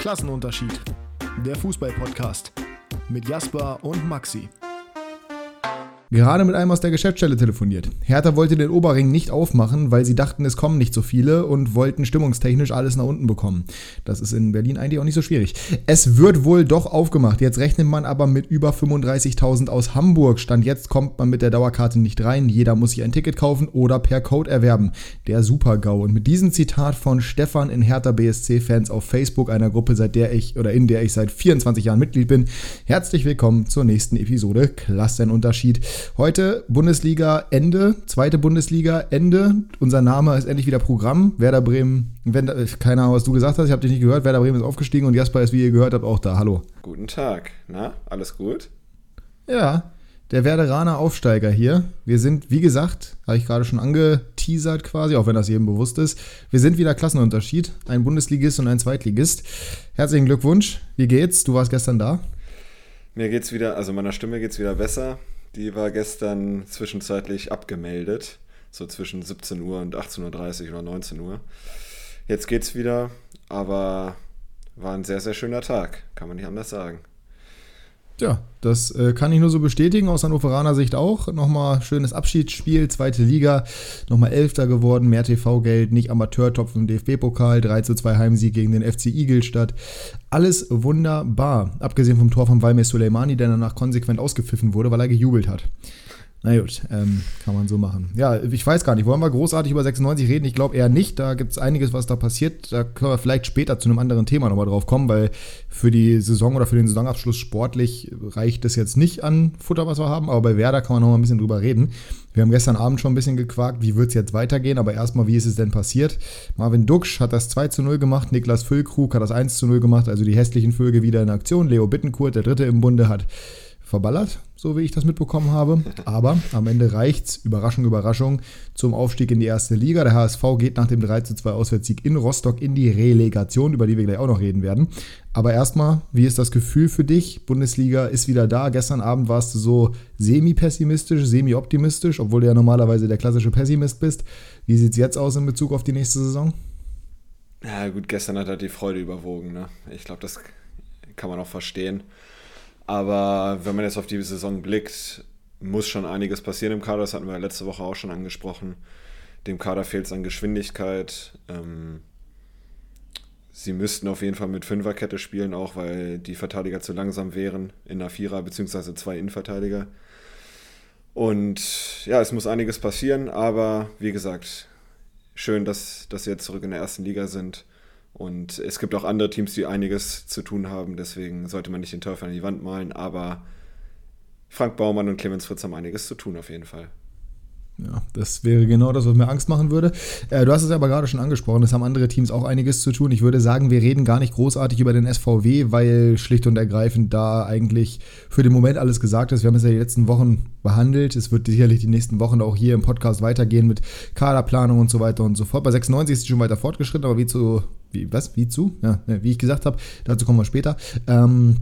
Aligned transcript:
Klassenunterschied. 0.00 0.80
Der 1.44 1.54
Fußball-Podcast 1.56 2.52
mit 3.10 3.28
Jasper 3.28 3.78
und 3.82 4.08
Maxi. 4.08 4.48
Gerade 6.12 6.44
mit 6.44 6.56
einem 6.56 6.72
aus 6.72 6.80
der 6.80 6.90
Geschäftsstelle 6.90 7.36
telefoniert. 7.36 7.88
Hertha 8.02 8.34
wollte 8.34 8.56
den 8.56 8.70
Oberring 8.70 9.12
nicht 9.12 9.30
aufmachen, 9.30 9.92
weil 9.92 10.04
sie 10.04 10.16
dachten, 10.16 10.44
es 10.44 10.56
kommen 10.56 10.76
nicht 10.76 10.92
so 10.92 11.02
viele 11.02 11.46
und 11.46 11.76
wollten 11.76 12.04
stimmungstechnisch 12.04 12.72
alles 12.72 12.96
nach 12.96 13.04
unten 13.04 13.28
bekommen. 13.28 13.62
Das 14.04 14.20
ist 14.20 14.32
in 14.32 14.50
Berlin 14.50 14.76
eigentlich 14.76 14.98
auch 14.98 15.04
nicht 15.04 15.14
so 15.14 15.22
schwierig. 15.22 15.54
Es 15.86 16.16
wird 16.16 16.42
wohl 16.42 16.64
doch 16.64 16.86
aufgemacht. 16.86 17.40
Jetzt 17.40 17.58
rechnet 17.58 17.86
man 17.86 18.04
aber 18.04 18.26
mit 18.26 18.46
über 18.46 18.70
35.000 18.70 19.68
aus 19.68 19.94
Hamburg. 19.94 20.40
Stand 20.40 20.64
jetzt 20.64 20.88
kommt 20.88 21.16
man 21.16 21.30
mit 21.30 21.42
der 21.42 21.50
Dauerkarte 21.50 22.00
nicht 22.00 22.20
rein. 22.24 22.48
Jeder 22.48 22.74
muss 22.74 22.90
sich 22.90 23.04
ein 23.04 23.12
Ticket 23.12 23.36
kaufen 23.36 23.68
oder 23.68 24.00
per 24.00 24.20
Code 24.20 24.50
erwerben. 24.50 24.90
Der 25.28 25.44
Super-GAU. 25.44 26.02
Und 26.02 26.12
mit 26.12 26.26
diesem 26.26 26.50
Zitat 26.50 26.96
von 26.96 27.20
Stefan 27.20 27.70
in 27.70 27.82
Hertha 27.82 28.10
BSC-Fans 28.10 28.90
auf 28.90 29.04
Facebook, 29.04 29.48
einer 29.48 29.70
Gruppe, 29.70 29.94
seit 29.94 30.16
der 30.16 30.32
ich 30.32 30.56
oder 30.56 30.72
in 30.72 30.88
der 30.88 31.04
ich 31.04 31.12
seit 31.12 31.30
24 31.30 31.84
Jahren 31.84 32.00
Mitglied 32.00 32.26
bin, 32.26 32.46
herzlich 32.84 33.24
willkommen 33.24 33.66
zur 33.66 33.84
nächsten 33.84 34.16
Episode 34.16 34.66
Klassenunterschied. 34.66 35.80
Heute 36.16 36.64
Bundesliga 36.68 37.46
Ende, 37.50 37.96
zweite 38.06 38.38
Bundesliga 38.38 39.04
Ende. 39.10 39.54
Unser 39.78 40.02
Name 40.02 40.36
ist 40.36 40.46
endlich 40.46 40.66
wieder 40.66 40.78
Programm. 40.78 41.34
Werder 41.38 41.60
Bremen, 41.60 42.16
wenn, 42.24 42.46
keine 42.78 43.02
Ahnung, 43.02 43.14
was 43.14 43.24
du 43.24 43.32
gesagt 43.32 43.58
hast, 43.58 43.66
ich 43.66 43.72
habe 43.72 43.82
dich 43.82 43.90
nicht 43.90 44.00
gehört. 44.00 44.24
Werder 44.24 44.40
Bremen 44.40 44.56
ist 44.58 44.64
aufgestiegen 44.64 45.06
und 45.06 45.14
Jasper 45.14 45.42
ist, 45.42 45.52
wie 45.52 45.62
ihr 45.62 45.70
gehört 45.70 45.94
habt, 45.94 46.04
auch 46.04 46.18
da. 46.18 46.38
Hallo. 46.38 46.62
Guten 46.82 47.06
Tag. 47.06 47.50
Na, 47.68 47.94
alles 48.06 48.36
gut? 48.36 48.68
Ja, 49.48 49.92
der 50.30 50.44
Werderaner 50.44 50.98
Aufsteiger 50.98 51.50
hier. 51.50 51.84
Wir 52.04 52.20
sind, 52.20 52.50
wie 52.50 52.60
gesagt, 52.60 53.16
habe 53.26 53.36
ich 53.36 53.46
gerade 53.46 53.64
schon 53.64 53.80
angeteasert 53.80 54.84
quasi, 54.84 55.16
auch 55.16 55.26
wenn 55.26 55.34
das 55.34 55.48
jedem 55.48 55.66
bewusst 55.66 55.98
ist. 55.98 56.18
Wir 56.50 56.60
sind 56.60 56.78
wieder 56.78 56.94
Klassenunterschied. 56.94 57.72
Ein 57.88 58.04
Bundesligist 58.04 58.60
und 58.60 58.68
ein 58.68 58.78
Zweitligist. 58.78 59.42
Herzlichen 59.94 60.26
Glückwunsch. 60.26 60.80
Wie 60.96 61.08
geht's? 61.08 61.42
Du 61.42 61.54
warst 61.54 61.70
gestern 61.70 61.98
da. 61.98 62.20
Mir 63.16 63.28
geht's 63.28 63.52
wieder, 63.52 63.76
also 63.76 63.92
meiner 63.92 64.12
Stimme 64.12 64.38
geht's 64.38 64.60
wieder 64.60 64.76
besser. 64.76 65.18
Die 65.56 65.74
war 65.74 65.90
gestern 65.90 66.66
zwischenzeitlich 66.66 67.50
abgemeldet, 67.50 68.38
so 68.70 68.86
zwischen 68.86 69.22
17 69.22 69.60
Uhr 69.60 69.80
und 69.80 69.96
18.30 69.96 70.64
Uhr 70.64 70.68
oder 70.70 70.82
19 70.82 71.18
Uhr. 71.20 71.40
Jetzt 72.28 72.46
geht's 72.46 72.74
wieder, 72.76 73.10
aber 73.48 74.16
war 74.76 74.94
ein 74.94 75.04
sehr, 75.04 75.20
sehr 75.20 75.34
schöner 75.34 75.60
Tag, 75.60 76.04
kann 76.14 76.28
man 76.28 76.36
nicht 76.36 76.46
anders 76.46 76.70
sagen. 76.70 77.00
Ja, 78.20 78.42
das 78.60 78.90
äh, 78.90 79.14
kann 79.14 79.32
ich 79.32 79.40
nur 79.40 79.48
so 79.48 79.60
bestätigen, 79.60 80.08
aus 80.08 80.22
Hannoveraner 80.22 80.74
Sicht 80.74 80.94
auch. 80.94 81.32
Nochmal 81.32 81.80
schönes 81.80 82.12
Abschiedsspiel, 82.12 82.88
zweite 82.88 83.22
Liga, 83.22 83.64
nochmal 84.10 84.32
Elfter 84.32 84.66
geworden, 84.66 85.08
mehr 85.08 85.24
TV-Geld, 85.24 85.92
nicht 85.92 86.10
Amateurtopf 86.10 86.76
im 86.76 86.86
DFB-Pokal, 86.86 87.62
3 87.62 87.80
zu 87.82 87.94
2 87.94 88.16
Heimsieg 88.16 88.52
gegen 88.52 88.72
den 88.72 88.82
FC 88.82 89.06
Igelstadt. 89.06 89.74
Alles 90.28 90.66
wunderbar, 90.68 91.70
abgesehen 91.78 92.18
vom 92.18 92.30
Tor 92.30 92.46
von 92.46 92.60
Valmir 92.60 92.84
Soleimani, 92.84 93.36
der 93.36 93.48
danach 93.48 93.74
konsequent 93.74 94.20
ausgepfiffen 94.20 94.74
wurde, 94.74 94.90
weil 94.90 95.00
er 95.00 95.08
gejubelt 95.08 95.48
hat. 95.48 95.64
Na 96.42 96.58
gut, 96.58 96.80
ähm, 96.90 97.20
kann 97.44 97.54
man 97.54 97.68
so 97.68 97.76
machen. 97.76 98.08
Ja, 98.16 98.42
ich 98.42 98.66
weiß 98.66 98.84
gar 98.84 98.94
nicht, 98.94 99.04
wollen 99.04 99.20
wir 99.20 99.28
großartig 99.28 99.72
über 99.72 99.82
96 99.82 100.26
reden? 100.26 100.46
Ich 100.46 100.54
glaube 100.54 100.74
eher 100.74 100.88
nicht. 100.88 101.18
Da 101.18 101.34
gibt 101.34 101.52
es 101.52 101.58
einiges, 101.58 101.92
was 101.92 102.06
da 102.06 102.16
passiert. 102.16 102.72
Da 102.72 102.82
können 102.82 103.10
wir 103.10 103.18
vielleicht 103.18 103.46
später 103.46 103.78
zu 103.78 103.90
einem 103.90 103.98
anderen 103.98 104.24
Thema 104.24 104.48
nochmal 104.48 104.64
drauf 104.64 104.86
kommen, 104.86 105.06
weil 105.10 105.30
für 105.68 105.90
die 105.90 106.18
Saison 106.22 106.56
oder 106.56 106.64
für 106.64 106.76
den 106.76 106.88
Saisonabschluss 106.88 107.36
sportlich 107.36 108.10
reicht 108.22 108.64
es 108.64 108.74
jetzt 108.74 108.96
nicht 108.96 109.22
an 109.22 109.52
Futter, 109.58 109.86
was 109.86 109.98
wir 109.98 110.08
haben. 110.08 110.30
Aber 110.30 110.40
bei 110.40 110.56
Werder 110.56 110.80
kann 110.80 110.94
man 110.94 111.02
nochmal 111.02 111.18
ein 111.18 111.22
bisschen 111.22 111.38
drüber 111.38 111.60
reden. 111.60 111.90
Wir 112.32 112.42
haben 112.42 112.50
gestern 112.50 112.76
Abend 112.76 113.00
schon 113.00 113.12
ein 113.12 113.16
bisschen 113.16 113.36
gequakt, 113.36 113.82
wie 113.82 113.96
wird 113.96 114.08
es 114.08 114.14
jetzt 114.14 114.32
weitergehen, 114.32 114.78
aber 114.78 114.94
erstmal, 114.94 115.26
wie 115.26 115.34
ist 115.34 115.46
es 115.46 115.56
denn 115.56 115.72
passiert? 115.72 116.16
Marvin 116.56 116.86
Duksch 116.86 117.18
hat 117.18 117.32
das 117.32 117.48
2 117.48 117.68
zu 117.68 117.82
0 117.82 117.98
gemacht, 117.98 118.30
Niklas 118.30 118.62
Füllkrug 118.62 119.16
hat 119.16 119.20
das 119.20 119.32
1 119.32 119.58
zu 119.58 119.66
0 119.66 119.80
gemacht, 119.80 120.08
also 120.08 120.24
die 120.24 120.36
hässlichen 120.36 120.70
Vögel 120.70 121.02
wieder 121.02 121.22
in 121.22 121.28
Aktion. 121.28 121.68
Leo 121.68 121.88
Bittenkurt, 121.88 122.36
der 122.36 122.44
Dritte 122.44 122.64
im 122.64 122.80
Bunde, 122.80 123.08
hat 123.08 123.26
verballert, 123.90 124.38
so 124.54 124.76
wie 124.76 124.82
ich 124.82 124.92
das 124.92 125.04
mitbekommen 125.04 125.50
habe. 125.50 125.82
Aber 126.04 126.38
am 126.52 126.66
Ende 126.68 126.92
reicht 126.92 127.26
es, 127.26 127.36
Überraschung, 127.38 127.84
Überraschung, 127.84 128.40
zum 128.74 128.94
Aufstieg 128.94 129.32
in 129.32 129.40
die 129.40 129.46
erste 129.46 129.74
Liga. 129.74 130.04
Der 130.04 130.14
HSV 130.14 130.42
geht 130.58 130.76
nach 130.76 130.86
dem 130.86 131.00
3 131.00 131.22
zu 131.22 131.34
2 131.34 131.50
Auswärtssieg 131.50 132.04
in 132.04 132.16
Rostock 132.16 132.62
in 132.62 132.76
die 132.76 132.88
Relegation, 132.88 133.74
über 133.74 133.88
die 133.88 133.96
wir 133.96 134.04
gleich 134.04 134.18
auch 134.18 134.28
noch 134.28 134.40
reden 134.40 134.62
werden. 134.62 134.88
Aber 135.32 135.52
erstmal, 135.52 136.02
wie 136.12 136.24
ist 136.24 136.38
das 136.38 136.52
Gefühl 136.52 136.88
für 136.88 137.04
dich? 137.04 137.46
Bundesliga 137.46 138.06
ist 138.06 138.28
wieder 138.28 138.46
da. 138.46 138.68
Gestern 138.68 139.00
Abend 139.00 139.28
warst 139.28 139.54
du 139.54 139.58
so 139.58 139.92
semi-pessimistisch, 140.18 141.24
semi-optimistisch, 141.24 142.20
obwohl 142.20 142.42
du 142.42 142.46
ja 142.46 142.54
normalerweise 142.54 143.08
der 143.08 143.18
klassische 143.18 143.50
Pessimist 143.50 143.98
bist. 143.98 144.24
Wie 144.66 144.76
sieht 144.76 144.92
es 144.92 144.96
jetzt 144.96 145.18
aus 145.18 145.34
in 145.34 145.46
Bezug 145.46 145.72
auf 145.72 145.82
die 145.82 145.92
nächste 145.92 146.20
Saison? 146.20 146.54
Ja, 147.64 147.88
gut, 147.88 148.08
gestern 148.08 148.38
hat 148.38 148.46
halt 148.46 148.62
die 148.62 148.68
Freude 148.68 149.00
überwogen. 149.00 149.52
Ne? 149.52 149.68
Ich 149.90 150.04
glaube, 150.04 150.22
das 150.22 150.38
kann 151.16 151.28
man 151.28 151.40
auch 151.40 151.46
verstehen. 151.46 152.04
Aber 152.90 153.64
wenn 153.64 153.76
man 153.76 153.84
jetzt 153.84 153.98
auf 153.98 154.08
die 154.08 154.20
Saison 154.20 154.62
blickt, 154.62 155.24
muss 155.60 155.86
schon 155.86 156.04
einiges 156.04 156.40
passieren 156.40 156.72
im 156.72 156.82
Kader. 156.82 157.02
Das 157.02 157.14
hatten 157.14 157.28
wir 157.28 157.38
letzte 157.38 157.64
Woche 157.64 157.84
auch 157.84 157.94
schon 157.94 158.10
angesprochen. 158.10 158.74
Dem 159.46 159.58
Kader 159.58 159.84
fehlt 159.84 160.06
es 160.06 160.12
an 160.12 160.24
Geschwindigkeit. 160.24 161.38
Ähm, 161.46 162.00
sie 163.52 163.74
müssten 163.74 164.08
auf 164.08 164.22
jeden 164.22 164.34
Fall 164.34 164.48
mit 164.48 164.64
Fünferkette 164.64 165.18
spielen, 165.18 165.54
auch 165.54 165.76
weil 165.76 166.18
die 166.18 166.34
Verteidiger 166.34 166.80
zu 166.80 166.92
langsam 166.92 167.36
wären 167.36 167.72
in 167.84 168.00
der 168.00 168.10
Vierer- 168.10 168.42
bzw. 168.42 168.92
zwei 168.94 169.18
Innenverteidiger. 169.18 169.86
Und 171.14 172.04
ja, 172.06 172.20
es 172.20 172.32
muss 172.32 172.48
einiges 172.48 172.80
passieren, 172.80 173.28
aber 173.28 173.88
wie 174.00 174.10
gesagt, 174.10 174.66
schön, 175.36 175.64
dass, 175.64 176.08
dass 176.08 176.24
sie 176.24 176.30
jetzt 176.30 176.44
zurück 176.44 176.64
in 176.64 176.72
der 176.72 176.80
ersten 176.80 177.04
Liga 177.04 177.28
sind. 177.28 177.66
Und 178.20 178.58
es 178.58 178.78
gibt 178.78 178.94
auch 178.94 179.04
andere 179.04 179.30
Teams, 179.30 179.54
die 179.54 179.64
einiges 179.64 180.26
zu 180.26 180.42
tun 180.42 180.68
haben. 180.68 180.98
Deswegen 180.98 181.48
sollte 181.48 181.70
man 181.70 181.80
nicht 181.80 181.94
den 181.94 182.02
Teufel 182.02 182.26
an 182.28 182.34
die 182.34 182.42
Wand 182.42 182.62
malen. 182.62 182.92
Aber 182.92 183.40
Frank 184.50 184.76
Baumann 184.76 185.08
und 185.08 185.16
Clemens 185.16 185.46
Fritz 185.46 185.64
haben 185.64 185.72
einiges 185.72 186.06
zu 186.06 186.14
tun, 186.14 186.36
auf 186.36 186.50
jeden 186.50 186.64
Fall. 186.64 186.88
Ja, 187.78 188.02
das 188.12 188.44
wäre 188.44 188.66
genau 188.66 188.92
das, 188.92 189.06
was 189.06 189.14
mir 189.14 189.26
Angst 189.26 189.48
machen 189.48 189.70
würde. 189.70 189.92
Äh, 190.28 190.44
du 190.44 190.52
hast 190.52 190.62
es 190.62 190.70
aber 190.70 190.88
gerade 190.88 191.06
schon 191.06 191.18
angesprochen, 191.18 191.62
es 191.62 191.72
haben 191.72 191.82
andere 191.82 192.08
Teams 192.08 192.30
auch 192.30 192.44
einiges 192.44 192.82
zu 192.82 192.92
tun. 192.92 193.10
Ich 193.10 193.22
würde 193.22 193.40
sagen, 193.40 193.70
wir 193.70 193.80
reden 193.80 194.04
gar 194.04 194.18
nicht 194.18 194.34
großartig 194.34 194.80
über 194.80 194.92
den 194.92 195.10
SVW, 195.10 195.72
weil 195.72 196.18
schlicht 196.18 196.46
und 196.46 196.58
ergreifend 196.58 197.14
da 197.14 197.46
eigentlich 197.46 198.00
für 198.28 198.42
den 198.42 198.52
Moment 198.52 198.76
alles 198.76 199.00
gesagt 199.00 199.32
ist. 199.32 199.44
Wir 199.44 199.48
haben 199.48 199.54
es 199.54 199.62
ja 199.62 199.70
die 199.70 199.78
letzten 199.78 200.08
Wochen 200.08 200.44
behandelt. 200.62 201.16
Es 201.16 201.32
wird 201.32 201.46
sicherlich 201.46 201.80
die 201.80 201.86
nächsten 201.86 202.20
Wochen 202.20 202.42
auch 202.42 202.54
hier 202.54 202.74
im 202.74 202.82
Podcast 202.82 203.22
weitergehen 203.22 203.66
mit 203.66 203.80
Kaderplanung 204.14 204.78
und 204.78 204.90
so 204.90 205.00
weiter 205.00 205.24
und 205.24 205.36
so 205.36 205.46
fort. 205.46 205.64
Bei 205.64 205.70
96 205.70 206.12
ist 206.12 206.18
es 206.20 206.26
schon 206.26 206.38
weiter 206.38 206.58
fortgeschritten, 206.58 207.06
aber 207.06 207.16
wie 207.16 207.24
zu, 207.24 207.62
wie, 207.92 208.12
was, 208.12 208.36
wie 208.36 208.48
zu? 208.48 208.76
Ja, 208.82 209.00
wie 209.06 209.30
ich 209.30 209.38
gesagt 209.38 209.66
habe, 209.66 209.78
dazu 210.04 210.24
kommen 210.24 210.38
wir 210.38 210.44
später. 210.44 210.76
Ähm, 211.06 211.56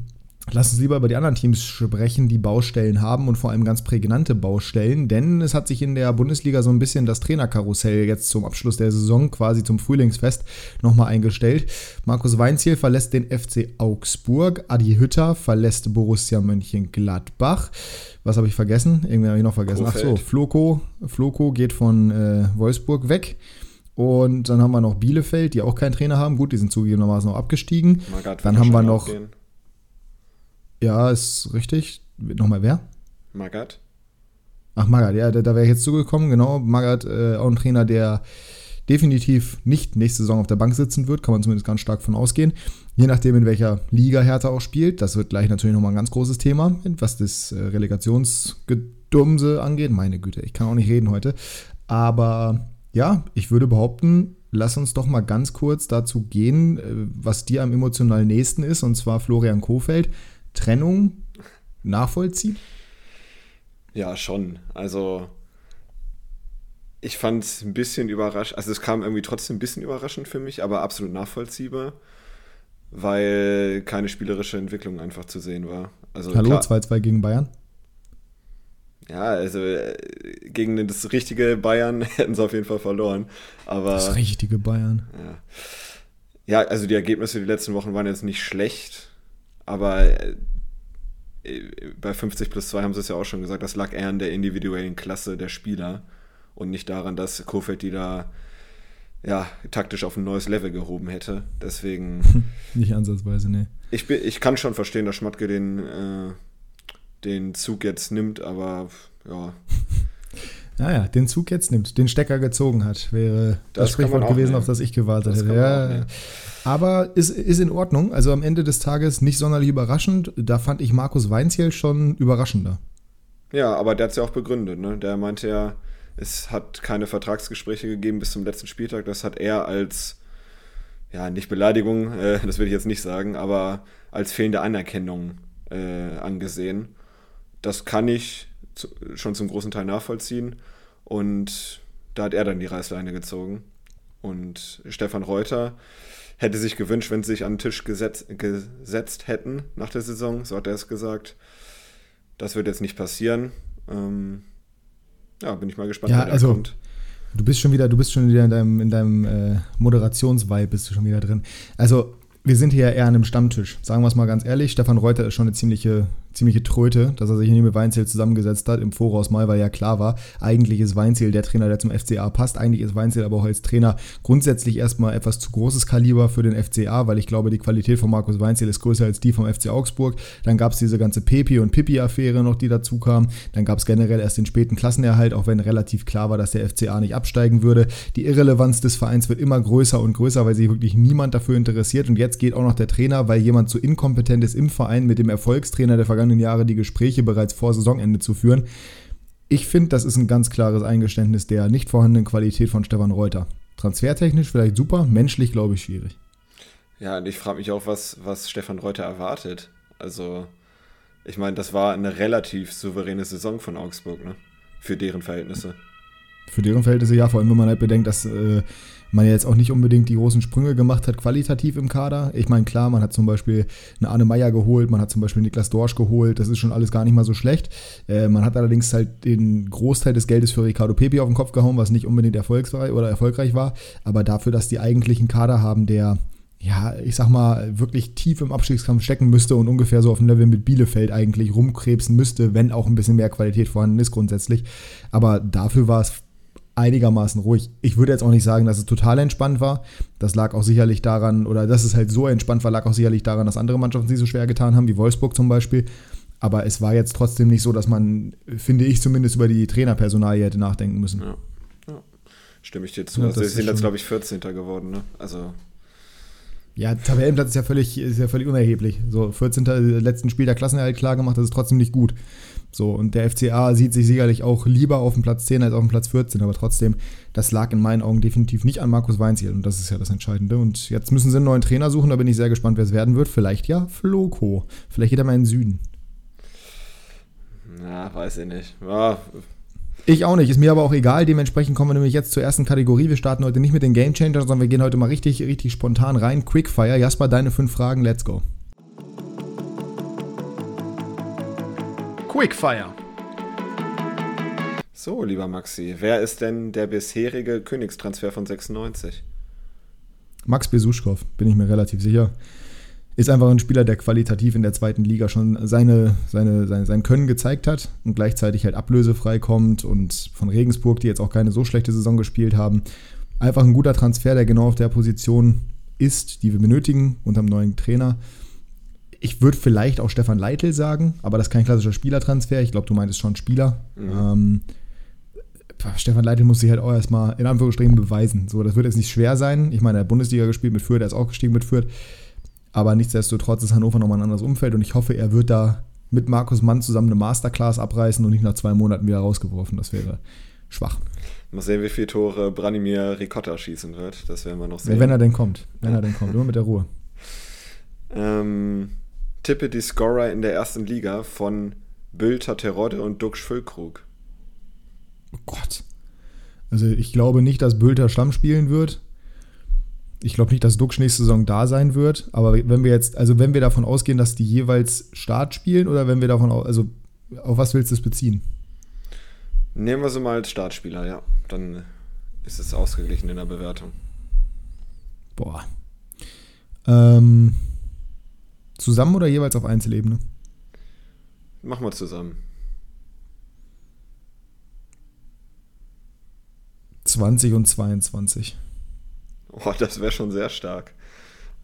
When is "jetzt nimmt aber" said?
107.84-108.88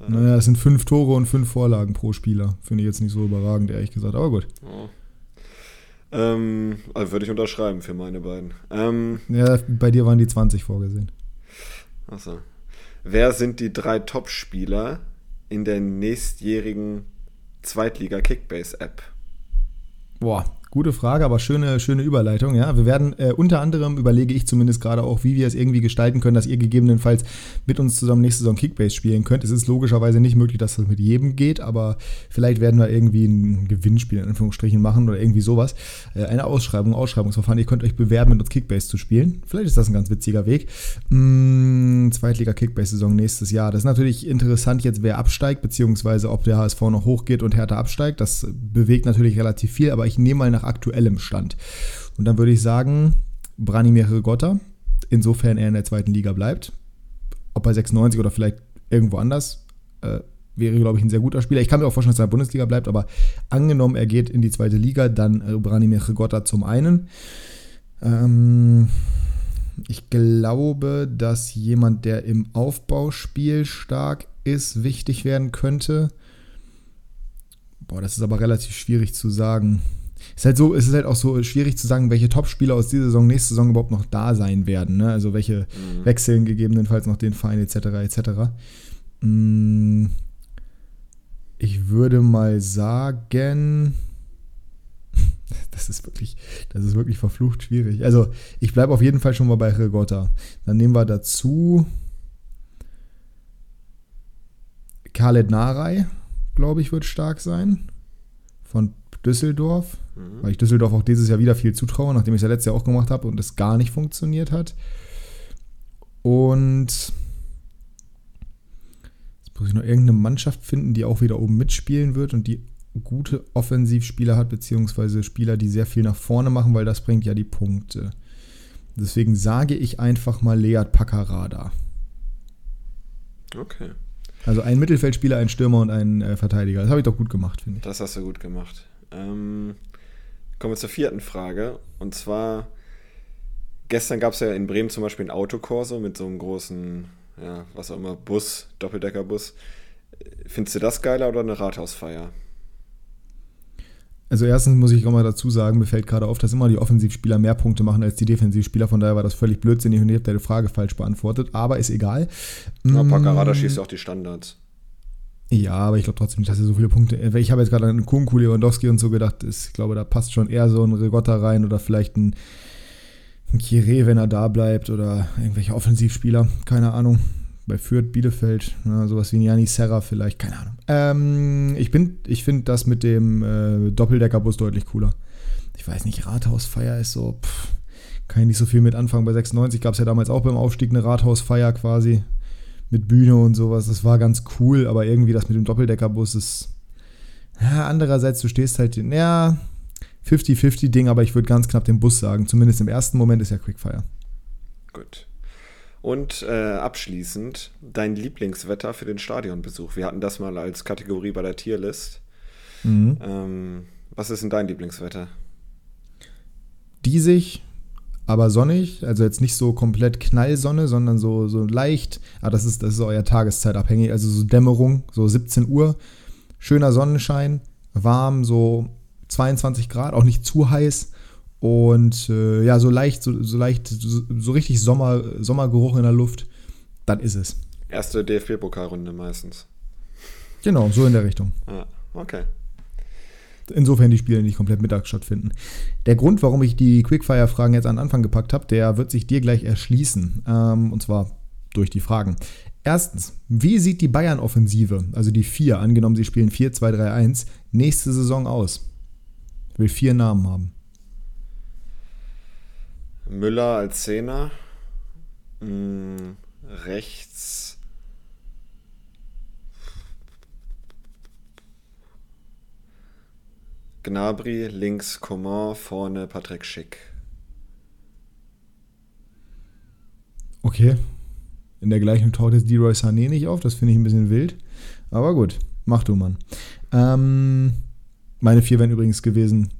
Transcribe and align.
Naja, 0.08 0.36
es 0.36 0.44
sind 0.44 0.58
fünf 0.58 0.84
Tore 0.84 1.14
und 1.14 1.26
fünf 1.26 1.50
Vorlagen 1.50 1.94
pro 1.94 2.12
Spieler. 2.12 2.58
Finde 2.62 2.82
ich 2.82 2.86
jetzt 2.86 3.00
nicht 3.00 3.12
so 3.12 3.24
überragend, 3.24 3.70
ehrlich 3.70 3.92
gesagt, 3.92 4.14
aber 4.14 4.30
gut. 4.30 4.46
Oh. 4.62 4.88
Ähm, 6.12 6.78
also 6.94 7.12
würde 7.12 7.24
ich 7.24 7.30
unterschreiben 7.30 7.80
für 7.80 7.94
meine 7.94 8.20
beiden. 8.20 8.54
Ähm, 8.70 9.20
ja, 9.28 9.58
bei 9.68 9.90
dir 9.90 10.04
waren 10.04 10.18
die 10.18 10.26
20 10.26 10.64
vorgesehen. 10.64 11.10
Achso. 12.06 12.38
Wer 13.02 13.32
sind 13.32 13.60
die 13.60 13.72
drei 13.72 13.98
Top-Spieler 13.98 15.00
in 15.48 15.64
der 15.64 15.80
nächstjährigen 15.80 17.06
Zweitliga-Kickbase-App? 17.62 19.02
Boah, 20.20 20.44
Gute 20.74 20.92
Frage, 20.92 21.24
aber 21.24 21.38
schöne, 21.38 21.78
schöne 21.78 22.02
Überleitung. 22.02 22.56
Ja, 22.56 22.76
wir 22.76 22.84
werden 22.84 23.16
äh, 23.16 23.32
unter 23.32 23.60
anderem 23.60 23.96
überlege 23.96 24.34
ich 24.34 24.44
zumindest 24.44 24.80
gerade 24.80 25.04
auch, 25.04 25.22
wie 25.22 25.36
wir 25.36 25.46
es 25.46 25.54
irgendwie 25.54 25.80
gestalten 25.80 26.18
können, 26.18 26.34
dass 26.34 26.46
ihr 26.46 26.56
gegebenenfalls 26.56 27.22
mit 27.64 27.78
uns 27.78 27.94
zusammen 27.94 28.22
nächste 28.22 28.40
Saison 28.40 28.56
Kickbase 28.56 28.90
spielen 28.90 29.22
könnt. 29.22 29.44
Es 29.44 29.50
ist 29.50 29.68
logischerweise 29.68 30.18
nicht 30.18 30.34
möglich, 30.34 30.58
dass 30.58 30.74
das 30.74 30.88
mit 30.88 30.98
jedem 30.98 31.36
geht, 31.36 31.60
aber 31.60 31.96
vielleicht 32.28 32.60
werden 32.60 32.80
wir 32.80 32.90
irgendwie 32.90 33.24
ein 33.24 33.68
Gewinnspiel 33.68 34.18
in 34.18 34.24
Anführungsstrichen 34.30 34.82
machen 34.82 35.08
oder 35.08 35.20
irgendwie 35.20 35.42
sowas. 35.42 35.76
Äh, 36.16 36.24
eine 36.24 36.42
Ausschreibung, 36.42 36.92
Ausschreibungsverfahren. 36.92 37.60
Ihr 37.60 37.66
könnt 37.66 37.84
euch 37.84 37.94
bewerben, 37.94 38.32
mit 38.32 38.40
uns 38.40 38.50
Kickbase 38.50 38.88
zu 38.88 38.96
spielen. 38.96 39.42
Vielleicht 39.46 39.68
ist 39.68 39.76
das 39.76 39.88
ein 39.88 39.92
ganz 39.92 40.10
witziger 40.10 40.44
Weg. 40.44 40.66
Hm, 41.08 42.10
Zweitliga 42.12 42.52
Kickbase-Saison 42.52 43.14
nächstes 43.14 43.52
Jahr. 43.52 43.70
Das 43.70 43.82
ist 43.82 43.84
natürlich 43.84 44.26
interessant 44.26 44.82
jetzt, 44.82 45.04
wer 45.04 45.18
absteigt, 45.18 45.62
beziehungsweise 45.62 46.32
ob 46.32 46.42
der 46.42 46.58
HSV 46.58 46.80
noch 46.80 47.04
hochgeht 47.04 47.44
und 47.44 47.54
härter 47.54 47.76
absteigt. 47.76 48.20
Das 48.20 48.44
bewegt 48.52 49.06
natürlich 49.06 49.38
relativ 49.38 49.70
viel, 49.70 49.92
aber 49.92 50.08
ich 50.08 50.18
nehme 50.18 50.38
mal 50.38 50.50
nach 50.50 50.63
aktuellem 50.66 51.18
Stand. 51.18 51.56
Und 52.16 52.24
dann 52.24 52.38
würde 52.38 52.52
ich 52.52 52.62
sagen, 52.62 53.14
Branimir 53.58 54.10
Rigotta, 54.10 54.58
insofern 55.10 55.58
er 55.58 55.68
in 55.68 55.74
der 55.74 55.84
zweiten 55.84 56.12
Liga 56.12 56.32
bleibt. 56.32 56.72
Ob 57.54 57.62
bei 57.62 57.72
96 57.72 58.18
oder 58.18 58.30
vielleicht 58.30 58.58
irgendwo 58.90 59.18
anders, 59.18 59.64
äh, 60.00 60.20
wäre, 60.56 60.78
glaube 60.78 60.98
ich, 60.98 61.04
ein 61.04 61.10
sehr 61.10 61.20
guter 61.20 61.42
Spieler. 61.42 61.60
Ich 61.60 61.68
kann 61.68 61.80
mir 61.80 61.86
auch 61.86 61.92
vorstellen, 61.92 62.12
dass 62.12 62.20
er 62.20 62.24
in 62.24 62.30
der 62.30 62.36
Bundesliga 62.36 62.64
bleibt, 62.64 62.88
aber 62.88 63.06
angenommen, 63.50 63.96
er 63.96 64.06
geht 64.06 64.30
in 64.30 64.42
die 64.42 64.50
zweite 64.50 64.76
Liga, 64.76 65.08
dann 65.08 65.40
äh, 65.40 65.58
Branimir 65.58 66.08
Rigotta 66.08 66.44
zum 66.44 66.64
einen. 66.64 67.08
Ähm, 68.02 68.88
ich 69.88 70.10
glaube, 70.10 71.08
dass 71.12 71.54
jemand, 71.54 72.04
der 72.04 72.24
im 72.24 72.46
Aufbauspiel 72.52 73.64
stark 73.64 74.26
ist, 74.44 74.84
wichtig 74.84 75.24
werden 75.24 75.50
könnte. 75.52 76.08
Boah, 77.80 78.00
das 78.00 78.16
ist 78.16 78.22
aber 78.22 78.40
relativ 78.40 78.76
schwierig 78.76 79.14
zu 79.14 79.30
sagen. 79.30 79.82
Es 80.36 80.42
ist 80.42 80.44
halt 80.46 80.56
so, 80.56 80.74
es 80.74 80.88
ist 80.88 80.94
halt 80.94 81.06
auch 81.06 81.16
so 81.16 81.42
schwierig 81.42 81.78
zu 81.78 81.86
sagen, 81.86 82.10
welche 82.10 82.28
Top-Spieler 82.28 82.74
aus 82.74 82.88
dieser 82.88 83.04
Saison, 83.04 83.26
nächste 83.26 83.50
Saison 83.50 83.70
überhaupt 83.70 83.90
noch 83.90 84.04
da 84.06 84.34
sein 84.34 84.66
werden. 84.66 84.96
Ne? 84.96 85.10
Also 85.10 85.32
welche 85.32 85.60
mhm. 85.60 86.04
wechseln 86.04 86.44
gegebenenfalls 86.44 87.06
noch 87.06 87.16
den 87.16 87.34
Verein 87.34 87.60
etc. 87.60 87.76
etc. 87.76 88.30
Mm, 89.20 90.06
ich 91.58 91.88
würde 91.88 92.20
mal 92.20 92.60
sagen, 92.60 93.94
das 95.70 95.88
ist 95.88 96.04
wirklich, 96.04 96.36
das 96.70 96.84
ist 96.84 96.94
wirklich 96.94 97.18
verflucht 97.18 97.62
schwierig. 97.62 98.04
Also 98.04 98.28
ich 98.60 98.72
bleibe 98.72 98.92
auf 98.92 99.02
jeden 99.02 99.20
Fall 99.20 99.34
schon 99.34 99.48
mal 99.48 99.56
bei 99.56 99.70
Regotta. 99.70 100.30
Dann 100.66 100.76
nehmen 100.76 100.94
wir 100.94 101.04
dazu 101.04 101.86
Khaled 105.14 105.50
Narei, 105.50 106.06
glaube 106.56 106.80
ich, 106.80 106.92
wird 106.92 107.04
stark 107.04 107.40
sein. 107.40 107.86
Von 108.64 108.92
Düsseldorf, 109.24 109.96
mhm. 110.14 110.42
weil 110.42 110.50
ich 110.52 110.58
Düsseldorf 110.58 110.92
auch 110.92 111.02
dieses 111.02 111.28
Jahr 111.28 111.38
wieder 111.38 111.54
viel 111.54 111.74
zutraue, 111.74 112.14
nachdem 112.14 112.34
ich 112.34 112.38
es 112.38 112.42
ja 112.42 112.48
letztes 112.48 112.66
Jahr 112.66 112.74
auch 112.74 112.84
gemacht 112.84 113.10
habe 113.10 113.26
und 113.26 113.38
es 113.40 113.56
gar 113.56 113.76
nicht 113.76 113.90
funktioniert 113.90 114.52
hat. 114.52 114.74
Und 116.22 117.12
jetzt 119.44 119.60
muss 119.60 119.68
ich 119.68 119.74
noch 119.74 119.82
irgendeine 119.82 120.12
Mannschaft 120.12 120.62
finden, 120.62 120.94
die 120.94 121.04
auch 121.04 121.20
wieder 121.20 121.38
oben 121.38 121.56
mitspielen 121.56 122.14
wird 122.14 122.34
und 122.34 122.46
die 122.46 122.62
gute 123.02 123.44
Offensivspieler 123.54 124.36
hat, 124.36 124.48
beziehungsweise 124.48 125.22
Spieler, 125.22 125.56
die 125.56 125.68
sehr 125.68 125.86
viel 125.86 126.02
nach 126.02 126.14
vorne 126.14 126.50
machen, 126.50 126.74
weil 126.74 126.84
das 126.84 127.00
bringt 127.00 127.24
ja 127.24 127.34
die 127.34 127.44
Punkte. 127.44 128.10
Deswegen 128.96 129.34
sage 129.34 129.74
ich 129.74 129.98
einfach 129.98 130.42
mal 130.42 130.58
Leat 130.58 130.92
Paccarada. 130.92 131.72
Okay. 133.56 133.90
Also 134.46 134.60
ein 134.62 134.78
Mittelfeldspieler, 134.78 135.38
ein 135.38 135.48
Stürmer 135.48 135.80
und 135.80 135.90
ein 135.90 136.22
äh, 136.22 136.36
Verteidiger. 136.36 136.82
Das 136.82 136.90
habe 136.90 137.00
ich 137.00 137.04
doch 137.04 137.16
gut 137.16 137.30
gemacht, 137.30 137.62
finde 137.62 137.78
ich. 137.78 137.84
Das 137.84 138.00
hast 138.00 138.16
du 138.16 138.22
gut 138.22 138.40
gemacht. 138.40 138.86
Ähm, 139.14 139.76
kommen 140.58 140.72
wir 140.72 140.78
zur 140.78 140.88
vierten 140.88 141.20
Frage. 141.20 141.78
Und 141.98 142.14
zwar, 142.14 142.68
gestern 143.88 144.20
gab 144.20 144.32
es 144.32 144.40
ja 144.40 144.52
in 144.52 144.66
Bremen 144.66 144.90
zum 144.90 145.02
Beispiel 145.02 145.26
ein 145.26 145.30
Autokorso 145.30 146.00
mit 146.00 146.16
so 146.16 146.26
einem 146.26 146.38
großen, 146.38 147.06
ja, 147.40 147.64
was 147.74 147.90
auch 147.90 147.96
immer, 147.96 148.16
Bus, 148.16 148.68
Doppeldeckerbus. 148.78 149.54
Findest 150.46 150.76
du 150.76 150.78
das 150.78 151.02
geiler 151.02 151.28
oder 151.28 151.40
eine 151.40 151.58
Rathausfeier? 151.58 152.30
Also 154.30 154.46
erstens 154.46 154.76
muss 154.76 154.90
ich 154.90 155.06
auch 155.06 155.12
mal 155.12 155.22
dazu 155.22 155.50
sagen, 155.50 155.78
mir 155.78 155.86
fällt 155.86 156.06
gerade 156.06 156.26
auf, 156.26 156.38
dass 156.38 156.52
immer 156.52 156.68
die 156.68 156.78
Offensivspieler 156.78 157.38
mehr 157.38 157.54
Punkte 157.54 157.84
machen 157.84 158.02
als 158.02 158.16
die 158.16 158.24
Defensivspieler. 158.24 158.88
Von 158.88 159.00
daher 159.00 159.16
war 159.16 159.22
das 159.22 159.34
völlig 159.34 159.60
blödsinnig 159.60 160.00
und 160.00 160.08
ich 160.08 160.14
habe 160.14 160.24
deine 160.24 160.40
Frage 160.40 160.68
falsch 160.68 160.96
beantwortet. 160.96 161.50
Aber 161.52 161.78
ist 161.78 161.90
egal. 161.90 162.28
Ja, 162.84 163.04
Paccarada 163.04 163.52
mm. 163.52 163.54
schießt 163.54 163.76
ja 163.76 163.82
auch 163.82 163.86
die 163.86 163.98
Standards. 163.98 164.56
Ja, 165.54 165.74
aber 165.74 165.98
ich 165.98 166.04
glaube 166.04 166.18
trotzdem 166.18 166.40
nicht, 166.40 166.50
dass 166.50 166.58
er 166.58 166.64
so 166.64 166.74
viele 166.74 166.88
Punkte. 166.88 167.16
Ich 167.16 167.50
habe 167.52 167.62
jetzt 167.62 167.70
gerade 167.70 167.86
an 167.86 168.04
Kunku, 168.04 168.38
Lewandowski 168.38 168.88
und 168.88 168.98
so 168.98 169.08
gedacht. 169.08 169.44
Ich 169.44 169.72
glaube, 169.72 169.94
da 169.94 170.02
passt 170.02 170.32
schon 170.32 170.48
eher 170.48 170.68
so 170.68 170.84
ein 170.84 170.92
Regotta 170.92 171.36
rein 171.36 171.64
oder 171.64 171.78
vielleicht 171.78 172.16
ein, 172.16 172.34
ein 173.52 173.58
Kire, 173.58 174.06
wenn 174.06 174.18
er 174.18 174.26
da 174.26 174.48
bleibt 174.48 174.90
oder 174.90 175.28
irgendwelche 175.38 175.74
Offensivspieler. 175.74 176.48
Keine 176.64 176.92
Ahnung. 176.92 177.20
Bei 177.66 177.78
Fürth, 177.78 178.12
Bielefeld, 178.12 178.74
ja, 178.84 179.06
sowas 179.06 179.32
wie 179.32 179.38
Niani 179.38 179.66
Serra 179.66 180.02
vielleicht, 180.02 180.38
keine 180.38 180.58
Ahnung. 180.58 180.74
Ähm, 180.86 181.76
ich 181.78 181.94
ich 182.26 182.44
finde 182.44 182.64
das 182.64 182.86
mit 182.86 183.02
dem 183.02 183.42
äh, 183.42 183.90
Doppeldeckerbus 183.90 184.58
deutlich 184.58 184.84
cooler. 184.84 185.14
Ich 185.76 185.88
weiß 185.88 186.04
nicht, 186.04 186.26
Rathausfeier 186.26 186.98
ist 186.98 187.12
so, 187.12 187.38
pff, 187.42 187.68
kann 188.28 188.42
ich 188.42 188.48
nicht 188.48 188.58
so 188.58 188.66
viel 188.66 188.82
mit 188.82 188.94
anfangen. 188.94 189.24
Bei 189.24 189.32
96 189.32 189.80
gab 189.80 189.94
es 189.94 189.98
ja 189.98 190.04
damals 190.04 190.28
auch 190.28 190.42
beim 190.42 190.56
Aufstieg 190.56 190.90
eine 190.90 191.04
Rathausfeier 191.04 191.72
quasi 191.72 192.22
mit 192.90 193.08
Bühne 193.08 193.36
und 193.36 193.54
sowas. 193.54 193.86
Das 193.86 194.04
war 194.04 194.18
ganz 194.18 194.44
cool, 194.58 194.86
aber 194.86 195.06
irgendwie 195.06 195.32
das 195.32 195.48
mit 195.48 195.56
dem 195.56 195.64
Doppeldeckerbus 195.64 196.34
ist. 196.34 196.68
Ja, 197.60 197.86
andererseits, 197.86 198.40
du 198.40 198.48
stehst 198.48 198.78
halt, 198.78 198.96
ja, 198.96 199.56
50-50-Ding, 200.26 201.08
aber 201.08 201.22
ich 201.22 201.34
würde 201.34 201.48
ganz 201.48 201.68
knapp 201.68 201.84
den 201.84 202.00
Bus 202.00 202.18
sagen. 202.18 202.46
Zumindest 202.46 202.80
im 202.80 202.88
ersten 202.88 203.18
Moment 203.18 203.42
ist 203.42 203.50
ja 203.50 203.58
Quickfire. 203.58 204.02
Gut. 204.92 205.26
Und 206.02 206.42
äh, 206.42 206.72
abschließend 206.72 207.70
dein 207.80 208.14
Lieblingswetter 208.14 208.92
für 208.92 209.06
den 209.06 209.18
Stadionbesuch. 209.18 209.96
Wir 209.96 210.06
hatten 210.06 210.20
das 210.20 210.38
mal 210.38 210.58
als 210.58 210.84
Kategorie 210.84 211.32
bei 211.32 211.42
der 211.42 211.56
Tierlist. 211.56 212.20
Mhm. 212.82 213.18
Ähm, 213.22 213.84
was 214.14 214.30
ist 214.30 214.42
denn 214.42 214.50
dein 214.50 214.68
Lieblingswetter? 214.68 215.28
Diesig, 217.04 217.62
aber 218.26 218.50
sonnig, 218.50 219.06
also 219.06 219.22
jetzt 219.22 219.40
nicht 219.40 219.54
so 219.54 219.72
komplett 219.72 220.18
Knallsonne, 220.20 220.88
sondern 220.88 221.18
so, 221.18 221.48
so 221.48 221.64
leicht, 221.64 222.20
ah, 222.40 222.50
das 222.50 222.64
ist, 222.64 222.82
das 222.82 222.94
ist 222.94 223.00
euer 223.00 223.24
Tageszeitabhängig, 223.24 224.10
also 224.10 224.28
so 224.28 224.44
Dämmerung, 224.44 225.04
so 225.12 225.28
17 225.28 225.68
Uhr, 225.68 225.96
schöner 226.58 226.92
Sonnenschein, 226.92 227.60
warm, 227.92 228.44
so 228.44 228.88
22 229.28 229.88
Grad, 229.88 230.14
auch 230.14 230.24
nicht 230.24 230.44
zu 230.44 230.70
heiß 230.70 231.10
und 231.60 232.28
äh, 232.30 232.62
ja, 232.62 232.78
so 232.78 232.88
leicht, 232.88 233.22
so, 233.22 233.42
so 233.42 233.58
leicht, 233.58 233.88
so, 233.88 234.22
so, 234.38 234.52
richtig 234.52 234.80
Sommer, 234.80 235.22
Sommergeruch 235.42 235.96
in 235.96 236.02
der 236.02 236.12
Luft, 236.12 236.46
das 237.06 237.20
ist 237.20 237.34
es. 237.34 237.56
Erste 237.88 238.24
DFB-Pokalrunde 238.24 239.12
meistens. 239.12 239.66
Genau, 240.62 240.88
so 240.90 241.04
in 241.06 241.12
der 241.12 241.24
Richtung. 241.24 241.52
Ah, 241.66 241.84
okay. 242.14 242.44
Insofern 243.72 244.10
die 244.10 244.18
Spiele 244.18 244.42
nicht 244.42 244.56
komplett 244.56 244.82
mittags 244.82 245.08
stattfinden. 245.08 245.52
Der 246.06 246.16
Grund, 246.16 246.42
warum 246.42 246.62
ich 246.62 246.76
die 246.76 247.02
Quickfire-Fragen 247.02 247.74
jetzt 247.74 247.86
an 247.86 247.96
den 247.96 248.02
Anfang 248.02 248.22
gepackt 248.22 248.52
habe, 248.52 248.66
der 248.66 248.96
wird 248.96 249.10
sich 249.10 249.26
dir 249.26 249.40
gleich 249.40 249.64
erschließen. 249.64 250.42
Ähm, 250.46 250.92
und 250.92 251.02
zwar 251.02 251.30
durch 251.72 251.90
die 251.90 252.00
Fragen. 252.00 252.36
Erstens, 252.82 253.40
wie 253.48 253.78
sieht 253.78 254.02
die 254.02 254.08
Bayern-Offensive, 254.08 255.04
also 255.12 255.30
die 255.30 255.42
vier, 255.42 255.78
angenommen 255.78 256.16
sie 256.16 256.24
spielen 256.24 256.50
4-2-3-1, 256.50 257.46
nächste 257.72 258.12
Saison 258.12 258.46
aus? 258.46 258.90
Ich 259.72 259.78
will 259.78 259.88
vier 259.88 260.12
Namen 260.12 260.46
haben. 260.46 260.72
Müller 263.26 263.76
als 263.76 264.02
Zehner. 264.02 264.50
Hm, 265.60 266.36
rechts 266.84 267.78
Gnabry, 274.04 274.66
links 274.66 275.18
Coman, 275.18 275.74
vorne 275.74 276.26
Patrick 276.26 276.64
Schick. 276.64 276.98
Okay. 280.62 280.96
In 281.80 281.88
der 281.88 282.00
gleichen 282.00 282.30
taucht 282.30 282.52
jetzt 282.52 282.68
Leroy 282.68 282.92
Sané 282.92 283.30
nicht 283.30 283.46
auf. 283.46 283.60
Das 283.60 283.72
finde 283.72 283.92
ich 283.92 283.98
ein 283.98 284.04
bisschen 284.04 284.28
wild. 284.28 284.56
Aber 285.10 285.34
gut, 285.34 285.58
mach 285.86 286.04
du, 286.04 286.16
Mann. 286.16 286.36
Ähm, 286.92 287.72
meine 288.40 288.60
vier 288.60 288.78
wären 288.78 288.90
übrigens 288.90 289.22
gewesen. 289.22 289.70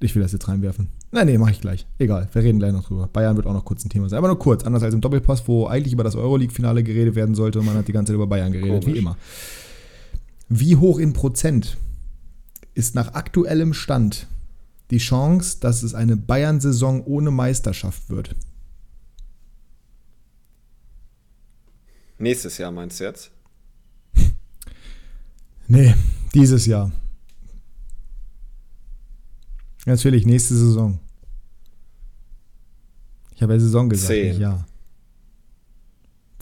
Ich 0.00 0.14
will 0.14 0.22
das 0.22 0.32
jetzt 0.32 0.46
reinwerfen. 0.46 0.90
Nein, 1.10 1.26
nee, 1.26 1.38
mache 1.38 1.52
ich 1.52 1.60
gleich. 1.62 1.86
Egal, 1.98 2.28
wir 2.32 2.42
reden 2.42 2.58
gleich 2.58 2.72
noch 2.72 2.84
drüber. 2.84 3.08
Bayern 3.10 3.36
wird 3.36 3.46
auch 3.46 3.54
noch 3.54 3.64
kurz 3.64 3.82
ein 3.82 3.88
Thema 3.88 4.10
sein. 4.10 4.18
Aber 4.18 4.28
nur 4.28 4.38
kurz, 4.38 4.64
anders 4.64 4.82
als 4.82 4.92
im 4.92 5.00
Doppelpass, 5.00 5.48
wo 5.48 5.66
eigentlich 5.68 5.94
über 5.94 6.04
das 6.04 6.16
Euroleague-Finale 6.16 6.82
geredet 6.82 7.14
werden 7.14 7.34
sollte 7.34 7.60
und 7.60 7.66
man 7.66 7.76
hat 7.76 7.88
die 7.88 7.92
ganze 7.92 8.10
Zeit 8.10 8.16
über 8.16 8.26
Bayern 8.26 8.52
geredet, 8.52 8.82
Komisch. 8.82 8.94
wie 8.94 8.98
immer. 8.98 9.16
Wie 10.50 10.76
hoch 10.76 10.98
in 10.98 11.14
Prozent 11.14 11.78
ist 12.74 12.94
nach 12.94 13.14
aktuellem 13.14 13.72
Stand 13.74 14.26
die 14.90 14.98
Chance, 14.98 15.58
dass 15.60 15.82
es 15.82 15.94
eine 15.94 16.16
Bayern-Saison 16.16 17.04
ohne 17.04 17.30
Meisterschaft 17.30 18.10
wird? 18.10 18.34
Nächstes 22.18 22.58
Jahr 22.58 22.70
meinst 22.70 23.00
du 23.00 23.04
jetzt? 23.04 23.30
nee, 25.66 25.94
dieses 26.34 26.66
Jahr. 26.66 26.92
Natürlich, 29.86 30.24
nächste 30.24 30.54
Saison. 30.54 30.98
Ich 33.34 33.42
habe 33.42 33.54
ja 33.54 33.60
Saison 33.60 33.88
gesagt, 33.88 34.08
Zehn. 34.08 34.40
ja. 34.40 34.64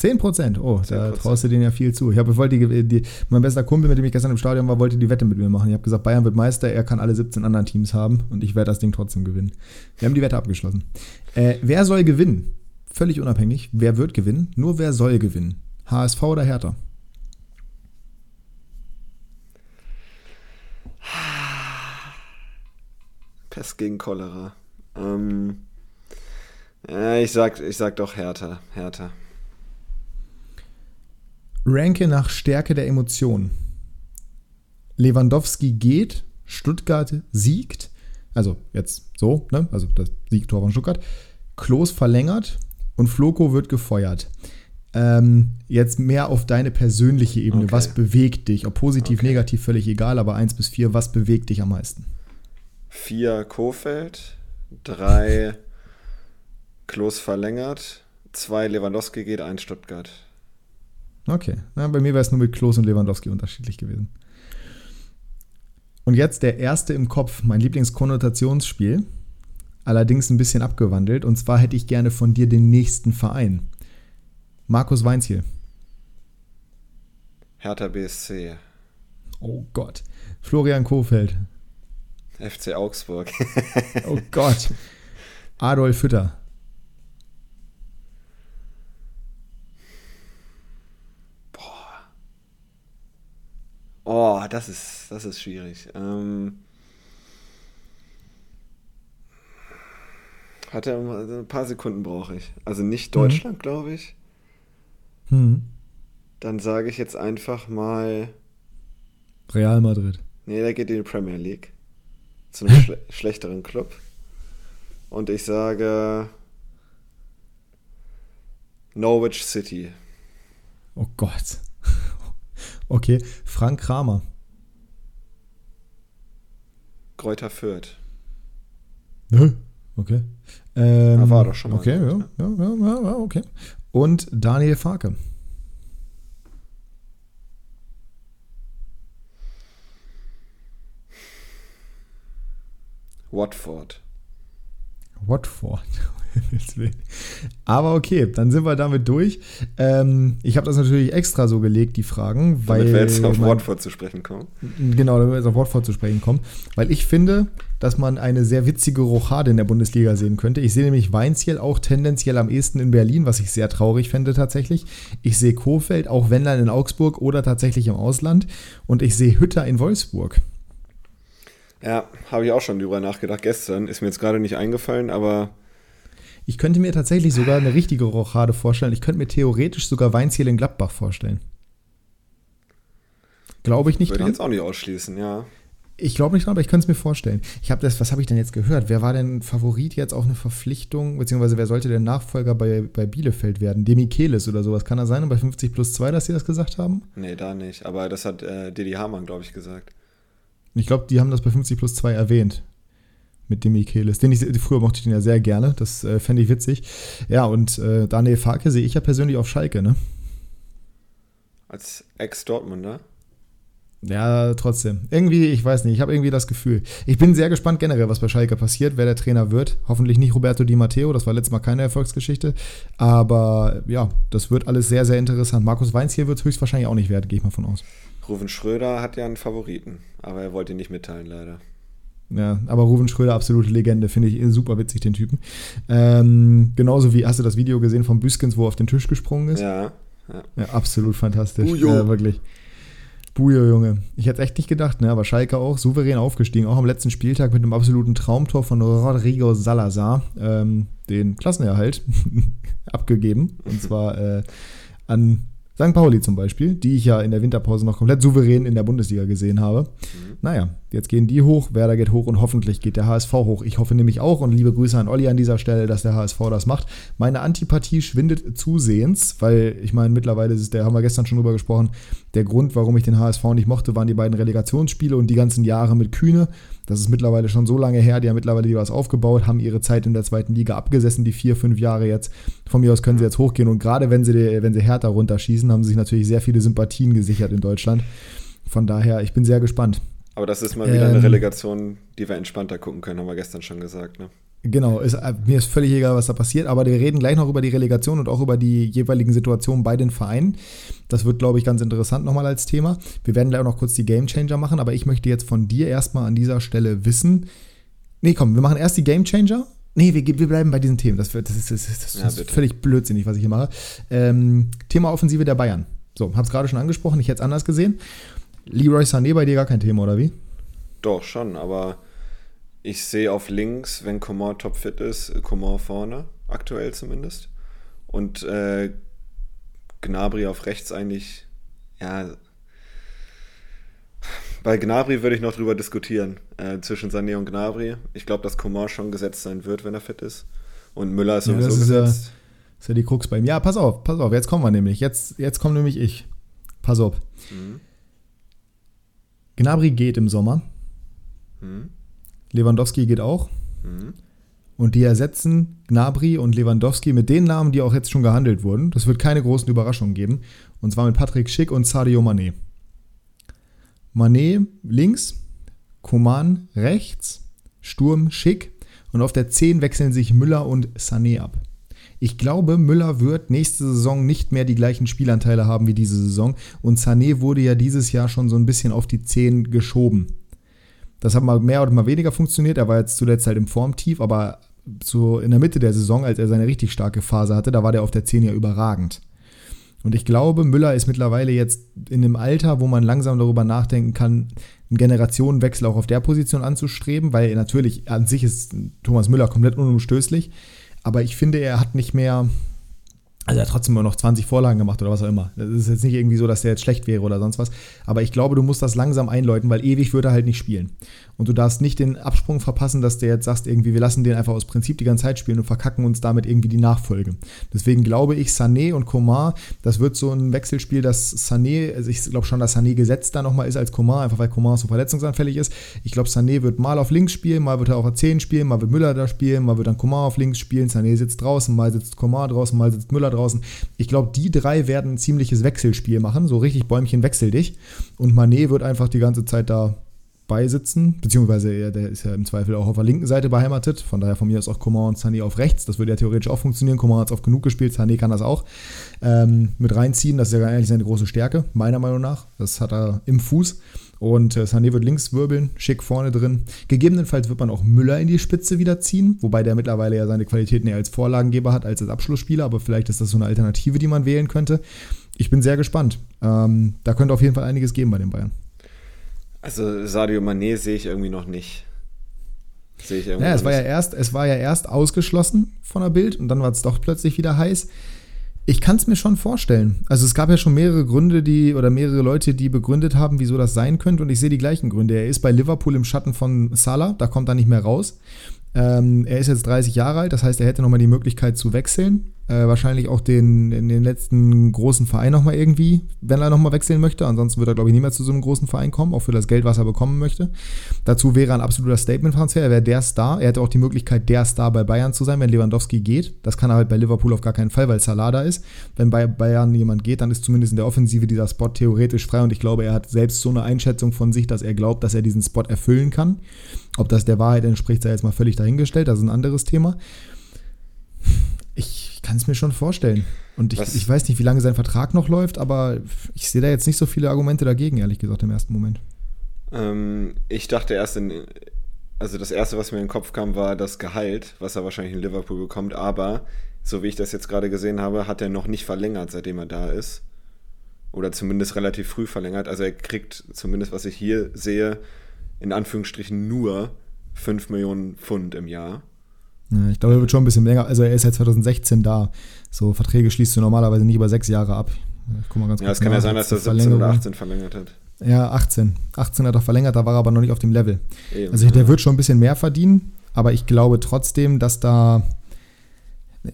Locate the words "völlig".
12.93-13.21, 49.65-49.89, 295.67-295.91, 312.51-312.81, 518.33-518.57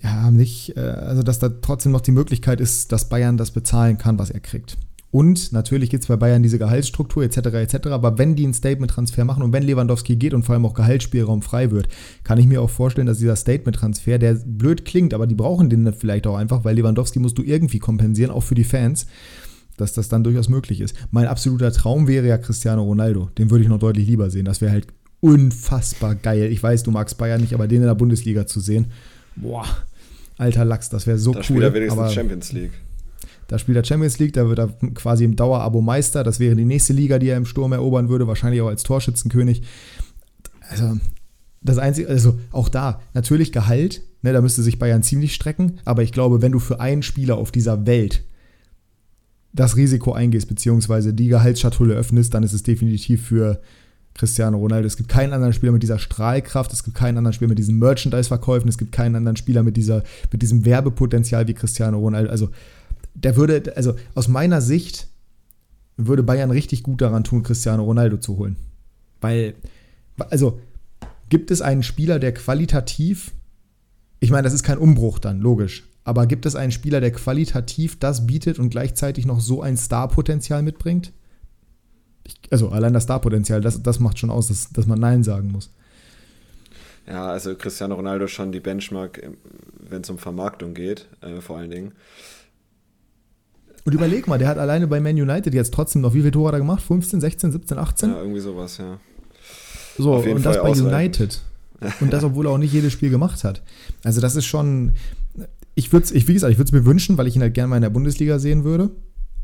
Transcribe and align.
ja 0.03 0.31
nicht, 0.31 0.77
äh, 0.77 0.81
also 0.81 1.23
dass 1.23 1.39
da 1.39 1.49
trotzdem 1.49 1.93
noch 1.93 2.01
die 2.01 2.13
Möglichkeit 2.13 2.61
ist, 2.61 2.93
dass 2.93 3.09
Bayern 3.09 3.37
das 3.37 3.51
bezahlen 3.51 3.99
kann, 3.99 4.19
was 4.19 4.31
er 4.31 4.41
kriegt. 4.41 4.77
Und 5.11 5.53
natürlich 5.53 5.89
gibt 5.89 6.05
es 6.05 6.09
bei 6.09 6.17
Bayern 6.17 6.43
diese 6.43 6.59
Gehaltsstruktur 6.59 7.23
etc. 7.23 7.39
etc. 7.39 7.89
Aber 7.89 8.19
wenn 8.19 8.37
die 8.37 8.45
einen 8.45 8.53
Statement-Transfer 8.53 9.25
machen 9.25 9.43
und 9.43 9.53
wenn 9.53 9.63
Lewandowski 9.63 10.17
geht 10.17 10.35
und 10.35 10.43
vor 10.43 10.55
allem 10.55 10.67
auch 10.67 10.75
Gehaltsspielraum 10.75 11.41
frei 11.41 11.71
wird, 11.71 11.89
kann 12.25 12.39
ich 12.39 12.47
mir 12.47 12.61
auch 12.61 12.69
vorstellen, 12.69 13.07
dass 13.07 13.19
dieser 13.19 13.37
Statement-Transfer, 13.37 14.19
der 14.19 14.35
blöd 14.35 14.85
klingt, 14.85 15.15
aber 15.15 15.27
die 15.27 15.35
brauchen 15.35 15.71
den 15.71 15.91
vielleicht 15.95 16.27
auch 16.27 16.37
einfach, 16.37 16.65
weil 16.65 16.77
Lewandowski 16.77 17.21
musst 17.21 17.39
du 17.39 17.43
irgendwie 17.43 17.79
kompensieren, 17.79 18.31
auch 18.31 18.43
für 18.43 18.55
die 18.55 18.65
Fans, 18.65 19.07
dass 19.79 19.95
das 19.95 20.09
dann 20.09 20.25
durchaus 20.25 20.51
möglich 20.51 20.81
ist. 20.81 20.95
Mein 21.11 21.27
absoluter 21.27 21.73
Traum 21.73 22.07
wäre 22.07 22.27
ja 22.27 22.37
Cristiano 22.37 22.83
Ronaldo. 22.83 23.31
Den 23.39 23.51
würde 23.51 23.63
ich 23.63 23.71
noch 23.71 23.79
deutlich 23.79 24.07
lieber 24.07 24.29
sehen. 24.29 24.45
Das 24.45 24.61
wäre 24.61 24.73
halt 24.73 24.89
unfassbar 25.21 26.17
geil. 26.17 26.51
Ich 26.53 26.63
weiß, 26.63 26.83
du 26.83 26.91
magst 26.91 27.17
Bayern 27.17 27.41
nicht, 27.41 27.55
aber 27.55 27.67
den 27.67 27.81
in 27.81 27.87
der 27.87 27.95
Bundesliga 27.95 28.47
zu 28.47 28.61
sehen, 28.61 28.87
boah, 29.37 29.65
alter 30.37 30.65
Lachs, 30.65 30.91
das 30.91 31.07
wäre 31.07 31.19
so 31.19 31.33
da 31.33 31.39
cool. 31.39 31.41
Da 31.41 31.45
spielt 31.45 31.63
er 31.63 31.75
wenigstens 31.75 32.13
Champions 32.13 32.53
League. 32.53 32.73
Da 33.49 33.59
spielt 33.59 33.77
er 33.77 33.85
Champions 33.85 34.19
League, 34.19 34.35
da 34.35 34.49
wird 34.49 34.59
er 34.59 34.69
quasi 34.95 35.25
im 35.25 35.35
Dauerabo 35.35 35.81
Meister. 35.81 36.23
Das 36.23 36.39
wäre 36.39 36.55
die 36.55 36.67
nächste 36.67 36.93
Liga, 36.93 37.19
die 37.19 37.29
er 37.29 37.39
im 37.39 37.47
Sturm 37.47 37.73
erobern 37.73 38.09
würde, 38.09 38.29
wahrscheinlich 38.29 38.61
auch 38.61 38.69
als 38.69 38.83
Torschützenkönig. 38.83 39.63
Also, 40.71 40.99
das 41.63 41.79
Einzige, 41.79 42.09
also 42.09 42.39
auch 42.53 42.69
da, 42.69 43.01
natürlich 43.15 43.51
Gehalt, 43.51 44.03
ne, 44.23 44.33
da 44.33 44.43
müsste 44.43 44.63
sich 44.63 44.79
Bayern 44.79 45.03
ziemlich 45.03 45.35
strecken, 45.35 45.81
aber 45.87 46.03
ich 46.03 46.13
glaube, 46.13 46.43
wenn 46.43 46.53
du 46.53 46.59
für 46.59 46.81
einen 46.81 47.03
Spieler 47.03 47.37
auf 47.37 47.51
dieser 47.51 47.87
Welt 47.87 48.23
das 49.55 49.77
Risiko 49.77 50.13
eingehst, 50.13 50.49
beziehungsweise 50.49 51.15
die 51.15 51.29
Gehaltsschatulle 51.29 51.95
öffnest, 51.95 52.35
dann 52.35 52.43
ist 52.43 52.53
es 52.53 52.63
definitiv 52.63 53.27
für 53.27 53.61
Cristiano 54.15 54.59
Ronaldo. 54.59 54.87
Es 54.87 54.97
gibt 54.97 55.09
keinen 55.09 55.33
anderen 55.33 55.55
Spieler 55.55 55.73
mit 55.73 55.83
dieser 55.83 55.99
Strahlkraft, 55.99 56.73
es 56.73 56.85
gibt 56.85 56.97
keinen 56.97 57.19
anderen 57.19 57.33
Spieler 57.33 57.49
mit 57.49 57.59
diesen 57.59 57.79
Merchandise-Verkäufen, 57.79 58.69
es 58.69 58.77
gibt 58.77 58.93
keinen 58.93 59.17
anderen 59.17 59.37
Spieler 59.37 59.63
mit, 59.63 59.77
dieser, 59.77 60.03
mit 60.31 60.43
diesem 60.43 60.65
Werbepotenzial 60.65 61.49
wie 61.49 61.55
Cristiano 61.55 61.99
Ronaldo. 61.99 62.31
Also 62.31 62.51
der 63.25 63.37
würde, 63.37 63.77
also 63.77 63.95
aus 64.15 64.29
meiner 64.29 64.61
Sicht 64.61 65.09
würde 65.97 66.23
Bayern 66.23 66.51
richtig 66.51 66.83
gut 66.83 67.01
daran 67.01 67.25
tun, 67.25 67.43
Cristiano 67.43 67.83
Ronaldo 67.85 68.19
zu 68.19 68.39
holen. 68.39 68.57
Weil, 69.21 69.55
also, 70.31 70.61
gibt 71.29 71.51
es 71.51 71.61
einen 71.61 71.83
Spieler, 71.83 72.19
der 72.19 72.33
qualitativ, 72.33 73.33
ich 74.21 74.31
meine, 74.31 74.45
das 74.45 74.55
ist 74.55 74.63
kein 74.63 74.79
Umbruch 74.79 75.19
dann, 75.19 75.41
logisch, 75.41 75.85
aber 76.05 76.27
gibt 76.27 76.47
es 76.47 76.55
einen 76.55 76.73
Spieler, 76.73 77.01
der 77.01 77.11
qualitativ 77.11 77.99
das 77.99 78.27
bietet 78.27 78.59
und 78.59 78.71
gleichzeitig 78.71 79.27
noch 79.27 79.41
so 79.41 79.61
ein 79.61 79.77
Starpotenzial 79.77 80.63
mitbringt? 80.63 81.13
Ich, 82.25 82.37
also, 82.51 82.69
allein 82.69 82.93
das 82.93 83.05
Starpotenzial, 83.05 83.61
das, 83.61 83.83
das 83.83 83.99
macht 83.99 84.19
schon 84.19 84.31
aus, 84.31 84.49
dass, 84.49 84.71
dass 84.71 84.87
man 84.87 85.01
Nein 85.01 85.25
sagen 85.25 85.51
muss. 85.51 85.71
Ja, 87.09 87.27
also 87.31 87.55
Cristiano 87.57 87.95
Ronaldo 87.95 88.27
schon 88.27 88.53
die 88.53 88.61
Benchmark, 88.61 89.23
wenn 89.81 90.03
es 90.03 90.11
um 90.11 90.19
Vermarktung 90.19 90.75
geht, 90.75 91.09
äh, 91.23 91.41
vor 91.41 91.57
allen 91.57 91.71
Dingen. 91.71 91.93
Und 93.85 93.93
überleg 93.95 94.27
mal, 94.27 94.39
der 94.39 94.49
hat 94.49 94.59
alleine 94.59 94.87
bei 94.87 95.01
Man 95.01 95.15
United 95.15 95.55
jetzt 95.55 95.73
trotzdem 95.73 96.03
noch, 96.03 96.15
wie 96.15 96.21
viele 96.21 96.31
Tore 96.31 96.49
hat 96.49 96.55
er 96.55 96.59
gemacht? 96.59 96.83
15, 96.83 97.21
16, 97.21 97.53
17, 97.53 97.79
18? 97.79 98.11
Ja, 98.11 98.21
irgendwie 98.21 98.41
sowas, 98.41 98.79
ja. 98.79 98.99
So, 99.97 100.15
und 100.15 100.23
Fall 100.23 100.43
das 100.43 100.57
bei 100.57 100.63
ausreichend. 100.63 100.93
United. 100.93 101.41
Und 102.01 102.13
das, 102.13 102.25
obwohl 102.25 102.47
er 102.47 102.51
auch 102.51 102.59
nicht 102.59 102.73
jedes 102.73 102.93
Spiel 102.93 103.09
gemacht 103.09 103.45
hat. 103.45 103.63
Also, 104.03 104.21
das 104.21 104.35
ist 104.35 104.47
schon. 104.47 104.95
Ich 105.77 105.93
würde 105.93 106.07
es, 106.07 106.11
ich, 106.11 106.27
wie 106.27 106.35
gesagt, 106.35 106.51
ich 106.51 106.59
würde 106.59 106.69
es 106.69 106.73
mir 106.73 106.85
wünschen, 106.85 107.17
weil 107.19 107.29
ich 107.29 107.37
ihn 107.37 107.43
halt 107.43 107.55
gerne 107.55 107.69
mal 107.69 107.77
in 107.77 107.83
der 107.83 107.91
Bundesliga 107.91 108.41
sehen 108.41 108.65
würde. 108.65 108.91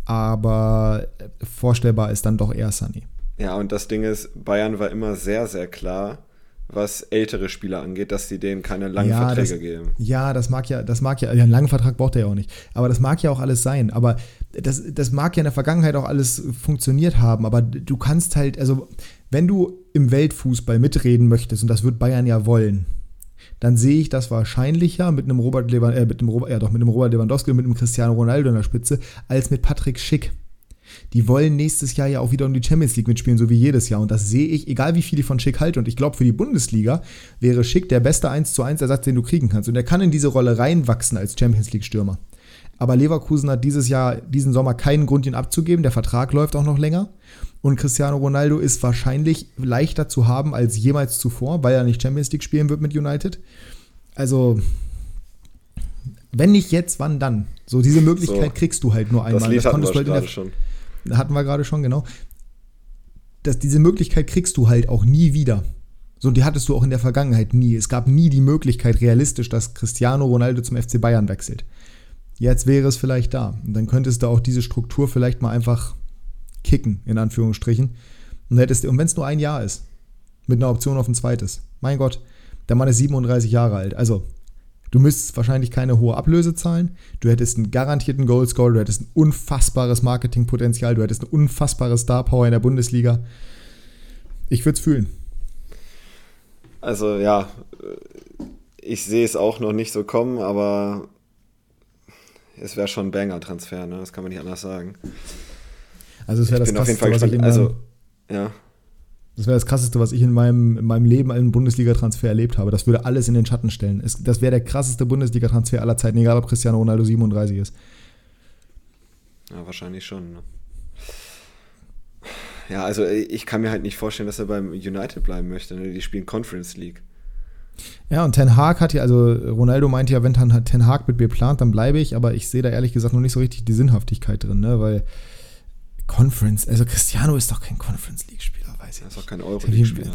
Aber 0.05 1.07
vorstellbar 1.43 2.11
ist 2.11 2.27
dann 2.27 2.37
doch 2.37 2.53
eher 2.53 2.73
Sunny. 2.73 3.05
Ja, 3.39 3.55
und 3.57 3.71
das 3.71 3.89
Ding 3.89 4.03
ist, 4.03 4.31
Bayern 4.45 4.79
war 4.81 4.91
immer 4.91 5.15
sehr, 5.15 5.47
sehr 5.47 5.67
klar, 5.69 6.19
was 6.69 7.03
ältere 7.03 7.49
Spieler 7.49 7.83
angeht, 7.83 8.11
dass 8.11 8.29
sie 8.29 8.39
denen 8.39 8.63
keine 8.63 8.89
langen 8.89 9.11
ja, 9.11 9.27
Verträge 9.27 9.51
das, 9.51 9.61
geben. 9.61 9.91
Ja, 9.99 10.33
das 10.33 10.51
mag 10.51 10.69
ja, 10.69 10.83
das 10.83 11.01
mag 11.01 11.21
ja, 11.21 11.33
ja, 11.33 11.43
einen 11.43 11.53
langen 11.53 11.69
Vertrag 11.69 11.97
braucht 11.97 12.17
er 12.17 12.23
ja 12.23 12.27
auch 12.27 12.35
nicht. 12.35 12.51
Aber 12.73 12.89
das 12.89 13.01
mag 13.01 13.23
ja 13.23 13.31
auch 13.31 13.41
alles 13.41 13.63
sein. 13.63 13.91
Aber 13.91 14.17
das, 14.53 14.83
das 14.93 15.13
mag 15.13 15.37
ja 15.37 15.43
in 15.43 15.45
der 15.45 15.53
Vergangenheit 15.53 15.95
auch 15.97 16.05
alles 16.05 16.43
funktioniert 16.61 17.19
haben. 17.19 17.47
Aber 17.47 17.63
du 17.63 17.97
kannst 17.97 18.37
halt, 18.37 18.59
also 18.59 18.89
wenn 19.31 19.47
du 19.47 19.79
im 19.93 20.11
Weltfußball 20.11 20.79
mitreden 20.79 21.29
möchtest, 21.29 21.63
und 21.63 21.69
das 21.69 21.85
wird 21.85 21.99
Bayern 21.99 22.27
ja 22.27 22.47
wollen, 22.47 22.87
dann 23.61 23.77
sehe 23.77 24.01
ich 24.01 24.09
das 24.09 24.31
wahrscheinlicher 24.31 25.13
mit 25.13 25.25
einem 25.25 25.39
Robert 25.39 25.71
Lewandowski, 25.71 26.03
äh, 26.03 26.07
mit 26.07 26.21
einem 26.21 26.29
Robert, 26.29 26.51
ja 26.51 26.59
doch, 26.59 26.71
mit 26.71 26.81
einem 26.81 26.89
Robert 26.89 27.13
Lewandowski 27.13 27.51
und 27.51 27.59
mit 27.59 27.67
einem 27.67 27.75
Cristiano 27.75 28.15
Ronaldo 28.15 28.49
in 28.49 28.55
der 28.57 28.63
Spitze, 28.63 28.99
als 29.29 29.51
mit 29.51 29.63
Patrick 29.63 29.99
Schick 29.99 30.33
die 31.15 31.29
wollen 31.29 31.55
nächstes 31.55 31.95
Jahr 31.97 32.09
ja 32.09 32.19
auch 32.19 32.33
wieder 32.33 32.45
um 32.45 32.53
die 32.53 32.63
Champions 32.63 32.97
League 32.97 33.07
mitspielen, 33.07 33.39
so 33.39 33.49
wie 33.49 33.55
jedes 33.55 33.89
Jahr. 33.89 34.01
Und 34.01 34.11
das 34.11 34.29
sehe 34.29 34.49
ich, 34.49 34.67
egal 34.67 34.97
wie 34.97 35.03
viel 35.03 35.21
ich 35.21 35.25
von 35.25 35.39
Schick 35.39 35.61
halte. 35.61 35.79
Und 35.79 35.87
ich 35.87 35.95
glaube, 35.95 36.17
für 36.17 36.25
die 36.25 36.33
Bundesliga 36.33 37.03
wäre 37.39 37.63
Schick 37.63 37.89
der 37.89 38.01
beste 38.01 38.31
1 38.31 38.53
zu 38.53 38.65
1 38.65 38.83
Ersatz, 38.83 39.05
den 39.05 39.15
du 39.15 39.23
kriegen 39.23 39.49
kannst. 39.49 39.69
Und 39.69 39.77
er 39.77 39.85
kann 39.85 40.01
in 40.01 40.11
diese 40.11 40.27
Rolle 40.27 40.59
reinwachsen 40.59 41.17
als 41.17 41.39
Champions 41.39 41.73
League-Stürmer. 41.73 42.19
Aber 42.79 42.97
Leverkusen 42.97 43.49
hat 43.49 43.63
dieses 43.63 43.89
Jahr, 43.89 44.17
diesen 44.17 44.53
Sommer 44.53 44.75
keinen 44.75 45.07
Grund, 45.07 45.25
ihn 45.25 45.37
abzugeben. 45.37 45.85
Der 45.85 45.93
Vertrag 45.93 46.33
läuft 46.33 46.57
auch 46.57 46.65
noch 46.65 46.79
länger. 46.79 47.11
Und 47.63 47.77
Cristiano 47.77 48.17
Ronaldo 48.17 48.59
ist 48.59 48.83
wahrscheinlich 48.83 49.47
leichter 49.57 50.09
zu 50.09 50.27
haben 50.27 50.53
als 50.53 50.77
jemals 50.77 51.19
zuvor, 51.19 51.63
weil 51.63 51.75
er 51.75 51.85
nicht 51.85 52.03
Champions 52.03 52.33
League 52.33 52.43
spielen 52.43 52.69
wird 52.69 52.81
mit 52.81 52.93
United. 52.93 53.39
Also, 54.17 54.59
wenn 56.33 56.51
nicht 56.51 56.73
jetzt, 56.73 56.99
wann 56.99 57.21
dann? 57.21 57.47
So, 57.67 57.83
diese 57.83 58.01
Möglichkeit 58.01 58.51
so, 58.53 58.59
kriegst 58.59 58.83
du 58.83 58.93
halt 58.93 59.13
nur 59.13 59.25
einmal. 59.25 59.43
Das, 59.43 59.49
Lied 59.49 59.65
das 59.65 59.71
konntest 59.71 59.95
du 59.95 59.99
halt 59.99 60.09
in 60.09 60.13
der, 60.13 60.23
schon 60.27 60.51
hatten 61.13 61.35
wir 61.35 61.45
gerade 61.45 61.65
schon, 61.65 61.83
genau. 61.83 62.05
Dass 63.43 63.59
diese 63.59 63.79
Möglichkeit 63.79 64.27
kriegst 64.27 64.57
du 64.57 64.69
halt 64.69 64.89
auch 64.89 65.05
nie 65.05 65.35
wieder. 65.35 65.65
So, 66.19 66.31
die 66.31 66.45
hattest 66.45 66.69
du 66.69 66.77
auch 66.77 66.83
in 66.83 66.91
der 66.91 66.99
Vergangenheit 66.99 67.53
nie. 67.53 67.75
Es 67.75 67.89
gab 67.89 68.09
nie 68.09 68.31
die 68.31 68.41
Möglichkeit 68.41 69.01
realistisch, 69.01 69.51
dass 69.51 69.75
Cristiano 69.75 70.25
Ronaldo 70.25 70.63
zum 70.63 70.77
FC 70.77 71.01
Bayern 71.01 71.29
wechselt. 71.29 71.65
Jetzt 72.39 72.67
wäre 72.67 72.89
es 72.89 72.97
vielleicht 72.97 73.35
da. 73.35 73.59
Und 73.65 73.75
dann 73.75 73.87
könntest 73.87 74.23
du 74.23 74.29
auch 74.29 74.41
diese 74.41 74.63
Struktur 74.63 75.07
vielleicht 75.07 75.43
mal 75.43 75.51
einfach 75.51 75.95
kicken, 76.63 77.01
in 77.05 77.19
Anführungsstrichen. 77.19 77.95
Und, 78.49 78.59
und 78.59 78.99
wenn 78.99 79.07
es 79.07 79.17
nur 79.17 79.27
ein 79.27 79.39
Jahr 79.39 79.63
ist, 79.63 79.85
mit 80.47 80.59
einer 80.59 80.71
Option 80.71 80.97
auf 80.97 81.09
ein 81.09 81.15
zweites. 81.15 81.63
Mein 81.81 81.99
Gott, 81.99 82.21
der 82.69 82.77
Mann 82.77 82.89
ist 82.89 82.99
37 82.99 83.51
Jahre 83.51 83.77
alt. 83.77 83.95
Also, 83.95 84.27
Du 84.95 85.01
müsstest 85.01 85.37
wahrscheinlich 85.37 85.73
keine 85.73 85.99
hohe 85.99 86.17
Ablöse 86.17 86.55
zahlen. 86.55 86.97
Du 87.19 87.29
hättest 87.29 87.57
einen 87.57 87.73
garantierten 87.73 88.27
Goalscore, 88.27 88.75
du 88.75 88.79
hättest 88.79 89.01
ein 89.01 89.09
unfassbares 89.13 90.03
Marketingpotenzial, 90.03 90.95
du 90.95 91.03
hättest 91.03 91.23
eine 91.23 91.31
unfassbare 91.31 91.99
Star 91.99 92.25
Power 92.25 92.47
in 92.47 92.53
der 92.53 92.61
Bundesliga. 92.61 93.19
Ich 94.49 94.65
würde 94.65 94.77
es 94.77 94.81
fühlen. 94.85 95.09
Also 96.81 97.17
ja, 97.17 97.49
ich 98.81 99.05
sehe 99.05 99.25
es 99.25 99.35
auch 99.35 99.59
noch 99.59 99.73
nicht 99.73 99.91
so 99.91 100.05
kommen, 100.05 100.39
aber 100.39 101.09
es 102.57 102.77
wäre 102.77 102.87
schon 102.87 103.09
ein 103.09 103.11
Banger-Transfer, 103.11 103.87
ne? 103.89 103.99
das 103.99 104.13
kann 104.13 104.23
man 104.23 104.31
nicht 104.31 104.39
anders 104.41 104.61
sagen. 104.61 104.95
Also 106.29 106.45
es 106.45 106.53
wäre 106.53 106.61
das 106.61 106.69
bin 106.69 106.79
auf 106.79 106.87
jeden 106.87 107.01
Fall 107.01 107.11
gespannt. 107.11 107.43
Also, 107.43 107.75
ja. 108.31 108.53
Das 109.37 109.47
wäre 109.47 109.57
das 109.57 109.67
Krasseste, 109.67 109.99
was 109.99 110.13
ich 110.13 110.23
in 110.23 110.33
meinem, 110.33 110.79
in 110.79 110.85
meinem 110.85 111.07
Leben 111.07 111.33
einen 111.33 111.51
Bundesliga-Transfer 111.51 112.29
erlebt 112.29 112.57
habe. 112.57 112.71
Das 112.71 112.87
würde 112.87 113.05
alles 113.05 113.27
in 113.27 113.35
den 113.35 113.45
Schatten 113.45 113.71
stellen. 113.71 114.01
Es, 114.05 114.23
das 114.23 114.41
wäre 114.41 114.53
der 114.53 114.63
krasseste 114.63 115.07
Bundesliga-Transfer 115.07 115.81
aller 115.81 115.97
Zeiten, 115.97 116.19
egal 116.19 116.37
ob 116.37 116.47
Cristiano 116.47 116.79
Ronaldo 116.79 117.03
37 117.03 117.59
ist. 117.59 117.75
Ja, 119.51 119.67
wahrscheinlich 119.67 120.05
schon. 120.05 120.35
Ne? 120.35 120.39
Ja, 122.69 122.85
also 122.85 123.05
ich 123.05 123.45
kann 123.45 123.61
mir 123.61 123.71
halt 123.71 123.83
nicht 123.83 123.97
vorstellen, 123.97 124.29
dass 124.29 124.39
er 124.39 124.47
beim 124.47 124.71
United 124.71 125.23
bleiben 125.23 125.49
möchte. 125.49 125.75
Ne? 125.75 125.93
Die 125.93 126.01
spielen 126.01 126.27
Conference 126.27 126.77
League. 126.77 127.03
Ja, 128.09 128.25
und 128.25 128.33
Ten 128.33 128.57
Hag 128.57 128.81
hat 128.81 128.93
ja, 128.93 129.03
also 129.03 129.33
Ronaldo 129.33 129.89
meinte 129.89 130.13
ja, 130.13 130.23
wenn 130.23 130.33
Ten 130.33 130.87
Hag 130.87 131.09
mit 131.09 131.19
mir 131.19 131.29
plant, 131.29 131.61
dann 131.61 131.73
bleibe 131.73 131.99
ich, 131.99 132.15
aber 132.15 132.35
ich 132.35 132.49
sehe 132.49 132.63
da 132.63 132.69
ehrlich 132.69 132.93
gesagt 132.93 133.13
noch 133.13 133.21
nicht 133.21 133.33
so 133.33 133.41
richtig 133.41 133.65
die 133.65 133.73
Sinnhaftigkeit 133.73 134.45
drin, 134.45 134.61
ne? 134.61 134.79
weil 134.79 135.05
Conference, 136.07 136.69
also 136.69 136.85
Cristiano 136.85 137.35
ist 137.35 137.51
doch 137.51 137.61
kein 137.61 137.79
Conference 137.79 138.29
League-Spieler 138.29 138.64
weiß 138.95 138.99
ich. 138.99 139.05
Das 139.05 139.17
ist 139.17 139.23
auch 139.23 139.27
kein 139.27 139.41
Euro-League-Spieler. 139.41 140.13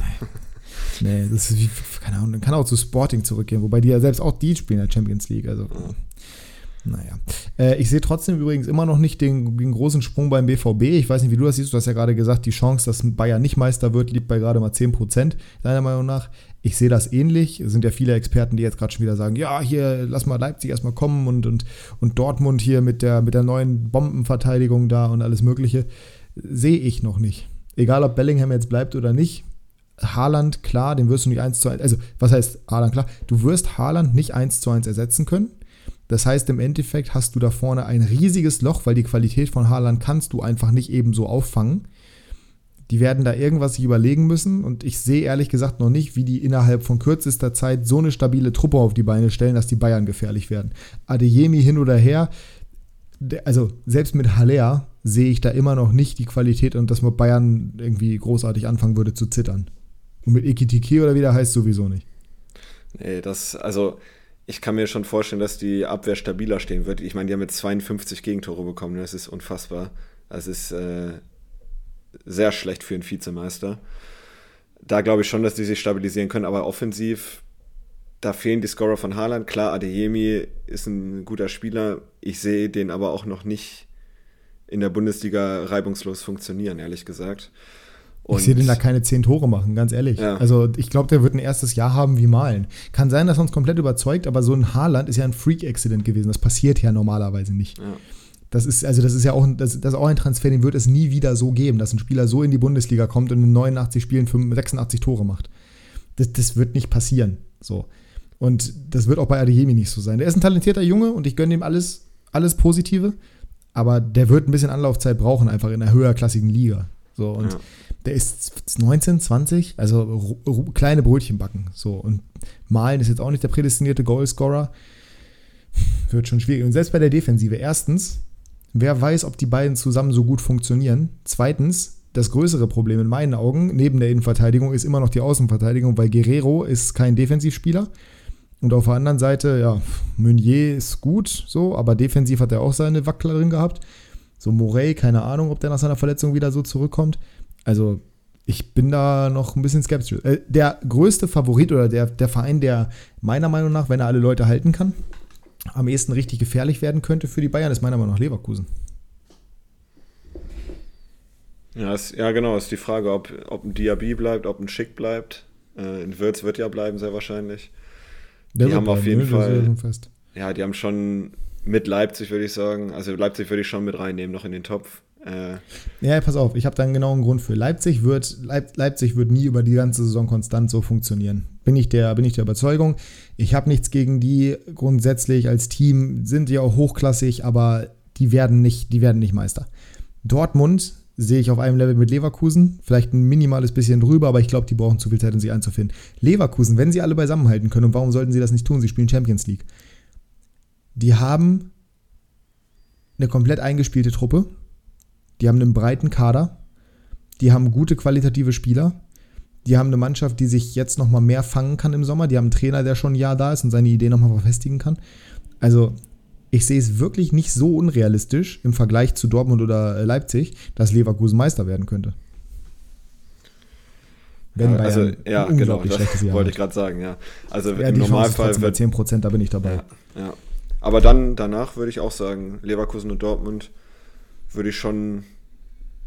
nee, 1.01 1.27
das 1.31 1.51
ist 1.51 1.57
wie, 1.57 1.69
keine 2.01 2.17
Ahnung, 2.17 2.41
kann 2.41 2.53
auch 2.53 2.65
zu 2.65 2.77
Sporting 2.77 3.23
zurückgehen, 3.23 3.61
wobei 3.61 3.81
die 3.81 3.89
ja 3.89 3.99
selbst 3.99 4.21
auch 4.21 4.37
die 4.37 4.55
spielen 4.55 4.79
in 4.79 4.87
der 4.87 4.93
Champions 4.93 5.29
League. 5.29 5.47
Also, 5.47 5.63
ja. 5.63 6.91
naja. 6.91 7.19
Äh, 7.57 7.81
ich 7.81 7.89
sehe 7.89 8.01
trotzdem 8.01 8.39
übrigens 8.39 8.67
immer 8.67 8.85
noch 8.85 8.97
nicht 8.97 9.21
den, 9.21 9.57
den, 9.57 9.71
großen 9.71 10.01
Sprung 10.01 10.29
beim 10.29 10.45
BVB. 10.45 10.83
Ich 10.83 11.09
weiß 11.09 11.21
nicht, 11.21 11.31
wie 11.31 11.37
du 11.37 11.45
das 11.45 11.57
siehst. 11.57 11.73
Du 11.73 11.77
hast 11.77 11.85
ja 11.85 11.93
gerade 11.93 12.15
gesagt, 12.15 12.45
die 12.45 12.51
Chance, 12.51 12.85
dass 12.85 13.01
Bayern 13.03 13.41
nicht 13.41 13.57
Meister 13.57 13.93
wird, 13.93 14.11
liegt 14.11 14.27
bei 14.27 14.39
gerade 14.39 14.59
mal 14.59 14.71
10%, 14.71 15.33
deiner 15.63 15.81
Meinung 15.81 16.05
nach. 16.05 16.29
Ich 16.61 16.75
sehe 16.75 16.89
das 16.89 17.11
ähnlich. 17.13 17.61
Es 17.61 17.71
sind 17.71 17.85
ja 17.85 17.91
viele 17.91 18.13
Experten, 18.15 18.57
die 18.57 18.63
jetzt 18.63 18.77
gerade 18.77 18.91
schon 18.91 19.03
wieder 19.03 19.15
sagen, 19.15 19.37
ja, 19.37 19.61
hier, 19.61 20.05
lass 20.07 20.25
mal 20.25 20.39
Leipzig 20.39 20.69
erstmal 20.69 20.93
kommen 20.93 21.27
und, 21.27 21.45
und, 21.45 21.63
und 22.01 22.19
Dortmund 22.19 22.59
hier 22.61 22.81
mit 22.81 23.01
der, 23.01 23.21
mit 23.21 23.33
der 23.33 23.43
neuen 23.43 23.91
Bombenverteidigung 23.91 24.89
da 24.89 25.05
und 25.05 25.21
alles 25.21 25.41
Mögliche. 25.41 25.85
Sehe 26.35 26.77
ich 26.77 27.01
noch 27.01 27.17
nicht 27.17 27.49
egal 27.79 28.03
ob 28.03 28.15
Bellingham 28.15 28.51
jetzt 28.51 28.69
bleibt 28.69 28.95
oder 28.95 29.13
nicht, 29.13 29.43
Haaland, 30.01 30.63
klar, 30.63 30.95
den 30.95 31.09
wirst 31.09 31.25
du 31.25 31.29
nicht 31.29 31.41
1 31.41 31.59
zu 31.59 31.69
1, 31.69 31.81
also 31.81 31.97
was 32.19 32.31
heißt 32.31 32.59
Haaland, 32.69 32.93
klar, 32.93 33.05
du 33.27 33.43
wirst 33.43 33.77
Haaland 33.77 34.15
nicht 34.15 34.33
1 34.33 34.61
zu 34.61 34.71
1 34.71 34.87
ersetzen 34.87 35.25
können. 35.25 35.49
Das 36.07 36.25
heißt, 36.25 36.49
im 36.49 36.59
Endeffekt 36.59 37.13
hast 37.13 37.35
du 37.35 37.39
da 37.39 37.51
vorne 37.51 37.85
ein 37.85 38.01
riesiges 38.01 38.61
Loch, 38.61 38.85
weil 38.85 38.95
die 38.95 39.03
Qualität 39.03 39.49
von 39.49 39.69
Haaland 39.69 39.99
kannst 39.99 40.33
du 40.33 40.41
einfach 40.41 40.71
nicht 40.71 40.91
eben 40.91 41.13
so 41.13 41.27
auffangen. 41.27 41.87
Die 42.89 42.99
werden 42.99 43.23
da 43.23 43.35
irgendwas 43.35 43.75
sich 43.75 43.85
überlegen 43.85 44.25
müssen 44.25 44.63
und 44.63 44.83
ich 44.83 44.97
sehe 44.97 45.21
ehrlich 45.21 45.49
gesagt 45.49 45.79
noch 45.79 45.91
nicht, 45.91 46.15
wie 46.15 46.23
die 46.23 46.43
innerhalb 46.43 46.83
von 46.83 46.97
kürzester 46.97 47.53
Zeit 47.53 47.85
so 47.85 47.99
eine 47.99 48.11
stabile 48.11 48.51
Truppe 48.51 48.77
auf 48.77 48.95
die 48.95 49.03
Beine 49.03 49.29
stellen, 49.29 49.53
dass 49.53 49.67
die 49.67 49.75
Bayern 49.75 50.07
gefährlich 50.07 50.49
werden. 50.49 50.71
Adeyemi 51.05 51.61
hin 51.61 51.77
oder 51.77 51.95
her, 51.95 52.31
also 53.45 53.69
selbst 53.85 54.15
mit 54.15 54.37
Haller 54.37 54.87
sehe 55.03 55.29
ich 55.29 55.41
da 55.41 55.49
immer 55.49 55.75
noch 55.75 55.91
nicht 55.91 56.19
die 56.19 56.25
Qualität 56.25 56.75
und 56.75 56.91
dass 56.91 57.01
man 57.01 57.15
Bayern 57.15 57.73
irgendwie 57.77 58.17
großartig 58.17 58.67
anfangen 58.67 58.97
würde 58.97 59.13
zu 59.13 59.27
zittern. 59.27 59.69
Und 60.25 60.33
mit 60.33 60.45
Ikitiki 60.45 61.01
oder 61.01 61.15
wie 61.15 61.21
der 61.21 61.33
heißt, 61.33 61.53
sowieso 61.53 61.87
nicht. 61.87 62.05
Nee, 62.97 63.21
das, 63.21 63.55
also 63.55 63.99
ich 64.45 64.61
kann 64.61 64.75
mir 64.75 64.87
schon 64.87 65.05
vorstellen, 65.05 65.39
dass 65.39 65.57
die 65.57 65.85
Abwehr 65.85 66.15
stabiler 66.15 66.59
stehen 66.59 66.85
wird. 66.85 67.01
Ich 67.01 67.13
meine, 67.13 67.27
die 67.27 67.33
haben 67.33 67.41
jetzt 67.41 67.57
52 67.57 68.23
Gegentore 68.23 68.63
bekommen, 68.63 68.97
das 68.97 69.13
ist 69.13 69.27
unfassbar. 69.27 69.91
Das 70.27 70.47
ist 70.47 70.71
äh, 70.71 71.13
sehr 72.25 72.51
schlecht 72.51 72.83
für 72.83 72.95
einen 72.95 73.09
Vizemeister. 73.09 73.79
Da 74.81 75.01
glaube 75.01 75.21
ich 75.21 75.29
schon, 75.29 75.43
dass 75.43 75.55
die 75.55 75.65
sich 75.65 75.79
stabilisieren 75.79 76.29
können, 76.29 76.45
aber 76.45 76.65
offensiv, 76.65 77.43
da 78.21 78.33
fehlen 78.33 78.61
die 78.61 78.67
Scorer 78.67 78.97
von 78.97 79.15
Haaland. 79.15 79.47
Klar, 79.47 79.73
Adeyemi 79.73 80.47
ist 80.67 80.87
ein 80.87 81.25
guter 81.25 81.47
Spieler. 81.47 82.01
Ich 82.21 82.39
sehe 82.39 82.69
den 82.69 82.91
aber 82.91 83.11
auch 83.11 83.25
noch 83.25 83.43
nicht 83.43 83.87
in 84.69 84.79
der 84.79 84.89
Bundesliga 84.89 85.65
reibungslos 85.65 86.21
funktionieren, 86.21 86.79
ehrlich 86.79 87.05
gesagt. 87.05 87.51
Und 88.23 88.39
ich 88.39 88.45
sehe 88.45 88.53
den 88.53 88.67
da 88.67 88.75
keine 88.75 89.01
zehn 89.01 89.23
Tore 89.23 89.49
machen, 89.49 89.73
ganz 89.73 89.91
ehrlich. 89.91 90.19
Ja. 90.19 90.37
Also 90.37 90.69
ich 90.77 90.91
glaube, 90.91 91.07
der 91.07 91.23
wird 91.23 91.33
ein 91.33 91.39
erstes 91.39 91.73
Jahr 91.73 91.95
haben 91.95 92.17
wie 92.17 92.27
Malen. 92.27 92.67
Kann 92.91 93.09
sein, 93.09 93.25
dass 93.25 93.39
er 93.39 93.41
uns 93.41 93.51
komplett 93.51 93.79
überzeugt, 93.79 94.27
aber 94.27 94.43
so 94.43 94.53
ein 94.53 94.75
Haaland 94.75 95.09
ist 95.09 95.15
ja 95.15 95.23
ein 95.23 95.33
Freak-Accident 95.33 96.05
gewesen. 96.05 96.27
Das 96.27 96.37
passiert 96.37 96.79
ja 96.81 96.91
normalerweise 96.91 97.55
nicht. 97.55 97.79
Ja. 97.79 97.85
Das 98.51 98.67
ist, 98.67 98.85
also 98.85 99.01
das 99.01 99.13
ist 99.13 99.23
ja 99.23 99.33
auch, 99.33 99.47
das, 99.57 99.79
das 99.81 99.95
auch 99.95 100.07
ein 100.07 100.15
Transfer, 100.15 100.51
den 100.51 100.61
wird 100.61 100.75
es 100.75 100.85
nie 100.85 101.09
wieder 101.09 101.35
so 101.35 101.51
geben, 101.51 101.79
dass 101.79 101.93
ein 101.93 101.99
Spieler 101.99 102.27
so 102.27 102.43
in 102.43 102.51
die 102.51 102.57
Bundesliga 102.59 103.07
kommt 103.07 103.31
und 103.31 103.43
in 103.43 103.51
89 103.51 104.01
Spielen 104.01 104.27
86 104.27 104.99
Tore 104.99 105.25
macht. 105.25 105.49
Das, 106.15 106.31
das 106.33 106.55
wird 106.55 106.75
nicht 106.75 106.89
passieren. 106.91 107.37
So. 107.61 107.85
Und 108.37 108.73
das 108.93 109.07
wird 109.07 109.17
auch 109.17 109.27
bei 109.27 109.39
Adeyemi 109.39 109.73
nicht 109.73 109.89
so 109.89 110.01
sein. 110.01 110.19
Der 110.19 110.27
ist 110.27 110.35
ein 110.35 110.41
talentierter 110.41 110.81
Junge 110.81 111.11
und 111.11 111.25
ich 111.25 111.35
gönne 111.35 111.53
ihm 111.53 111.63
alles, 111.63 112.05
alles 112.31 112.55
Positive, 112.55 113.13
aber 113.79 114.01
der 114.01 114.29
wird 114.29 114.47
ein 114.47 114.51
bisschen 114.51 114.69
Anlaufzeit 114.69 115.17
brauchen, 115.17 115.49
einfach 115.49 115.69
in 115.69 115.81
einer 115.81 115.91
höherklassigen 115.91 116.49
Liga. 116.49 116.89
So, 117.15 117.31
und 117.31 117.53
ja. 117.53 117.59
der 118.05 118.13
ist 118.13 118.79
19, 118.79 119.19
20, 119.19 119.73
also 119.77 120.39
kleine 120.73 121.01
Brötchen 121.01 121.37
backen. 121.37 121.65
So, 121.73 121.95
und 121.95 122.21
Malen 122.67 123.01
ist 123.01 123.07
jetzt 123.07 123.19
auch 123.19 123.31
nicht 123.31 123.43
der 123.43 123.49
prädestinierte 123.49 124.03
Goalscorer. 124.03 124.71
Wird 126.11 126.27
schon 126.27 126.39
schwierig. 126.39 126.63
Und 126.63 126.71
selbst 126.71 126.91
bei 126.91 126.99
der 126.99 127.09
Defensive, 127.09 127.55
erstens, 127.55 128.21
Wer 128.73 128.99
weiß, 129.01 129.25
ob 129.25 129.37
die 129.37 129.45
beiden 129.45 129.75
zusammen 129.75 130.11
so 130.11 130.23
gut 130.23 130.41
funktionieren. 130.41 131.09
Zweitens, 131.23 131.97
das 132.13 132.31
größere 132.31 132.67
Problem 132.67 132.99
in 132.99 133.07
meinen 133.07 133.33
Augen, 133.33 133.75
neben 133.75 133.99
der 133.99 134.09
Innenverteidigung, 134.09 134.73
ist 134.73 134.83
immer 134.83 134.99
noch 134.99 135.09
die 135.09 135.21
Außenverteidigung, 135.21 135.97
weil 135.97 136.09
Guerrero 136.09 136.63
ist 136.63 136.93
kein 136.93 137.15
Defensivspieler. 137.15 137.89
Und 138.61 138.73
auf 138.73 138.85
der 138.85 138.95
anderen 138.95 139.19
Seite, 139.19 139.59
ja, 139.59 139.81
Meunier 140.17 140.75
ist 140.75 140.99
gut, 140.99 141.27
so, 141.27 141.77
aber 141.77 141.95
defensiv 141.95 142.41
hat 142.41 142.51
er 142.51 142.61
auch 142.61 142.73
seine 142.73 143.05
Wacklerin 143.05 143.49
gehabt. 143.49 143.79
So 144.37 144.51
Morey, 144.51 144.95
keine 144.95 145.21
Ahnung, 145.21 145.51
ob 145.51 145.59
der 145.59 145.69
nach 145.69 145.79
seiner 145.79 145.95
Verletzung 145.95 146.33
wieder 146.33 146.51
so 146.51 146.61
zurückkommt. 146.61 147.19
Also, 147.63 148.01
ich 148.45 148.73
bin 148.73 148.89
da 148.91 149.29
noch 149.29 149.55
ein 149.55 149.61
bisschen 149.61 149.83
skeptisch. 149.83 150.13
Äh, 150.23 150.41
der 150.47 150.79
größte 150.87 151.27
Favorit 151.27 151.71
oder 151.71 151.87
der, 151.87 152.07
der 152.07 152.27
Verein, 152.27 152.59
der 152.59 152.89
meiner 153.21 153.47
Meinung 153.47 153.71
nach, 153.71 153.89
wenn 153.89 153.99
er 153.99 154.07
alle 154.07 154.19
Leute 154.19 154.47
halten 154.47 154.71
kann, 154.71 154.93
am 155.73 155.87
ehesten 155.87 156.13
richtig 156.13 156.39
gefährlich 156.39 156.81
werden 156.81 157.01
könnte 157.01 157.27
für 157.27 157.41
die 157.41 157.49
Bayern, 157.49 157.71
ist 157.71 157.81
meiner 157.81 157.97
Meinung 157.97 158.13
nach 158.13 158.19
Leverkusen. 158.19 158.65
Ja, 161.75 161.93
ist, 161.93 162.15
ja 162.15 162.31
genau, 162.31 162.57
ist 162.57 162.71
die 162.71 162.77
Frage, 162.77 163.11
ob, 163.11 163.31
ob 163.47 163.63
ein 163.63 163.73
Diaby 163.73 164.15
bleibt, 164.15 164.45
ob 164.45 164.59
ein 164.59 164.67
Schick 164.67 164.95
bleibt. 164.95 165.45
Äh, 165.77 166.03
in 166.03 166.17
Würz 166.19 166.43
wird 166.43 166.57
ja 166.57 166.67
bleiben, 166.67 166.97
sehr 166.97 167.13
wahrscheinlich. 167.13 167.71
Der 168.53 168.67
die 168.67 168.73
haben 168.73 168.83
bleiben, 168.83 168.99
auf 168.99 169.05
jeden 169.05 169.21
ne? 169.21 169.25
Fall. 169.77 169.99
Ja, 170.35 170.53
die 170.53 170.63
haben 170.63 170.73
schon 170.73 171.31
mit 171.63 171.87
Leipzig, 171.87 172.31
würde 172.31 172.45
ich 172.45 172.53
sagen. 172.53 172.91
Also 172.91 173.15
Leipzig 173.15 173.49
würde 173.49 173.61
ich 173.61 173.67
schon 173.67 173.85
mit 173.85 173.97
reinnehmen, 173.97 174.31
noch 174.31 174.45
in 174.45 174.51
den 174.51 174.63
Topf. 174.63 175.01
Äh, 175.25 175.57
ja, 175.99 176.21
pass 176.21 176.37
auf, 176.37 176.55
ich 176.55 176.65
habe 176.65 176.75
da 176.75 176.83
einen 176.83 176.93
genauen 176.93 177.21
Grund 177.21 177.41
für. 177.41 177.53
Leipzig 177.53 178.03
wird, 178.03 178.37
Leip, 178.41 178.77
Leipzig 178.77 179.15
wird 179.15 179.31
nie 179.31 179.43
über 179.43 179.63
die 179.63 179.73
ganze 179.73 180.03
Saison 180.05 180.27
konstant 180.27 180.71
so 180.71 180.81
funktionieren. 180.81 181.45
Bin 181.65 181.75
ich 181.75 181.89
der, 181.89 182.15
bin 182.15 182.25
ich 182.25 182.33
der 182.33 182.43
Überzeugung. 182.43 182.95
Ich 183.35 183.53
habe 183.53 183.69
nichts 183.69 183.91
gegen 183.91 184.19
die 184.19 184.55
grundsätzlich 184.73 185.49
als 185.49 185.67
Team, 185.67 186.25
sind 186.25 186.49
ja 186.49 186.61
auch 186.61 186.77
hochklassig, 186.77 187.43
aber 187.43 187.87
die 188.17 188.31
werden 188.31 188.61
nicht, 188.61 188.93
die 188.93 189.01
werden 189.01 189.19
nicht 189.19 189.33
Meister. 189.33 189.67
Dortmund 190.23 190.93
sehe 191.21 191.39
ich 191.39 191.51
auf 191.51 191.59
einem 191.59 191.77
Level 191.77 191.95
mit 191.95 192.09
Leverkusen, 192.09 192.79
vielleicht 192.81 193.13
ein 193.13 193.23
minimales 193.23 193.71
bisschen 193.71 193.99
drüber, 193.99 194.29
aber 194.29 194.39
ich 194.39 194.47
glaube, 194.47 194.67
die 194.67 194.75
brauchen 194.75 194.99
zu 194.99 195.09
viel 195.09 195.19
Zeit, 195.19 195.33
um 195.33 195.39
sich 195.39 195.51
einzufinden. 195.51 195.95
Leverkusen, 196.21 196.77
wenn 196.77 196.91
sie 196.91 197.01
alle 197.01 197.15
beisammenhalten 197.15 197.69
können, 197.69 197.87
und 197.87 197.93
warum 197.93 198.11
sollten 198.11 198.31
sie 198.31 198.39
das 198.39 198.51
nicht 198.51 198.65
tun? 198.65 198.81
Sie 198.81 198.87
spielen 198.87 199.09
Champions 199.09 199.47
League. 199.47 199.65
Die 200.95 201.15
haben 201.15 201.71
eine 203.17 203.27
komplett 203.27 203.59
eingespielte 203.59 204.11
Truppe 204.11 204.45
die 205.41 205.47
haben 205.47 205.61
einen 205.61 205.73
breiten 205.73 206.09
Kader, 206.09 206.57
die 207.41 207.51
haben 207.51 207.71
gute 207.71 207.95
qualitative 207.95 208.51
Spieler, 208.51 209.01
die 209.67 209.77
haben 209.77 209.87
eine 209.87 209.97
Mannschaft, 209.97 210.39
die 210.39 210.47
sich 210.47 210.75
jetzt 210.75 210.97
noch 210.97 211.09
mal 211.09 211.21
mehr 211.21 211.43
fangen 211.43 211.77
kann 211.77 211.93
im 211.93 212.03
Sommer, 212.03 212.27
die 212.27 212.37
haben 212.37 212.45
einen 212.45 212.51
Trainer, 212.51 212.83
der 212.83 212.95
schon 212.95 213.13
ein 213.13 213.15
Jahr 213.15 213.35
da 213.35 213.53
ist 213.53 213.63
und 213.63 213.71
seine 213.71 213.89
Idee 213.89 214.09
noch 214.09 214.19
mal 214.19 214.29
verfestigen 214.29 214.79
kann. 214.79 214.97
Also 215.59 215.95
ich 216.51 216.65
sehe 216.65 216.79
es 216.79 216.99
wirklich 216.99 217.31
nicht 217.31 217.53
so 217.53 217.75
unrealistisch 217.75 218.59
im 218.63 218.73
Vergleich 218.73 219.15
zu 219.15 219.27
Dortmund 219.27 219.61
oder 219.61 220.05
Leipzig, 220.05 220.53
dass 220.75 220.91
Leverkusen 220.91 221.37
Meister 221.37 221.67
werden 221.67 221.85
könnte. 221.85 222.13
Wenn 224.55 224.77
Bayern 224.77 224.85
also, 224.85 225.11
ja, 225.25 225.45
genau, 225.45 225.83
das 225.83 226.23
wollte 226.31 226.49
ich 226.49 226.55
gerade 226.55 226.73
sagen, 226.73 227.01
ja. 227.01 227.17
Also 227.49 227.71
ja, 227.73 227.89
im 227.89 227.97
Normalfall 227.97 228.59
wird 228.61 228.75
10%, 228.75 229.19
da 229.19 229.29
bin 229.29 229.41
ich 229.41 229.49
dabei. 229.49 229.75
Ja, 230.15 230.21
ja. 230.21 230.33
Aber 230.81 231.01
dann 231.01 231.35
danach 231.35 231.75
würde 231.75 231.89
ich 231.89 231.99
auch 231.99 232.11
sagen, 232.11 232.59
Leverkusen 232.61 233.11
und 233.11 233.21
Dortmund 233.21 233.71
würde 234.51 234.69
ich 234.69 234.77
schon 234.77 235.23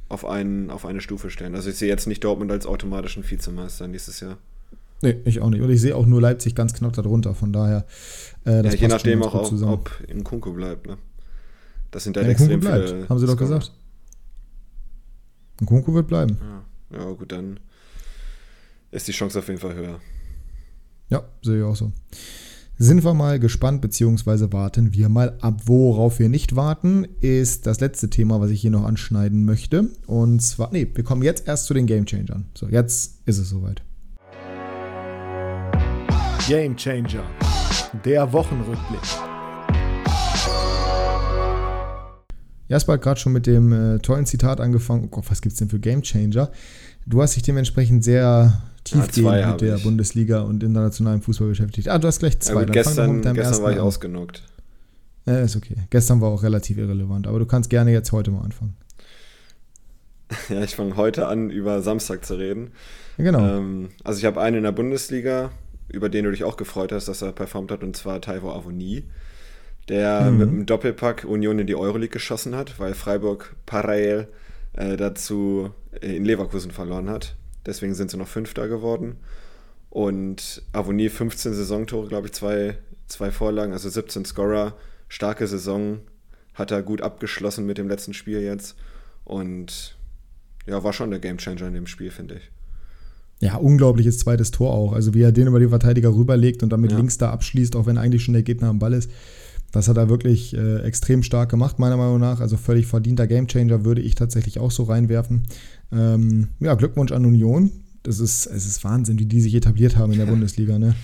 auf, 0.09 0.25
einen, 0.27 0.71
auf 0.71 0.85
eine 0.85 1.01
Stufe 1.01 1.31
stellen. 1.31 1.55
Also 1.55 1.71
ich 1.71 1.77
sehe 1.77 1.89
jetzt 1.89 2.07
nicht 2.07 2.25
Dortmund 2.25 2.51
als 2.51 2.67
automatischen 2.67 3.29
Vizemeister 3.29 3.89
nächstes 3.89 4.21
Jahr. 4.21 4.39
Nee, 5.03 5.17
ich 5.25 5.41
auch 5.41 5.51
nicht. 5.51 5.61
Und 5.61 5.71
ich 5.71 5.81
sehe 5.81 5.97
auch 5.97 6.07
nur 6.07 6.21
Leipzig 6.21 6.55
ganz 6.55 6.73
knapp 6.73 6.93
darunter. 6.95 7.35
Von 7.35 7.53
daher, 7.53 7.85
äh, 8.45 8.63
das 8.63 8.75
ja, 8.75 8.81
je 8.83 8.89
nachdem 8.89 9.23
auch, 9.23 9.35
ob, 9.35 9.63
ob 9.63 9.91
in 10.09 10.25
Kunku 10.25 10.53
bleibt. 10.53 10.87
Ne? 10.87 10.97
Das 11.91 12.05
sind 12.05 12.17
halt 12.17 12.27
ja, 12.27 12.33
extrem 12.33 12.61
bleibt, 12.61 12.89
viele. 12.89 13.09
Haben 13.09 13.19
sie 13.19 13.27
doch 13.27 13.37
gesagt. 13.37 13.73
In 15.61 15.67
Kunku 15.67 15.93
wird 15.95 16.09
bleiben. 16.09 16.39
Ja. 16.91 16.99
ja, 16.99 17.13
gut, 17.13 17.31
dann 17.33 17.61
ist 18.91 19.09
die 19.09 19.13
Chance 19.13 19.39
auf 19.39 19.49
jeden 19.49 19.61
Fall 19.61 19.75
höher. 19.75 20.01
Ja, 21.11 21.25
sehe 21.43 21.59
ich 21.59 21.65
auch 21.65 21.77
so 21.77 21.93
sind 22.83 23.05
wir 23.05 23.15
mal 23.15 23.39
gespannt, 23.39 23.81
beziehungsweise 23.81 24.53
warten 24.53 24.93
wir 24.93 25.09
mal 25.09 25.37
ab. 25.41 25.63
Worauf 25.67 26.19
wir 26.19 26.29
nicht 26.29 26.57
warten, 26.57 27.07
ist 27.21 27.67
das 27.67 27.81
letzte 27.81 28.11
Thema, 28.11 28.41
was 28.41 28.51
ich 28.51 28.61
hier 28.61 28.73
noch 28.73 28.85
anschneiden 28.85 29.45
möchte. 29.45 29.91
Und 30.07 30.41
zwar, 30.41 30.73
nee, 30.73 30.89
wir 30.93 31.05
kommen 31.05 31.23
jetzt 31.23 31.47
erst 31.47 31.67
zu 31.67 31.75
den 31.75 31.87
Game 31.87 32.07
Changern. 32.07 32.47
So, 32.55 32.69
jetzt 32.69 33.21
ist 33.25 33.39
es 33.39 33.49
soweit. 33.49 33.83
Game 36.49 36.77
Changer, 36.77 37.23
der 38.05 38.33
Wochenrückblick. 38.33 39.01
Jasper 42.67 42.95
hat 42.95 43.03
gerade 43.03 43.21
schon 43.21 43.33
mit 43.33 43.47
dem 43.47 43.73
äh, 43.73 43.99
tollen 44.01 44.27
Zitat 44.27 44.61
angefangen. 44.61 45.05
Oh 45.05 45.09
Gott, 45.09 45.31
was 45.31 45.41
gibt 45.41 45.53
es 45.53 45.59
denn 45.61 45.69
für 45.69 45.79
Game 45.79 46.03
Changer? 46.03 46.51
Du 47.07 47.23
hast 47.23 47.37
dich 47.37 47.45
dementsprechend 47.45 48.03
sehr 48.03 48.61
tiefgehend 48.83 49.37
ja, 49.37 49.51
mit 49.53 49.61
der 49.61 49.77
ich. 49.77 49.85
Bundesliga 49.85 50.41
und 50.41 50.65
internationalem 50.65 51.23
Fußball 51.23 51.49
beschäftigt. 51.49 51.89
Ah, 51.89 51.99
du 51.99 52.09
hast 52.09 52.19
gleich 52.19 52.41
zwei. 52.41 52.61
Ja, 52.61 52.65
gut, 52.65 52.73
gestern 52.73 53.23
gestern 53.23 53.63
war 53.63 53.71
ich 53.71 53.79
an. 53.79 53.85
ausgenockt. 53.85 54.43
Ja, 55.27 55.39
ist 55.39 55.55
okay. 55.55 55.77
Gestern 55.91 56.21
war 56.21 56.31
auch 56.31 56.43
relativ 56.43 56.77
irrelevant, 56.77 57.29
aber 57.29 57.39
du 57.39 57.47
kannst 57.47 57.71
gerne 57.71 57.93
jetzt 57.93 58.11
heute 58.11 58.33
mal 58.33 58.43
anfangen. 58.43 58.75
Ja, 60.49 60.63
ich 60.63 60.75
fange 60.75 60.97
heute 60.97 61.29
an, 61.29 61.51
über 61.51 61.83
Samstag 61.83 62.25
zu 62.25 62.35
reden. 62.35 62.73
Ja, 63.19 63.25
genau. 63.25 63.41
Ähm, 63.41 63.91
also 64.03 64.19
ich 64.19 64.25
habe 64.25 64.41
einen 64.41 64.57
in 64.57 64.63
der 64.63 64.73
Bundesliga, 64.73 65.51
über 65.89 66.09
den 66.09 66.25
du 66.25 66.31
dich 66.31 66.45
auch 66.45 66.57
gefreut 66.57 66.93
hast, 66.93 67.09
dass 67.09 67.23
er 67.23 67.33
performt 67.33 67.71
hat, 67.71 67.83
und 67.83 67.97
zwar 67.97 68.21
Taivo 68.21 68.53
Avoni, 68.53 69.05
der 69.89 70.31
mhm. 70.31 70.39
mit 70.39 70.49
einem 70.49 70.67
Doppelpack 70.67 71.25
Union 71.25 71.59
in 71.59 71.67
die 71.67 71.75
Euroleague 71.75 72.13
geschossen 72.13 72.57
hat, 72.57 72.79
weil 72.79 72.95
Freiburg 72.95 73.55
parallel 73.67 74.29
äh, 74.75 74.97
dazu 74.97 75.71
in 76.01 76.25
Leverkusen 76.25 76.71
verloren 76.71 77.11
hat. 77.11 77.37
Deswegen 77.67 77.95
sind 77.95 78.11
sie 78.11 78.17
noch 78.17 78.29
Fünfter 78.29 78.69
geworden. 78.69 79.17
Und 79.91 80.63
Avonie 80.73 81.11
15 81.11 81.53
Saisontore, 81.53 82.09
glaube 82.09 82.29
ich, 82.29 82.33
zwei, 82.33 82.79
zwei 83.09 83.31
Vorlagen, 83.31 83.73
also 83.73 83.89
17 83.89 84.25
Scorer. 84.25 84.75
Starke 85.09 85.47
Saison. 85.47 86.01
Hat 86.55 86.71
er 86.71 86.83
gut 86.83 87.03
abgeschlossen 87.03 87.67
mit 87.67 87.79
dem 87.79 87.89
letzten 87.89 88.15
Spiel 88.15 88.41
jetzt. 88.41 88.77
Und 89.25 89.97
ja, 90.67 90.83
war 90.83 90.93
schon 90.93 91.11
der 91.11 91.21
Gamechanger 91.21 91.67
in 91.67 91.75
dem 91.75 91.87
Spiel, 91.87 92.11
finde 92.11 92.37
ich. 92.37 92.51
Ja, 93.43 93.57
unglaubliches 93.57 94.19
zweites 94.19 94.53
Tor 94.53 94.73
auch. 94.73 94.93
Also 94.93 95.15
wie 95.15 95.21
er 95.23 95.33
den 95.33 95.49
über 95.49 95.59
die 95.59 95.67
Verteidiger 95.69 96.15
rüberlegt 96.15 96.63
und 96.63 96.71
dann 96.73 96.81
mit 96.81 96.93
Ja. 96.93 96.97
links 96.99 97.19
da 97.19 97.31
abschließt, 97.31 97.75
auch 97.77 97.87
wenn 97.87 97.99
eigentlich 97.99 98.23
schon 98.23 98.35
der 98.35 98.45
Gegner 98.45 98.69
am 98.69 98.79
Ball 98.79 98.93
ist. 98.95 99.11
Das 99.73 99.89
hat 99.89 99.97
er 99.97 100.09
wirklich 100.09 100.55
äh, 100.57 100.81
extrem 100.83 101.23
stark 101.25 101.49
gemacht, 101.51 101.79
meiner 101.79 101.97
Meinung 101.97 102.21
nach. 102.21 102.41
Also 102.41 102.57
völlig 102.57 102.87
verdienter 102.87 103.27
Gamechanger 103.27 103.85
würde 103.85 104.01
ich 104.01 104.15
tatsächlich 104.15 104.61
auch 104.61 104.71
so 104.71 104.85
reinwerfen. 104.85 105.43
Ähm, 105.91 106.49
ja, 106.61 106.75
Glückwunsch 106.75 107.11
an 107.11 107.25
Union. 107.27 107.73
Das 108.05 108.21
ist, 108.21 108.47
es 108.47 108.67
ist 108.67 108.85
Wahnsinn, 108.85 109.19
wie 109.19 109.27
die 109.27 109.41
sich 109.41 109.55
etabliert 109.55 109.97
haben 109.97 110.13
in 110.13 110.19
der 110.19 110.27
Bundesliga. 110.27 110.79
Ne? 110.79 110.95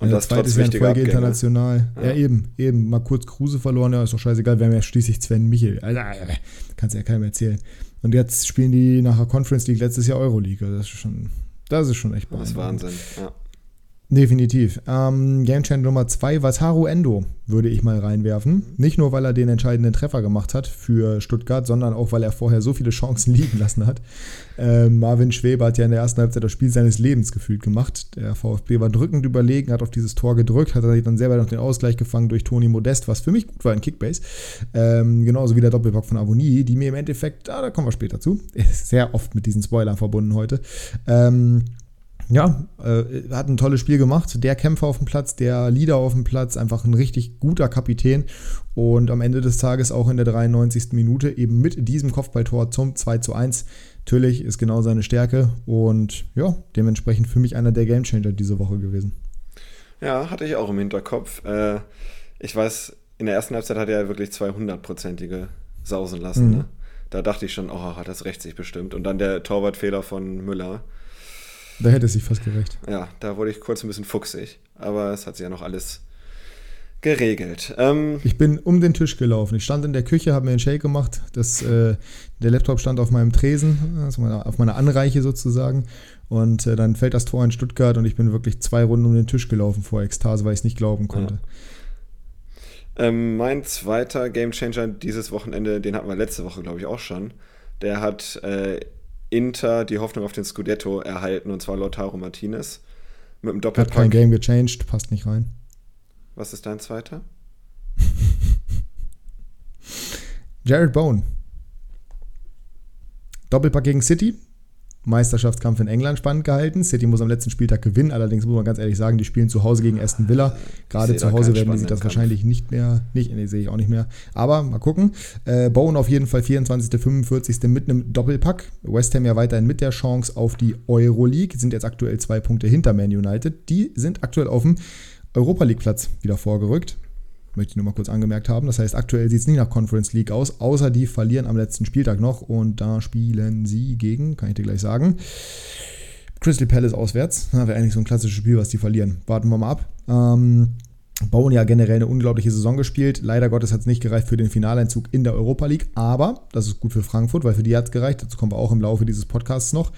Und 0.00 0.08
Äh, 0.08 0.10
das 0.12 0.28
zweites 0.28 0.54
trotz 0.54 0.56
Jahr 0.56 0.66
in 0.66 0.72
wichtiger 0.72 0.84
Folge 0.84 1.00
Abgänge. 1.00 1.10
international. 1.18 1.88
Ja. 1.96 2.02
Ja. 2.04 2.14
eben, 2.14 2.48
eben. 2.58 2.88
Mal 2.90 3.00
kurz 3.00 3.26
Kruse 3.26 3.58
verloren, 3.58 3.92
ja, 3.94 4.02
ist 4.04 4.12
doch 4.12 4.18
scheißegal. 4.18 4.58
Wir 4.60 4.66
haben 4.66 4.72
ja 4.74 4.82
schließlich 4.82 5.20
Sven 5.22 5.48
Michel. 5.48 5.80
Also, 5.80 5.98
äh, 5.98 6.14
kannst 6.76 6.94
ja 6.94 7.02
keinem 7.02 7.24
erzählen. 7.24 7.58
Und 8.02 8.12
jetzt 8.14 8.46
spielen 8.46 8.70
die 8.70 9.00
nachher 9.02 9.26
Conference 9.26 9.66
League, 9.66 9.80
letztes 9.80 10.06
Jahr 10.06 10.18
Euroleague. 10.18 10.64
Also 10.66 10.76
Das 10.78 10.86
ist 10.86 10.92
schon, 10.98 11.30
das 11.80 11.88
ist 11.88 11.96
schon 11.96 12.14
echt 12.14 12.28
Das 12.32 12.48
ist 12.48 12.54
beeindruckend. 12.54 12.82
Wahnsinn. 12.82 13.24
Ja. 13.24 13.32
Definitiv. 14.10 14.80
Ähm, 14.86 15.44
Game 15.44 15.62
Channel 15.62 15.82
Nummer 15.82 16.06
2, 16.06 16.42
Wataru 16.42 16.86
Endo, 16.86 17.24
würde 17.46 17.70
ich 17.70 17.82
mal 17.82 17.98
reinwerfen. 17.98 18.62
Nicht 18.76 18.98
nur, 18.98 19.12
weil 19.12 19.24
er 19.24 19.32
den 19.32 19.48
entscheidenden 19.48 19.94
Treffer 19.94 20.20
gemacht 20.20 20.52
hat 20.52 20.66
für 20.66 21.22
Stuttgart, 21.22 21.66
sondern 21.66 21.94
auch, 21.94 22.12
weil 22.12 22.22
er 22.22 22.30
vorher 22.30 22.60
so 22.60 22.74
viele 22.74 22.90
Chancen 22.90 23.34
liegen 23.34 23.58
lassen 23.58 23.86
hat. 23.86 24.02
Ähm, 24.58 24.98
Marvin 24.98 25.32
Schwebe 25.32 25.64
hat 25.64 25.78
ja 25.78 25.86
in 25.86 25.90
der 25.90 26.00
ersten 26.00 26.20
Halbzeit 26.20 26.44
das 26.44 26.52
Spiel 26.52 26.68
seines 26.68 26.98
Lebens 26.98 27.32
gefühlt 27.32 27.62
gemacht. 27.62 28.14
Der 28.16 28.34
VfB 28.34 28.78
war 28.78 28.90
drückend 28.90 29.24
überlegen, 29.24 29.72
hat 29.72 29.82
auf 29.82 29.90
dieses 29.90 30.14
Tor 30.14 30.36
gedrückt, 30.36 30.74
hat 30.74 30.84
dann 30.84 31.18
selber 31.18 31.38
noch 31.38 31.46
den 31.46 31.58
Ausgleich 31.58 31.96
gefangen 31.96 32.28
durch 32.28 32.44
Toni 32.44 32.68
Modest, 32.68 33.08
was 33.08 33.20
für 33.20 33.32
mich 33.32 33.46
gut 33.46 33.64
war 33.64 33.72
in 33.72 33.80
Kickbase. 33.80 34.20
Ähm, 34.74 35.24
genauso 35.24 35.56
wie 35.56 35.62
der 35.62 35.70
Doppelbock 35.70 36.04
von 36.04 36.18
Avonie, 36.18 36.62
die 36.62 36.76
mir 36.76 36.88
im 36.88 36.94
Endeffekt, 36.94 37.48
ah, 37.48 37.62
da 37.62 37.70
kommen 37.70 37.86
wir 37.86 37.92
später 37.92 38.20
zu, 38.20 38.38
ist 38.52 38.88
sehr 38.88 39.14
oft 39.14 39.34
mit 39.34 39.46
diesen 39.46 39.62
Spoilern 39.62 39.96
verbunden 39.96 40.34
heute. 40.34 40.60
Ähm, 41.06 41.64
ja, 42.28 42.66
äh, 42.82 43.28
hat 43.30 43.48
ein 43.48 43.56
tolles 43.56 43.80
Spiel 43.80 43.98
gemacht. 43.98 44.42
Der 44.42 44.54
Kämpfer 44.54 44.86
auf 44.86 44.98
dem 44.98 45.06
Platz, 45.06 45.36
der 45.36 45.70
Leader 45.70 45.96
auf 45.96 46.12
dem 46.12 46.24
Platz, 46.24 46.56
einfach 46.56 46.84
ein 46.84 46.94
richtig 46.94 47.40
guter 47.40 47.68
Kapitän. 47.68 48.24
Und 48.74 49.10
am 49.10 49.20
Ende 49.20 49.40
des 49.40 49.58
Tages 49.58 49.92
auch 49.92 50.08
in 50.08 50.16
der 50.16 50.26
93. 50.26 50.92
Minute 50.92 51.36
eben 51.36 51.60
mit 51.60 51.88
diesem 51.88 52.12
Kopfballtor 52.12 52.70
zum 52.70 52.96
2 52.96 53.18
zu 53.18 53.34
1. 53.34 53.66
Natürlich 53.98 54.44
ist 54.44 54.58
genau 54.58 54.82
seine 54.82 55.02
Stärke 55.02 55.50
und 55.64 56.26
ja, 56.34 56.56
dementsprechend 56.76 57.28
für 57.28 57.38
mich 57.38 57.56
einer 57.56 57.72
der 57.72 57.86
Gamechanger 57.86 58.32
diese 58.32 58.58
Woche 58.58 58.78
gewesen. 58.78 59.12
Ja, 60.00 60.30
hatte 60.30 60.44
ich 60.44 60.56
auch 60.56 60.68
im 60.68 60.78
Hinterkopf. 60.78 61.44
Äh, 61.44 61.80
ich 62.38 62.54
weiß, 62.54 62.96
in 63.18 63.26
der 63.26 63.34
ersten 63.34 63.54
Halbzeit 63.54 63.76
hat 63.76 63.88
er 63.88 64.08
wirklich 64.08 64.30
200-prozentige 64.30 65.48
sausen 65.82 66.20
lassen. 66.20 66.48
Mhm. 66.48 66.56
Ne? 66.56 66.64
Da 67.10 67.22
dachte 67.22 67.46
ich 67.46 67.54
schon, 67.54 67.70
oh, 67.70 67.94
das 68.04 68.24
rächt 68.24 68.42
sich 68.42 68.54
bestimmt. 68.54 68.92
Und 68.92 69.04
dann 69.04 69.18
der 69.18 69.42
Torwartfehler 69.42 70.02
von 70.02 70.44
Müller. 70.44 70.82
Da 71.80 71.90
hätte 71.90 72.06
es 72.06 72.12
sich 72.12 72.22
fast 72.22 72.44
gerecht. 72.44 72.78
Ja, 72.88 73.08
da 73.20 73.36
wurde 73.36 73.50
ich 73.50 73.60
kurz 73.60 73.82
ein 73.82 73.88
bisschen 73.88 74.04
fuchsig. 74.04 74.58
Aber 74.76 75.12
es 75.12 75.26
hat 75.26 75.36
sich 75.36 75.44
ja 75.44 75.50
noch 75.50 75.62
alles 75.62 76.00
geregelt. 77.00 77.74
Ähm, 77.78 78.20
Ich 78.24 78.38
bin 78.38 78.58
um 78.58 78.80
den 78.80 78.94
Tisch 78.94 79.16
gelaufen. 79.16 79.56
Ich 79.56 79.64
stand 79.64 79.84
in 79.84 79.92
der 79.92 80.02
Küche, 80.04 80.32
habe 80.32 80.46
mir 80.46 80.52
einen 80.52 80.58
Shake 80.58 80.82
gemacht. 80.82 81.20
Das, 81.34 81.62
äh, 81.62 81.96
der 82.40 82.50
Laptop 82.50 82.80
stand 82.80 82.98
auf 82.98 83.10
meinem 83.10 83.30
Tresen, 83.30 83.98
also 84.02 84.22
meine, 84.22 84.46
auf 84.46 84.58
meiner 84.58 84.76
Anreiche 84.76 85.20
sozusagen. 85.22 85.84
Und 86.28 86.66
äh, 86.66 86.76
dann 86.76 86.96
fällt 86.96 87.14
das 87.14 87.26
Tor 87.26 87.44
in 87.44 87.52
Stuttgart 87.52 87.96
und 87.98 88.06
ich 88.06 88.16
bin 88.16 88.32
wirklich 88.32 88.60
zwei 88.60 88.82
Runden 88.82 89.06
um 89.06 89.14
den 89.14 89.26
Tisch 89.26 89.48
gelaufen 89.48 89.82
vor 89.82 90.02
Ekstase, 90.02 90.44
weil 90.44 90.54
ich 90.54 90.60
es 90.60 90.64
nicht 90.64 90.78
glauben 90.78 91.06
konnte. 91.06 91.38
Ähm, 92.96 93.36
mein 93.36 93.64
zweiter 93.64 94.30
Gamechanger 94.30 94.88
dieses 94.88 95.30
Wochenende, 95.30 95.80
den 95.80 95.94
hatten 95.94 96.08
wir 96.08 96.16
letzte 96.16 96.44
Woche, 96.44 96.62
glaube 96.62 96.78
ich, 96.78 96.86
auch 96.86 97.00
schon. 97.00 97.34
Der 97.82 98.00
hat 98.00 98.40
äh, 98.42 98.80
Inter 99.34 99.84
die 99.84 99.98
Hoffnung 99.98 100.24
auf 100.24 100.32
den 100.32 100.44
Scudetto 100.44 101.00
erhalten, 101.00 101.50
und 101.50 101.60
zwar 101.60 101.76
Lautaro 101.76 102.16
Martinez. 102.16 102.80
Mit 103.42 103.52
dem 103.52 103.56
Hat 103.56 103.74
kein 103.74 103.84
Doppelpack. 103.84 104.10
Game 104.10 104.30
gechanged, 104.30 104.86
passt 104.86 105.10
nicht 105.10 105.26
rein. 105.26 105.50
Was 106.36 106.52
ist 106.52 106.66
dein 106.66 106.78
zweiter? 106.78 107.22
Jared 110.64 110.92
Bowen. 110.92 111.24
Doppelpack 113.50 113.84
gegen 113.84 114.02
City. 114.02 114.34
Meisterschaftskampf 115.04 115.80
in 115.80 115.88
England 115.88 116.18
spannend 116.18 116.44
gehalten. 116.44 116.84
City 116.84 117.06
muss 117.06 117.20
am 117.20 117.28
letzten 117.28 117.50
Spieltag 117.50 117.82
gewinnen. 117.82 118.10
Allerdings 118.10 118.46
muss 118.46 118.54
man 118.54 118.64
ganz 118.64 118.78
ehrlich 118.78 118.96
sagen, 118.96 119.18
die 119.18 119.24
spielen 119.24 119.48
zu 119.48 119.62
Hause 119.62 119.82
gegen 119.82 120.00
Aston 120.00 120.28
Villa. 120.28 120.56
Gerade 120.88 121.16
zu 121.16 121.32
Hause 121.32 121.54
werden 121.54 121.72
die 121.72 121.78
sich 121.78 121.86
das 121.86 121.98
spannenden 121.98 122.04
wahrscheinlich 122.04 122.44
nicht 122.44 122.70
mehr, 122.70 123.02
nicht, 123.12 123.34
nee, 123.34 123.46
sehe 123.46 123.60
ich 123.60 123.68
auch 123.68 123.76
nicht 123.76 123.88
mehr. 123.88 124.08
Aber 124.34 124.62
mal 124.62 124.78
gucken. 124.78 125.12
Äh, 125.44 125.70
Bowen 125.70 125.96
auf 125.96 126.08
jeden 126.08 126.26
Fall 126.26 126.42
24., 126.42 127.00
45. 127.00 127.62
mit 127.64 127.88
einem 127.88 128.12
Doppelpack. 128.12 128.64
West 128.82 129.14
Ham 129.14 129.24
ja 129.24 129.36
weiterhin 129.36 129.66
mit 129.66 129.80
der 129.80 129.90
Chance 129.90 130.36
auf 130.36 130.56
die 130.56 130.76
Euroleague. 130.86 131.58
Sind 131.58 131.72
jetzt 131.72 131.84
aktuell 131.84 132.18
zwei 132.18 132.40
Punkte 132.40 132.66
hinter 132.66 132.92
Man 132.92 133.10
United. 133.10 133.68
Die 133.68 133.92
sind 133.94 134.22
aktuell 134.22 134.48
auf 134.48 134.62
dem 134.62 134.76
Europa 135.34 135.64
League 135.64 135.80
Platz 135.80 136.10
wieder 136.22 136.36
vorgerückt. 136.36 136.96
Möchte 137.56 137.72
ich 137.72 137.76
nur 137.76 137.84
mal 137.84 137.92
kurz 137.92 138.08
angemerkt 138.08 138.48
haben. 138.48 138.66
Das 138.66 138.78
heißt, 138.78 138.94
aktuell 138.94 139.28
sieht 139.28 139.40
es 139.40 139.46
nicht 139.46 139.56
nach 139.56 139.70
Conference 139.70 140.12
League 140.12 140.30
aus, 140.30 140.60
außer 140.60 140.90
die 140.90 141.06
verlieren 141.06 141.46
am 141.46 141.56
letzten 141.56 141.84
Spieltag 141.84 142.20
noch. 142.20 142.42
Und 142.42 142.80
da 142.80 143.00
spielen 143.00 143.66
sie 143.66 143.96
gegen, 143.96 144.36
kann 144.36 144.48
ich 144.48 144.54
dir 144.54 144.62
gleich 144.62 144.80
sagen, 144.80 145.16
Crystal 146.40 146.66
Palace 146.66 146.94
auswärts. 146.94 147.48
Wäre 147.52 147.74
eigentlich 147.74 147.94
so 147.94 148.00
ein 148.00 148.04
klassisches 148.04 148.36
Spiel, 148.36 148.58
was 148.58 148.68
die 148.68 148.78
verlieren. 148.78 149.18
Warten 149.26 149.48
wir 149.48 149.58
mal 149.58 149.70
ab. 149.70 149.88
Ähm, 150.08 150.74
Bauen 151.30 151.52
ja 151.52 151.62
generell 151.62 151.96
eine 151.96 152.08
unglaubliche 152.08 152.50
Saison 152.50 152.76
gespielt. 152.76 153.20
Leider 153.22 153.48
Gottes 153.48 153.72
hat 153.72 153.80
es 153.80 153.86
nicht 153.86 154.02
gereicht 154.02 154.26
für 154.26 154.36
den 154.36 154.50
Finaleinzug 154.50 155.06
in 155.12 155.22
der 155.22 155.34
Europa 155.34 155.66
League, 155.66 155.86
aber 155.94 156.48
das 156.50 156.66
ist 156.66 156.80
gut 156.80 156.92
für 156.92 157.04
Frankfurt, 157.04 157.44
weil 157.44 157.54
für 157.54 157.62
die 157.62 157.76
hat 157.76 157.84
es 157.84 157.90
gereicht. 157.92 158.22
Dazu 158.22 158.36
kommen 158.36 158.50
wir 158.50 158.56
auch 158.56 158.72
im 158.72 158.80
Laufe 158.80 159.06
dieses 159.06 159.24
Podcasts 159.24 159.72
noch. 159.72 159.92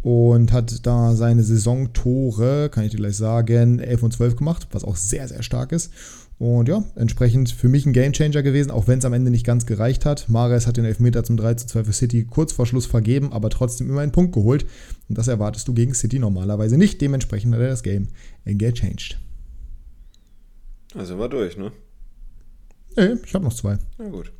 Und 0.00 0.52
hat 0.52 0.86
da 0.86 1.14
seine 1.14 1.42
Saisontore, 1.42 2.70
kann 2.70 2.84
ich 2.84 2.90
dir 2.90 2.96
gleich 2.96 3.16
sagen, 3.16 3.78
11 3.78 4.02
und 4.02 4.12
12 4.14 4.36
gemacht, 4.36 4.68
was 4.72 4.84
auch 4.84 4.96
sehr, 4.96 5.28
sehr 5.28 5.42
stark 5.42 5.72
ist. 5.72 5.90
Und 6.38 6.68
ja, 6.68 6.82
entsprechend 6.96 7.50
für 7.50 7.68
mich 7.68 7.86
ein 7.86 7.92
Gamechanger 7.92 8.42
gewesen, 8.42 8.70
auch 8.70 8.88
wenn 8.88 8.98
es 8.98 9.04
am 9.04 9.12
Ende 9.12 9.30
nicht 9.30 9.46
ganz 9.46 9.66
gereicht 9.66 10.04
hat. 10.04 10.28
Mares 10.28 10.66
hat 10.66 10.78
den 10.78 10.84
Elfmeter 10.84 11.24
zum 11.24 11.36
3 11.36 11.54
zu 11.54 11.66
2 11.66 11.84
für 11.84 11.92
City 11.92 12.24
kurz 12.24 12.52
vor 12.52 12.66
Schluss 12.66 12.86
vergeben, 12.86 13.32
aber 13.32 13.50
trotzdem 13.50 13.88
immer 13.88 14.00
einen 14.00 14.12
Punkt 14.12 14.32
geholt. 14.32 14.64
Und 15.08 15.18
das 15.18 15.28
erwartest 15.28 15.68
du 15.68 15.74
gegen 15.74 15.94
City 15.94 16.18
normalerweise 16.18 16.78
nicht. 16.78 17.00
Dementsprechend 17.00 17.54
hat 17.54 17.60
er 17.60 17.68
das 17.68 17.82
Game 17.82 18.08
gechanged. 18.44 19.18
Sind 20.96 21.18
wir 21.18 21.28
durch, 21.28 21.56
ne? 21.56 21.72
Nee, 22.96 23.16
ich 23.24 23.34
habe 23.34 23.44
noch 23.44 23.52
zwei. 23.54 23.78
Na 23.98 24.08
gut. 24.08 24.32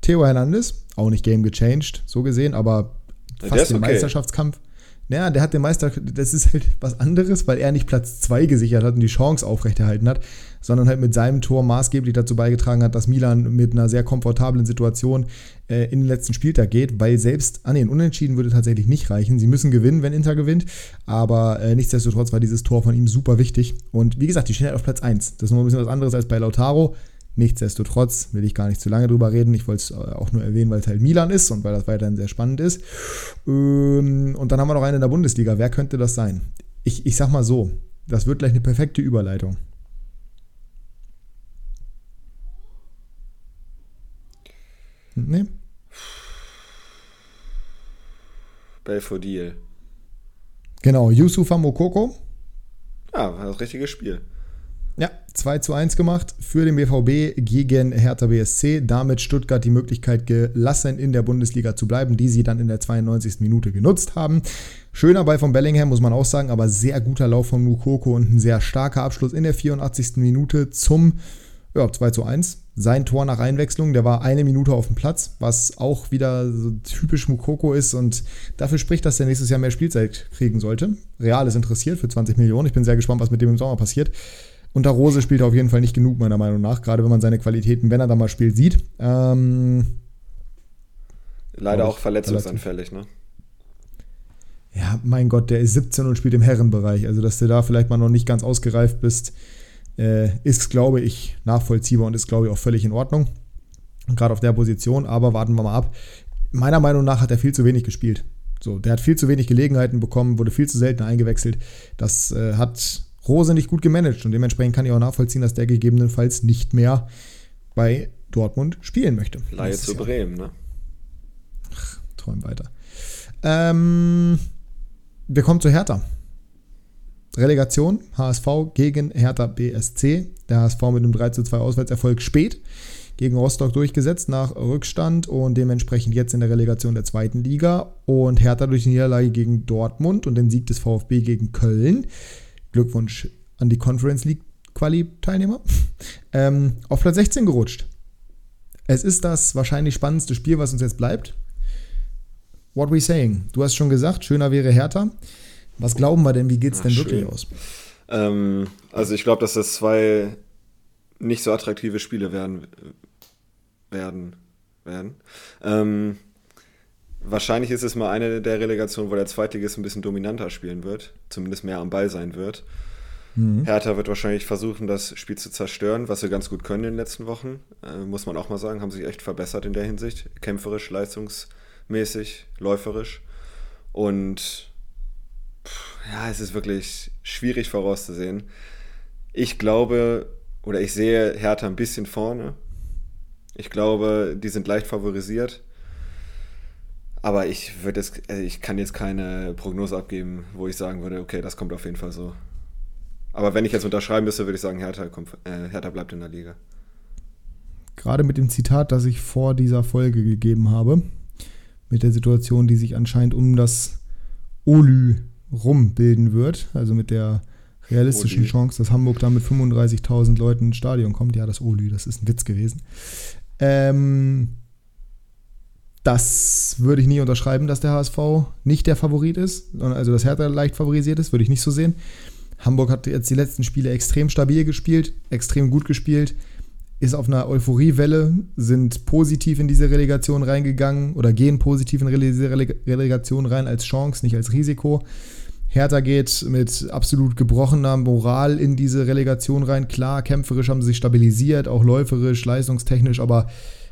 Theo 0.00 0.24
Hernandez, 0.24 0.86
auch 0.96 1.10
nicht 1.10 1.24
Game 1.24 1.42
gechanged, 1.42 2.02
so 2.06 2.22
gesehen, 2.22 2.54
aber 2.54 2.94
Ja, 3.42 3.48
fast 3.48 3.62
ist 3.62 3.70
den 3.70 3.78
okay. 3.78 3.92
Meisterschaftskampf. 3.92 4.60
Naja, 5.08 5.30
der 5.30 5.42
hat 5.42 5.54
den 5.54 5.62
Meister, 5.62 5.90
das 5.90 6.34
ist 6.34 6.52
halt 6.52 6.64
was 6.80 6.98
anderes, 6.98 7.46
weil 7.46 7.58
er 7.58 7.70
nicht 7.70 7.86
Platz 7.86 8.20
2 8.20 8.46
gesichert 8.46 8.82
hat 8.82 8.94
und 8.94 9.00
die 9.00 9.06
Chance 9.06 9.46
aufrechterhalten 9.46 10.08
hat, 10.08 10.20
sondern 10.60 10.88
halt 10.88 11.00
mit 11.00 11.14
seinem 11.14 11.40
Tor 11.40 11.62
maßgeblich 11.62 12.12
dazu 12.12 12.34
beigetragen 12.34 12.82
hat, 12.82 12.96
dass 12.96 13.06
Milan 13.06 13.54
mit 13.54 13.72
einer 13.72 13.88
sehr 13.88 14.02
komfortablen 14.02 14.66
Situation 14.66 15.26
äh, 15.68 15.84
in 15.92 16.00
den 16.00 16.08
letzten 16.08 16.34
Spieltag 16.34 16.70
geht, 16.72 16.98
weil 16.98 17.18
selbst, 17.18 17.60
ah 17.62 17.72
nee, 17.72 17.82
ein 17.82 17.88
Unentschieden 17.88 18.36
würde 18.36 18.50
tatsächlich 18.50 18.88
nicht 18.88 19.08
reichen. 19.08 19.38
Sie 19.38 19.46
müssen 19.46 19.70
gewinnen, 19.70 20.02
wenn 20.02 20.12
Inter 20.12 20.34
gewinnt, 20.34 20.66
aber 21.06 21.60
äh, 21.60 21.76
nichtsdestotrotz 21.76 22.32
war 22.32 22.40
dieses 22.40 22.64
Tor 22.64 22.82
von 22.82 22.96
ihm 22.96 23.06
super 23.06 23.38
wichtig. 23.38 23.76
Und 23.92 24.20
wie 24.20 24.26
gesagt, 24.26 24.48
die 24.48 24.54
stehen 24.54 24.66
halt 24.66 24.76
auf 24.76 24.82
Platz 24.82 25.02
1. 25.02 25.36
Das 25.36 25.50
ist 25.50 25.54
noch 25.54 25.60
ein 25.60 25.66
bisschen 25.66 25.80
was 25.80 25.88
anderes 25.88 26.14
als 26.14 26.26
bei 26.26 26.38
Lautaro. 26.38 26.96
Nichtsdestotrotz 27.38 28.30
will 28.32 28.44
ich 28.44 28.54
gar 28.54 28.68
nicht 28.68 28.80
zu 28.80 28.88
lange 28.88 29.08
drüber 29.08 29.30
reden. 29.30 29.52
Ich 29.52 29.68
wollte 29.68 29.82
es 29.82 29.90
äh, 29.90 29.94
auch 29.94 30.32
nur 30.32 30.42
erwähnen, 30.42 30.70
weil 30.70 30.80
es 30.80 30.86
halt 30.86 31.02
Milan 31.02 31.30
ist 31.30 31.50
und 31.50 31.64
weil 31.64 31.74
das 31.74 31.86
weiterhin 31.86 32.16
sehr 32.16 32.28
spannend 32.28 32.60
ist. 32.60 32.80
Ähm, 33.46 34.34
Und 34.38 34.50
dann 34.52 34.58
haben 34.58 34.68
wir 34.68 34.74
noch 34.74 34.82
einen 34.82 34.96
in 34.96 35.00
der 35.02 35.08
Bundesliga. 35.08 35.58
Wer 35.58 35.68
könnte 35.68 35.98
das 35.98 36.14
sein? 36.14 36.40
Ich, 36.82 37.04
ich 37.04 37.14
sag 37.16 37.30
mal 37.30 37.44
so, 37.44 37.70
das 38.08 38.26
wird 38.26 38.38
gleich 38.38 38.52
eine 38.52 38.62
perfekte 38.62 39.02
Überleitung. 39.02 39.58
Nee? 45.14 45.44
Belfodil. 48.84 49.56
Genau, 50.82 51.10
Yusufa 51.10 51.58
Mokoko. 51.58 52.14
Ja, 53.12 53.36
war 53.36 53.46
das 53.46 53.60
richtige 53.60 53.86
Spiel. 53.88 54.20
Ja, 54.98 55.10
2 55.34 55.58
zu 55.58 55.74
1 55.74 55.96
gemacht 55.96 56.34
für 56.40 56.64
den 56.64 56.76
BVB 56.76 57.34
gegen 57.36 57.92
Hertha 57.92 58.28
BSC. 58.28 58.80
Damit 58.80 59.20
Stuttgart 59.20 59.62
die 59.62 59.70
Möglichkeit 59.70 60.26
gelassen, 60.26 60.98
in 60.98 61.12
der 61.12 61.20
Bundesliga 61.20 61.76
zu 61.76 61.86
bleiben, 61.86 62.16
die 62.16 62.30
sie 62.30 62.42
dann 62.42 62.58
in 62.58 62.68
der 62.68 62.80
92. 62.80 63.40
Minute 63.40 63.72
genutzt 63.72 64.14
haben. 64.14 64.40
Schöner 64.92 65.24
Ball 65.24 65.38
von 65.38 65.52
Bellingham, 65.52 65.90
muss 65.90 66.00
man 66.00 66.14
auch 66.14 66.24
sagen, 66.24 66.48
aber 66.48 66.70
sehr 66.70 66.98
guter 67.02 67.28
Lauf 67.28 67.48
von 67.48 67.62
Mukoko 67.62 68.16
und 68.16 68.32
ein 68.32 68.40
sehr 68.40 68.62
starker 68.62 69.02
Abschluss 69.02 69.34
in 69.34 69.42
der 69.42 69.52
84. 69.52 70.16
Minute 70.16 70.70
zum 70.70 71.18
ja, 71.74 71.92
2 71.92 72.10
zu 72.12 72.24
1. 72.24 72.62
Sein 72.74 73.04
Tor 73.04 73.26
nach 73.26 73.38
Einwechslung, 73.38 73.92
der 73.92 74.04
war 74.04 74.22
eine 74.22 74.44
Minute 74.44 74.72
auf 74.72 74.86
dem 74.86 74.96
Platz, 74.96 75.36
was 75.40 75.76
auch 75.76 76.10
wieder 76.10 76.50
so 76.50 76.70
typisch 76.70 77.28
Mukoko 77.28 77.74
ist 77.74 77.92
und 77.92 78.24
dafür 78.56 78.78
spricht, 78.78 79.04
dass 79.04 79.20
er 79.20 79.26
nächstes 79.26 79.50
Jahr 79.50 79.58
mehr 79.58 79.70
Spielzeit 79.70 80.30
kriegen 80.32 80.58
sollte. 80.58 80.94
Real 81.20 81.46
ist 81.46 81.54
interessiert 81.54 81.98
für 81.98 82.08
20 82.08 82.38
Millionen. 82.38 82.66
Ich 82.66 82.72
bin 82.72 82.84
sehr 82.84 82.96
gespannt, 82.96 83.20
was 83.20 83.30
mit 83.30 83.42
dem 83.42 83.50
im 83.50 83.58
Sommer 83.58 83.76
passiert. 83.76 84.10
Unter 84.76 84.90
Rose 84.90 85.22
spielt 85.22 85.40
er 85.40 85.46
auf 85.46 85.54
jeden 85.54 85.70
Fall 85.70 85.80
nicht 85.80 85.94
genug, 85.94 86.18
meiner 86.18 86.36
Meinung 86.36 86.60
nach, 86.60 86.82
gerade 86.82 87.02
wenn 87.02 87.08
man 87.08 87.22
seine 87.22 87.38
Qualitäten, 87.38 87.90
wenn 87.90 87.98
er 87.98 88.06
da 88.06 88.14
mal 88.14 88.28
spielt, 88.28 88.54
sieht. 88.54 88.76
Ähm, 88.98 89.86
Leider 91.54 91.88
auch 91.88 91.96
verletzungsanfällig, 91.96 92.92
ne? 92.92 93.06
ja, 94.74 95.00
mein 95.02 95.30
Gott, 95.30 95.48
der 95.48 95.60
ist 95.60 95.72
17 95.72 96.04
und 96.04 96.18
spielt 96.18 96.34
im 96.34 96.42
Herrenbereich. 96.42 97.06
Also, 97.06 97.22
dass 97.22 97.38
du 97.38 97.46
da 97.46 97.62
vielleicht 97.62 97.88
mal 97.88 97.96
noch 97.96 98.10
nicht 98.10 98.26
ganz 98.26 98.44
ausgereift 98.44 99.00
bist, 99.00 99.32
äh, 99.96 100.28
ist, 100.44 100.68
glaube 100.68 101.00
ich, 101.00 101.38
nachvollziehbar 101.46 102.06
und 102.06 102.14
ist, 102.14 102.26
glaube 102.26 102.48
ich, 102.48 102.52
auch 102.52 102.58
völlig 102.58 102.84
in 102.84 102.92
Ordnung. 102.92 103.30
Gerade 104.14 104.34
auf 104.34 104.40
der 104.40 104.52
Position, 104.52 105.06
aber 105.06 105.32
warten 105.32 105.54
wir 105.54 105.62
mal 105.62 105.74
ab. 105.74 105.96
Meiner 106.52 106.80
Meinung 106.80 107.02
nach 107.02 107.22
hat 107.22 107.30
er 107.30 107.38
viel 107.38 107.54
zu 107.54 107.64
wenig 107.64 107.84
gespielt. 107.84 108.24
So, 108.62 108.78
der 108.78 108.92
hat 108.92 109.00
viel 109.00 109.16
zu 109.16 109.26
wenig 109.26 109.46
Gelegenheiten 109.46 110.00
bekommen, 110.00 110.38
wurde 110.38 110.50
viel 110.50 110.68
zu 110.68 110.76
selten 110.76 111.02
eingewechselt. 111.02 111.56
Das 111.96 112.30
äh, 112.32 112.56
hat 112.56 113.05
Rose 113.28 113.54
nicht 113.54 113.68
gut 113.68 113.82
gemanagt 113.82 114.24
und 114.24 114.32
dementsprechend 114.32 114.74
kann 114.74 114.86
ich 114.86 114.92
auch 114.92 114.98
nachvollziehen, 114.98 115.42
dass 115.42 115.54
der 115.54 115.66
gegebenenfalls 115.66 116.42
nicht 116.42 116.74
mehr 116.74 117.08
bei 117.74 118.10
Dortmund 118.30 118.78
spielen 118.80 119.16
möchte. 119.16 119.40
Leihe 119.50 119.72
zu 119.72 119.92
Jahr. 119.92 120.04
Bremen, 120.04 120.34
ne? 120.34 120.50
Ach, 121.74 122.00
träum 122.16 122.44
weiter. 122.44 122.64
Ähm, 123.42 124.38
wir 125.28 125.42
kommen 125.42 125.60
zu 125.60 125.70
Hertha. 125.70 126.02
Relegation, 127.36 128.00
HSV 128.16 128.46
gegen 128.74 129.10
Hertha 129.10 129.46
BSC. 129.46 130.28
Der 130.48 130.60
HSV 130.60 130.82
mit 130.82 131.02
einem 131.02 131.12
3 131.12 131.30
zu 131.30 131.42
2 131.42 131.58
Auswärtserfolg 131.58 132.22
spät 132.22 132.60
gegen 133.16 133.36
Rostock 133.36 133.72
durchgesetzt 133.72 134.28
nach 134.28 134.54
Rückstand 134.56 135.26
und 135.26 135.54
dementsprechend 135.54 136.14
jetzt 136.14 136.34
in 136.34 136.40
der 136.40 136.50
Relegation 136.50 136.94
der 136.94 137.04
zweiten 137.04 137.42
Liga. 137.42 137.94
Und 138.04 138.40
Hertha 138.42 138.66
durch 138.66 138.84
die 138.84 138.90
Niederlage 138.90 139.30
gegen 139.30 139.66
Dortmund 139.66 140.26
und 140.26 140.34
den 140.34 140.50
Sieg 140.50 140.66
des 140.66 140.78
VfB 140.78 141.20
gegen 141.22 141.52
Köln. 141.52 142.06
Glückwunsch 142.76 143.28
an 143.58 143.70
die 143.70 143.78
Conference 143.78 144.24
League 144.24 144.42
Quali-Teilnehmer. 144.74 145.60
Ähm, 146.32 146.76
auf 146.90 147.00
Platz 147.00 147.14
16 147.14 147.46
gerutscht. 147.46 147.86
Es 148.86 149.02
ist 149.04 149.24
das 149.24 149.54
wahrscheinlich 149.54 149.94
spannendste 149.94 150.34
Spiel, 150.34 150.58
was 150.58 150.74
uns 150.74 150.82
jetzt 150.82 150.98
bleibt. 150.98 151.32
What 152.74 152.90
we 152.90 153.00
saying? 153.00 153.46
Du 153.54 153.64
hast 153.64 153.74
schon 153.74 153.88
gesagt, 153.88 154.26
schöner 154.26 154.50
wäre 154.50 154.70
Hertha. 154.70 155.10
Was 155.78 155.94
glauben 155.94 156.22
wir 156.24 156.34
denn, 156.34 156.50
wie 156.50 156.58
geht 156.58 156.74
es 156.74 156.82
denn 156.82 156.90
schön. 156.90 157.06
wirklich 157.06 157.24
aus? 157.24 157.46
Ähm, 158.08 158.66
also 158.92 159.14
ich 159.14 159.24
glaube, 159.24 159.40
dass 159.40 159.54
das 159.54 159.72
zwei 159.72 160.36
nicht 161.18 161.42
so 161.42 161.52
attraktive 161.52 161.98
Spiele 161.98 162.32
werden. 162.32 162.66
werden, 163.90 164.36
werden. 164.84 165.14
Ähm, 165.62 166.18
wahrscheinlich 167.28 167.70
ist 167.70 167.82
es 167.82 167.94
mal 167.94 168.10
eine 168.10 168.40
der 168.40 168.60
Relegationen, 168.60 169.10
wo 169.10 169.14
der 169.14 169.26
Zweitligist 169.26 169.78
ein 169.78 169.82
bisschen 169.82 170.02
dominanter 170.02 170.50
spielen 170.50 170.84
wird, 170.84 171.12
zumindest 171.28 171.64
mehr 171.64 171.78
am 171.78 171.90
Ball 171.90 172.08
sein 172.08 172.34
wird. 172.34 172.64
Mhm. 173.34 173.64
Hertha 173.64 173.96
wird 173.96 174.08
wahrscheinlich 174.08 174.46
versuchen, 174.46 174.86
das 174.86 175.18
Spiel 175.18 175.36
zu 175.36 175.50
zerstören, 175.50 176.08
was 176.08 176.20
sie 176.20 176.30
ganz 176.30 176.48
gut 176.48 176.64
können 176.64 176.84
in 176.84 176.90
den 176.90 176.96
letzten 176.96 177.26
Wochen. 177.26 177.60
Äh, 177.82 177.98
muss 177.98 178.26
man 178.26 178.36
auch 178.36 178.48
mal 178.48 178.58
sagen, 178.58 178.80
haben 178.80 178.90
sich 178.90 179.04
echt 179.04 179.22
verbessert 179.22 179.66
in 179.66 179.74
der 179.74 179.84
Hinsicht. 179.84 180.30
Kämpferisch, 180.40 180.88
leistungsmäßig, 180.90 182.46
läuferisch. 182.58 183.20
Und 183.92 184.70
ja, 186.12 186.30
es 186.30 186.40
ist 186.40 186.54
wirklich 186.54 187.10
schwierig 187.22 187.68
vorauszusehen. 187.68 188.44
Ich 189.32 189.58
glaube, 189.58 190.28
oder 190.62 190.80
ich 190.80 190.92
sehe 190.94 191.34
Hertha 191.36 191.66
ein 191.66 191.76
bisschen 191.76 192.06
vorne. 192.06 192.54
Ich 193.54 193.70
glaube, 193.70 194.36
die 194.38 194.48
sind 194.48 194.66
leicht 194.66 194.86
favorisiert. 194.86 195.62
Aber 197.26 197.48
ich 197.48 197.82
würde 197.82 197.98
jetzt, 197.98 198.22
also 198.30 198.40
ich 198.40 198.60
kann 198.60 198.78
jetzt 198.78 198.94
keine 198.94 199.52
Prognose 199.56 199.96
abgeben, 199.96 200.44
wo 200.54 200.68
ich 200.68 200.76
sagen 200.76 201.02
würde, 201.02 201.18
okay, 201.18 201.42
das 201.42 201.56
kommt 201.56 201.72
auf 201.72 201.84
jeden 201.84 201.96
Fall 201.96 202.12
so. 202.12 202.34
Aber 203.32 203.52
wenn 203.52 203.64
ich 203.64 203.72
jetzt 203.72 203.84
unterschreiben 203.84 204.24
müsste, 204.26 204.46
würde 204.46 204.54
ich 204.54 204.60
sagen, 204.60 204.78
Hertha, 204.78 205.06
kommt, 205.06 205.30
äh, 205.42 205.68
Hertha 205.68 205.90
bleibt 205.90 206.12
in 206.12 206.20
der 206.20 206.28
Liga. 206.28 206.54
Gerade 207.96 208.22
mit 208.22 208.38
dem 208.38 208.48
Zitat, 208.48 208.92
das 208.92 209.06
ich 209.06 209.20
vor 209.20 209.54
dieser 209.54 209.82
Folge 209.82 210.22
gegeben 210.22 210.70
habe, 210.70 211.02
mit 211.90 212.04
der 212.04 212.12
Situation, 212.12 212.68
die 212.68 212.76
sich 212.76 212.94
anscheinend 212.94 213.34
um 213.34 213.56
das 213.56 213.98
Olü 214.64 215.16
rumbilden 215.50 216.32
wird, 216.32 216.68
also 216.74 216.94
mit 216.94 217.10
der 217.10 217.42
realistischen 217.90 218.42
Oli. 218.42 218.50
Chance, 218.50 218.78
dass 218.78 218.92
Hamburg 218.92 219.18
da 219.18 219.30
mit 219.30 219.42
35.000 219.42 220.38
Leuten 220.38 220.66
ins 220.66 220.76
Stadion 220.76 221.12
kommt. 221.12 221.34
Ja, 221.34 221.44
das 221.44 221.60
Olü, 221.60 221.88
das 221.88 222.06
ist 222.06 222.22
ein 222.22 222.28
Witz 222.28 222.44
gewesen. 222.44 222.82
Ähm, 223.58 224.50
das 226.06 226.76
würde 226.78 227.02
ich 227.02 227.08
nie 227.08 227.20
unterschreiben, 227.20 227.66
dass 227.66 227.80
der 227.80 227.90
HSV 227.90 228.18
nicht 228.64 228.86
der 228.86 228.96
Favorit 228.96 229.36
ist, 229.36 229.80
also 229.80 230.12
dass 230.12 230.24
Hertha 230.24 230.46
leicht 230.46 230.76
favorisiert 230.76 231.18
ist, 231.18 231.32
würde 231.32 231.42
ich 231.42 231.48
nicht 231.48 231.62
so 231.62 231.70
sehen. 231.70 231.94
Hamburg 232.58 232.90
hat 232.90 233.06
jetzt 233.06 233.28
die 233.28 233.34
letzten 233.34 233.64
Spiele 233.64 233.90
extrem 233.90 234.28
stabil 234.28 234.64
gespielt, 234.64 235.12
extrem 235.30 235.70
gut 235.70 235.84
gespielt 235.84 236.34
ist 236.98 237.14
auf 237.14 237.28
einer 237.28 237.48
Euphoriewelle, 237.48 238.32
sind 238.56 239.04
positiv 239.04 239.58
in 239.58 239.68
diese 239.68 239.90
Relegation 239.90 240.42
reingegangen 240.42 241.14
oder 241.14 241.32
gehen 241.32 241.58
positiv 241.58 242.00
in 242.00 242.20
diese 242.20 242.50
Relegation 242.50 243.44
rein 243.44 243.66
als 243.66 243.84
Chance, 243.84 244.24
nicht 244.24 244.34
als 244.34 244.52
Risiko. 244.52 245.02
Hertha 245.68 246.00
geht 246.00 246.46
mit 246.48 246.88
absolut 246.90 247.36
gebrochener 247.36 247.98
Moral 247.98 248.58
in 248.58 248.76
diese 248.76 249.06
Relegation 249.06 249.62
rein. 249.62 249.88
Klar, 249.88 250.22
kämpferisch 250.22 250.70
haben 250.70 250.80
sie 250.80 250.88
sich 250.88 250.96
stabilisiert, 250.96 251.68
auch 251.68 251.84
läuferisch, 251.84 252.42
leistungstechnisch, 252.46 253.20
aber 253.20 253.48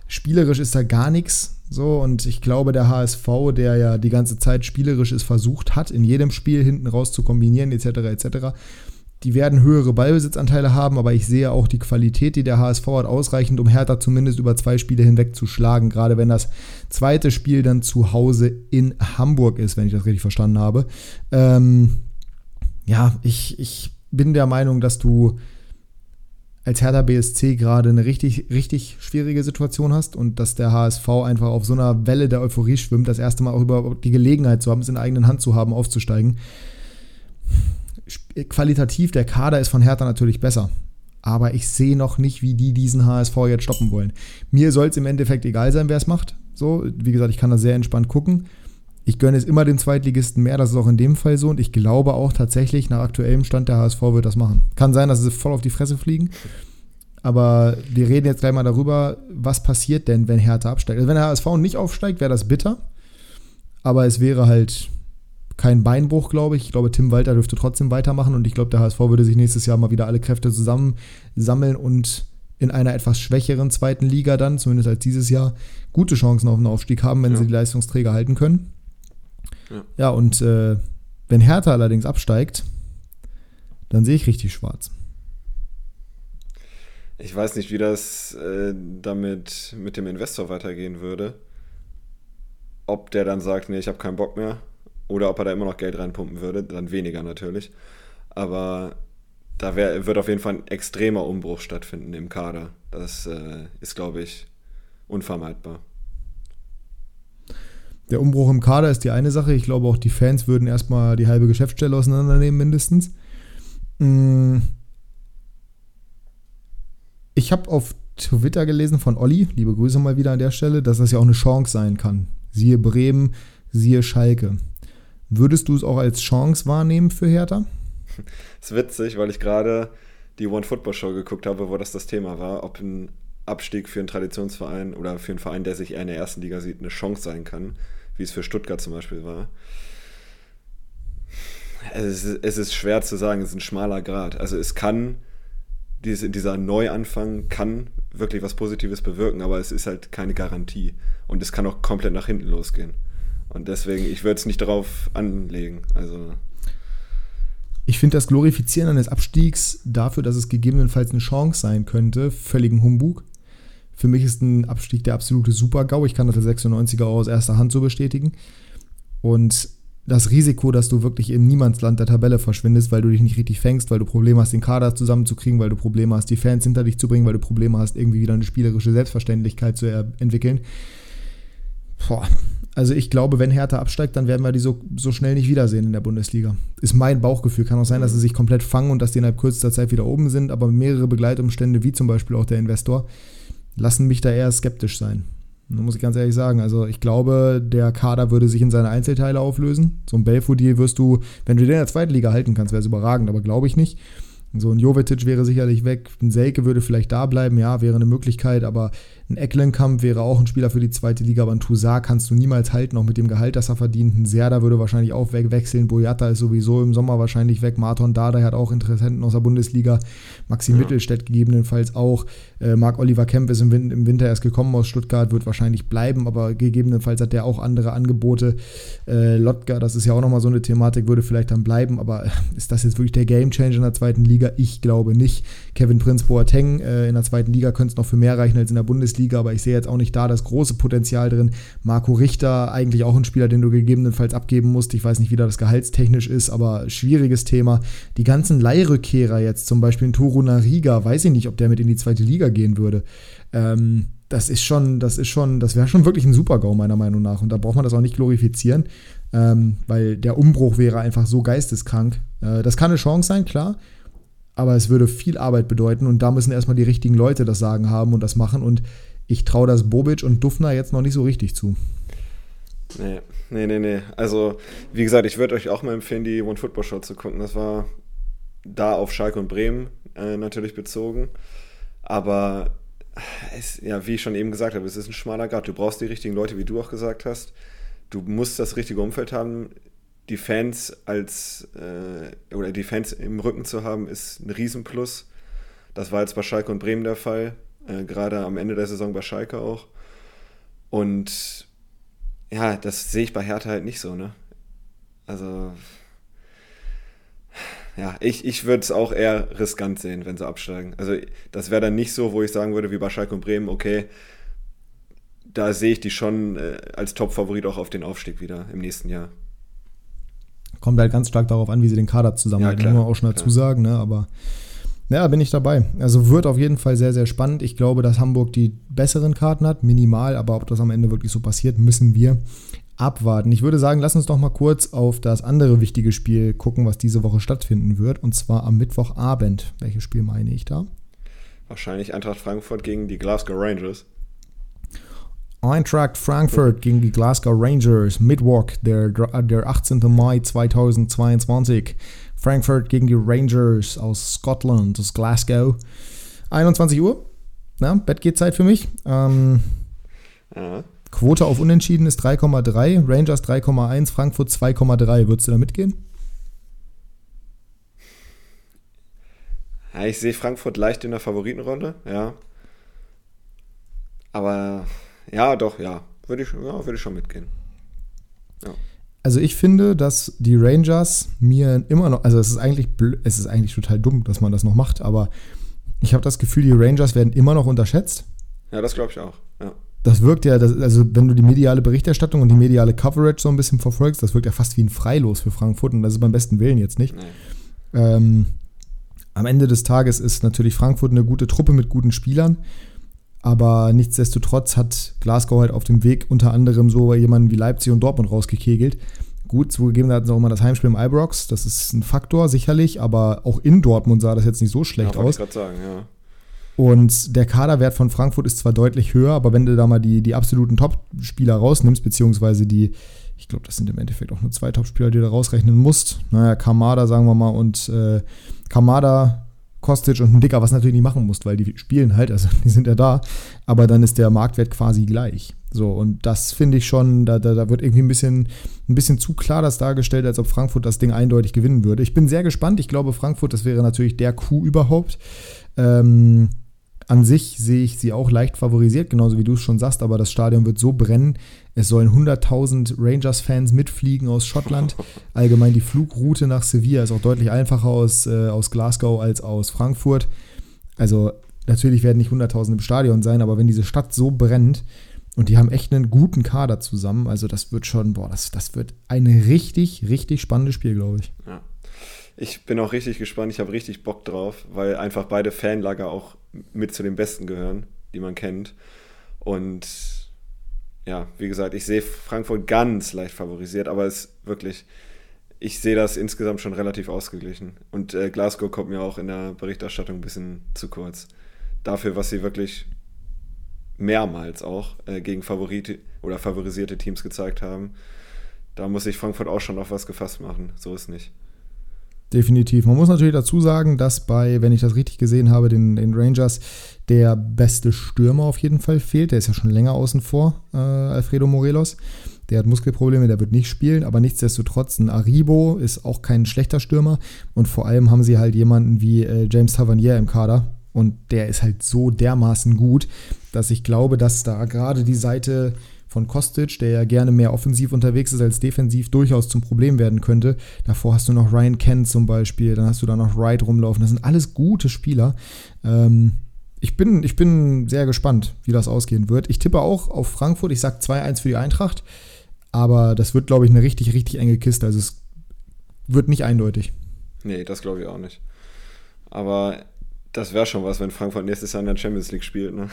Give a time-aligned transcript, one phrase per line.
[0.06, 1.53] spielerisch ist da gar nichts.
[1.70, 5.90] So, und ich glaube, der HSV, der ja die ganze Zeit spielerisch ist, versucht hat,
[5.90, 8.54] in jedem Spiel hinten raus zu kombinieren, etc., etc.,
[9.24, 13.06] die werden höhere Ballbesitzanteile haben, aber ich sehe auch die Qualität, die der HSV hat,
[13.06, 15.88] ausreichend, um Hertha zumindest über zwei Spiele hinweg zu schlagen.
[15.88, 16.50] Gerade wenn das
[16.90, 20.86] zweite Spiel dann zu Hause in Hamburg ist, wenn ich das richtig verstanden habe.
[21.32, 22.00] Ähm,
[22.84, 25.38] ja, ich, ich bin der Meinung, dass du
[26.64, 31.48] als Hertha BSC gerade eine richtig, richtig schwierige Situation hast und dass der HSV einfach
[31.48, 34.70] auf so einer Welle der Euphorie schwimmt, das erste Mal auch über die Gelegenheit zu
[34.70, 36.38] haben, es in eigenen Hand zu haben, aufzusteigen
[38.48, 40.70] qualitativ, der Kader ist von Hertha natürlich besser.
[41.22, 44.12] Aber ich sehe noch nicht, wie die diesen HSV jetzt stoppen wollen.
[44.50, 46.36] Mir soll es im Endeffekt egal sein, wer es macht.
[46.54, 48.46] So, wie gesagt, ich kann da sehr entspannt gucken.
[49.06, 51.48] Ich gönne es immer dem Zweitligisten mehr, das ist auch in dem Fall so.
[51.50, 54.62] Und ich glaube auch tatsächlich, nach aktuellem Stand der HSV wird das machen.
[54.76, 56.30] Kann sein, dass sie voll auf die Fresse fliegen.
[57.22, 60.98] Aber wir reden jetzt gleich mal darüber, was passiert denn, wenn Hertha absteigt.
[60.98, 62.78] Also wenn der HSV nicht aufsteigt, wäre das bitter.
[63.82, 64.90] Aber es wäre halt
[65.56, 66.64] kein Beinbruch, glaube ich.
[66.64, 69.66] Ich glaube, Tim Walter dürfte trotzdem weitermachen und ich glaube, der HSV würde sich nächstes
[69.66, 72.26] Jahr mal wieder alle Kräfte zusammensammeln und
[72.58, 75.54] in einer etwas schwächeren zweiten Liga dann, zumindest als dieses Jahr,
[75.92, 77.38] gute Chancen auf einen Aufstieg haben, wenn ja.
[77.38, 78.72] sie die Leistungsträger halten können.
[79.74, 80.76] Ja, ja und äh,
[81.28, 82.64] wenn Hertha allerdings absteigt,
[83.88, 84.90] dann sehe ich richtig schwarz.
[87.18, 91.34] Ich weiß nicht, wie das äh, damit mit dem Investor weitergehen würde.
[92.86, 94.58] Ob der dann sagt, nee, ich habe keinen Bock mehr
[95.08, 97.70] oder ob er da immer noch Geld reinpumpen würde, dann weniger natürlich.
[98.30, 98.96] Aber
[99.58, 102.70] da wär, wird auf jeden Fall ein extremer Umbruch stattfinden im Kader.
[102.90, 104.46] Das äh, ist, glaube ich,
[105.06, 105.80] unvermeidbar.
[108.10, 109.54] Der Umbruch im Kader ist die eine Sache.
[109.54, 113.12] Ich glaube, auch die Fans würden erstmal die halbe Geschäftsstelle auseinandernehmen, mindestens.
[113.98, 114.58] Mm.
[117.34, 120.98] Ich habe auf Twitter gelesen von Olli, liebe Grüße mal wieder an der Stelle, dass
[120.98, 122.28] das ja auch eine Chance sein kann.
[122.52, 123.34] Siehe Bremen,
[123.72, 124.56] siehe Schalke.
[125.30, 127.64] Würdest du es auch als Chance wahrnehmen für Hertha?
[128.60, 129.90] Das ist witzig, weil ich gerade
[130.38, 133.08] die One Football Show geguckt habe, wo das das Thema war, ob ein
[133.46, 136.60] Abstieg für einen Traditionsverein oder für einen Verein, der sich eher in der ersten Liga
[136.60, 137.76] sieht, eine Chance sein kann,
[138.16, 139.48] wie es für Stuttgart zum Beispiel war.
[141.92, 144.40] Es ist, es ist schwer zu sagen, es ist ein schmaler Grad.
[144.40, 145.16] Also es kann,
[146.04, 150.94] diese, dieser Neuanfang kann wirklich was Positives bewirken, aber es ist halt keine Garantie.
[151.26, 152.94] Und es kann auch komplett nach hinten losgehen.
[153.48, 155.82] Und deswegen, ich würde es nicht darauf anlegen.
[155.94, 156.32] Also.
[157.86, 162.82] Ich finde das Glorifizieren eines Abstiegs dafür, dass es gegebenenfalls eine Chance sein könnte, völligen
[162.82, 163.24] Humbug.
[163.96, 166.06] Für mich ist ein Abstieg der absolute Super-GAU.
[166.06, 168.32] Ich kann das als 96er aus erster Hand so bestätigen.
[169.20, 169.68] Und
[170.06, 173.60] das Risiko, dass du wirklich im Niemandsland der Tabelle verschwindest, weil du dich nicht richtig
[173.60, 176.84] fängst, weil du Probleme hast, den Kader zusammenzukriegen, weil du Probleme hast, die Fans hinter
[176.84, 179.86] dich zu bringen, weil du Probleme hast, irgendwie wieder eine spielerische Selbstverständlichkeit zu
[180.18, 180.60] entwickeln.
[182.06, 182.28] Boah.
[182.74, 185.84] Also ich glaube, wenn Hertha absteigt, dann werden wir die so, so schnell nicht wiedersehen
[185.84, 186.56] in der Bundesliga.
[186.80, 187.64] Ist mein Bauchgefühl.
[187.64, 190.04] Kann auch sein, dass sie sich komplett fangen und dass die innerhalb kürzester Zeit wieder
[190.04, 193.06] oben sind, aber mehrere Begleitumstände, wie zum Beispiel auch der Investor,
[193.76, 195.24] lassen mich da eher skeptisch sein.
[195.68, 196.60] Da muss ich ganz ehrlich sagen.
[196.60, 200.02] Also ich glaube, der Kader würde sich in seine Einzelteile auflösen.
[200.08, 202.80] So ein Belfodil wirst du, wenn du den in der zweiten Liga halten kannst, wäre
[202.80, 203.98] es überragend, aber glaube ich nicht.
[204.56, 206.10] So ein Jovetic wäre sicherlich weg.
[206.22, 208.92] Ein Selke würde vielleicht da bleiben, ja, wäre eine Möglichkeit, aber
[209.34, 212.34] ein Ecklenkamp wäre auch ein Spieler für die zweite Liga, aber ein Toussaint kannst du
[212.34, 214.16] niemals halten, auch mit dem Gehalt, das er verdient.
[214.16, 215.88] Ein Serda würde wahrscheinlich auch wegwechseln.
[215.88, 217.76] Boyata ist sowieso im Sommer wahrscheinlich weg.
[217.76, 219.98] Marton Dada hat auch Interessenten aus der Bundesliga.
[220.48, 220.78] Maxi ja.
[220.78, 222.26] Mittelstädt gegebenenfalls auch.
[222.60, 225.88] Äh, Marc Oliver Kemp ist im, Win im, Winter erst gekommen aus Stuttgart, wird wahrscheinlich
[225.88, 228.56] bleiben, aber gegebenenfalls hat der auch andere Angebote.
[229.08, 232.26] Äh, Lotka, das ist ja auch nochmal so eine Thematik, würde vielleicht dann bleiben, aber
[232.26, 234.52] äh, ist das jetzt wirklich der Gamechanger in der zweiten Liga?
[234.56, 235.44] Ich glaube nicht.
[235.74, 238.70] Kevin Prinz Boateng äh, in der zweiten Liga könnte es noch für mehr reichen als
[238.70, 239.23] in der Bundesliga.
[239.24, 241.50] Bundesliga, aber ich sehe jetzt auch nicht da das große Potenzial drin.
[241.82, 244.94] Marco Richter, eigentlich auch ein Spieler, den du gegebenenfalls abgeben musst.
[244.94, 247.80] Ich weiß nicht, wie da das gehaltstechnisch ist, aber schwieriges Thema.
[248.16, 251.80] Die ganzen Leihrückkehrer jetzt, zum Beispiel in Toru Nariga, weiß ich nicht, ob der mit
[251.80, 253.02] in die zweite Liga gehen würde.
[253.52, 257.22] Ähm, das ist schon, das ist schon, das wäre schon wirklich ein Super-GAU, meiner Meinung
[257.22, 257.42] nach.
[257.42, 258.84] Und da braucht man das auch nicht glorifizieren,
[259.32, 262.20] ähm, weil der Umbruch wäre einfach so geisteskrank.
[262.40, 263.76] Äh, das kann eine Chance sein, klar
[264.56, 267.90] aber es würde viel Arbeit bedeuten und da müssen erstmal die richtigen Leute das Sagen
[267.90, 268.82] haben und das machen und
[269.26, 271.76] ich traue das Bobic und Dufner jetzt noch nicht so richtig zu.
[272.98, 273.20] Nee,
[273.50, 274.00] nee, nee, nee.
[274.16, 274.58] Also,
[274.92, 277.40] wie gesagt, ich würde euch auch mal empfehlen, die One Football Show zu gucken.
[277.40, 277.88] Das war
[278.64, 281.28] da auf Schalke und Bremen äh, natürlich bezogen.
[282.02, 282.70] Aber
[283.56, 285.66] es, ja, wie ich schon eben gesagt habe, es ist ein schmaler Grad.
[285.66, 287.52] Du brauchst die richtigen Leute, wie du auch gesagt hast.
[288.10, 289.70] Du musst das richtige Umfeld haben
[290.28, 295.26] die Fans als äh, oder die Fans im Rücken zu haben, ist ein Riesenplus.
[295.92, 297.54] Das war jetzt bei Schalke und Bremen der Fall,
[297.86, 299.86] äh, gerade am Ende der Saison bei Schalke auch.
[300.90, 301.66] Und
[302.50, 304.32] ja, das sehe ich bei Hertha halt nicht so, ne?
[305.26, 305.72] Also,
[307.96, 310.94] ja, ich, ich würde es auch eher riskant sehen, wenn sie absteigen.
[310.98, 311.16] Also,
[311.52, 314.06] das wäre dann nicht so, wo ich sagen würde, wie bei Schalke und Bremen, okay,
[315.52, 319.08] da sehe ich die schon äh, als Top-Favorit auch auf den Aufstieg wieder im nächsten
[319.08, 319.28] Jahr.
[320.80, 322.84] Kommt halt ganz stark darauf an, wie sie den Kader zusammenhalten.
[322.84, 323.54] Ja, muss man auch schon dazu klar.
[323.54, 323.96] sagen, ne?
[323.96, 324.26] aber
[325.10, 325.86] ja, bin ich dabei.
[325.98, 327.62] Also wird auf jeden Fall sehr, sehr spannend.
[327.62, 331.30] Ich glaube, dass Hamburg die besseren Karten hat, minimal, aber ob das am Ende wirklich
[331.30, 332.38] so passiert, müssen wir
[332.96, 333.52] abwarten.
[333.52, 336.98] Ich würde sagen, lass uns doch mal kurz auf das andere wichtige Spiel gucken, was
[336.98, 339.74] diese Woche stattfinden wird, und zwar am Mittwochabend.
[339.78, 340.86] Welches Spiel meine ich da?
[341.68, 344.04] Wahrscheinlich Eintracht Frankfurt gegen die Glasgow Rangers.
[345.60, 350.00] Eintracht Frankfurt gegen die Glasgow Rangers, Mittwoch, der, der 18.
[350.08, 351.96] Mai 2022.
[352.44, 355.76] Frankfurt gegen die Rangers aus Scotland, aus Glasgow.
[356.50, 357.24] 21 Uhr,
[357.80, 358.86] ja, Bettgehzeit für mich.
[359.06, 359.60] Ähm,
[360.54, 360.84] ja.
[361.10, 365.26] Quote auf Unentschieden ist 3,3, Rangers 3,1, Frankfurt 2,3.
[365.26, 365.94] Würdest du da mitgehen?
[369.94, 372.34] Ja, ich sehe Frankfurt leicht in der Favoritenrolle, ja.
[374.32, 374.84] Aber
[375.32, 376.02] ja, doch, ja.
[376.26, 377.46] Würde ich, ja, würde ich schon mitgehen.
[378.62, 378.74] Ja.
[379.24, 382.88] Also ich finde, dass die Rangers mir immer noch, also es ist eigentlich
[383.24, 385.30] es ist eigentlich total dumm, dass man das noch macht, aber
[386.00, 388.24] ich habe das Gefühl, die Rangers werden immer noch unterschätzt.
[388.70, 389.32] Ja, das glaube ich auch.
[389.62, 389.72] Ja.
[390.02, 393.48] Das wirkt ja, das, also wenn du die mediale Berichterstattung und die mediale Coverage so
[393.48, 396.20] ein bisschen verfolgst, das wirkt ja fast wie ein Freilos für Frankfurt und das ist
[396.20, 397.14] beim besten Willen jetzt nicht.
[397.94, 398.44] Ähm,
[399.32, 402.58] am Ende des Tages ist natürlich Frankfurt eine gute Truppe mit guten Spielern.
[403.44, 408.00] Aber nichtsdestotrotz hat Glasgow halt auf dem Weg unter anderem so jemanden wie Leipzig und
[408.00, 408.96] Dortmund rausgekegelt.
[409.48, 413.02] Gut, zugegeben hatten sie auch immer das Heimspiel im Ibrox, das ist ein Faktor, sicherlich,
[413.02, 415.38] aber auch in Dortmund sah das jetzt nicht so schlecht ja, aus.
[415.38, 416.06] Ich sagen, ja.
[416.82, 420.22] Und der Kaderwert von Frankfurt ist zwar deutlich höher, aber wenn du da mal die,
[420.22, 422.92] die absoluten Top-Spieler rausnimmst, beziehungsweise die,
[423.36, 426.20] ich glaube, das sind im Endeffekt auch nur zwei Top-Spieler, die du da rausrechnen musst.
[426.30, 428.22] Naja, Kamada, sagen wir mal, und äh,
[428.70, 429.43] Kamada
[429.84, 432.70] Kostic und ein Dicker, was natürlich nicht machen musst, weil die spielen halt, also die
[432.70, 433.20] sind ja da,
[433.66, 435.54] aber dann ist der Marktwert quasi gleich.
[435.70, 438.48] So, und das finde ich schon, da, da, da wird irgendwie ein bisschen,
[438.88, 442.02] ein bisschen zu klar das dargestellt, als ob Frankfurt das Ding eindeutig gewinnen würde.
[442.02, 442.80] Ich bin sehr gespannt.
[442.80, 445.18] Ich glaube, Frankfurt, das wäre natürlich der Coup überhaupt.
[445.76, 446.48] Ähm,
[447.06, 450.16] an sich sehe ich sie auch leicht favorisiert, genauso wie du es schon sagst, aber
[450.16, 451.36] das Stadion wird so brennen.
[451.74, 454.94] Es sollen 100.000 Rangers-Fans mitfliegen aus Schottland.
[455.34, 459.70] Allgemein die Flugroute nach Sevilla ist auch deutlich einfacher aus, äh, aus Glasgow als aus
[459.70, 460.28] Frankfurt.
[460.96, 461.32] Also
[461.66, 464.84] natürlich werden nicht 100.000 im Stadion sein, aber wenn diese Stadt so brennt
[465.36, 468.76] und die haben echt einen guten Kader zusammen, also das wird schon, boah, das, das
[468.76, 471.32] wird ein richtig, richtig spannendes Spiel, glaube ich.
[471.46, 471.60] Ja.
[472.36, 476.36] Ich bin auch richtig gespannt, ich habe richtig Bock drauf, weil einfach beide Fanlager auch
[476.72, 478.74] mit zu den Besten gehören, die man kennt.
[479.38, 479.86] Und
[481.06, 484.86] ja, wie gesagt, ich sehe Frankfurt ganz leicht favorisiert, aber es wirklich,
[485.58, 487.76] ich sehe das insgesamt schon relativ ausgeglichen.
[487.90, 491.28] Und äh, Glasgow kommt mir auch in der Berichterstattung ein bisschen zu kurz.
[491.82, 492.86] Dafür, was sie wirklich
[493.98, 497.94] mehrmals auch äh, gegen Favorite oder favorisierte Teams gezeigt haben,
[498.74, 500.72] da muss sich Frankfurt auch schon auf was gefasst machen.
[500.76, 501.30] So ist nicht.
[502.32, 502.86] Definitiv.
[502.86, 506.14] Man muss natürlich dazu sagen, dass bei, wenn ich das richtig gesehen habe, den, den
[506.14, 506.58] Rangers
[507.08, 509.30] der beste Stürmer auf jeden Fall fehlt.
[509.30, 511.96] Der ist ja schon länger außen vor, äh, Alfredo Morelos.
[512.50, 516.78] Der hat Muskelprobleme, der wird nicht spielen, aber nichtsdestotrotz, ein Aribo ist auch kein schlechter
[516.80, 517.18] Stürmer
[517.54, 521.48] und vor allem haben sie halt jemanden wie äh, James Tavernier im Kader und der
[521.48, 523.08] ist halt so dermaßen gut,
[523.52, 525.74] dass ich glaube, dass da gerade die Seite
[526.14, 530.20] von Kostic, der ja gerne mehr offensiv unterwegs ist als defensiv, durchaus zum Problem werden
[530.20, 530.56] könnte.
[530.84, 534.00] Davor hast du noch Ryan Kent zum Beispiel, dann hast du da noch Wright rumlaufen.
[534.00, 535.34] Das sind alles gute Spieler.
[535.82, 536.34] Ähm,
[536.78, 539.50] ich, bin, ich bin sehr gespannt, wie das ausgehen wird.
[539.50, 540.70] Ich tippe auch auf Frankfurt.
[540.70, 542.04] Ich sage 2-1 für die Eintracht.
[542.70, 544.86] Aber das wird, glaube ich, eine richtig, richtig enge Kiste.
[544.86, 545.20] Also es
[546.06, 546.92] wird nicht eindeutig.
[547.42, 548.40] Nee, das glaube ich auch nicht.
[549.30, 549.84] Aber
[550.34, 552.74] das wäre schon was, wenn Frankfurt nächstes Jahr in der Champions League spielt.
[552.74, 552.90] Ne?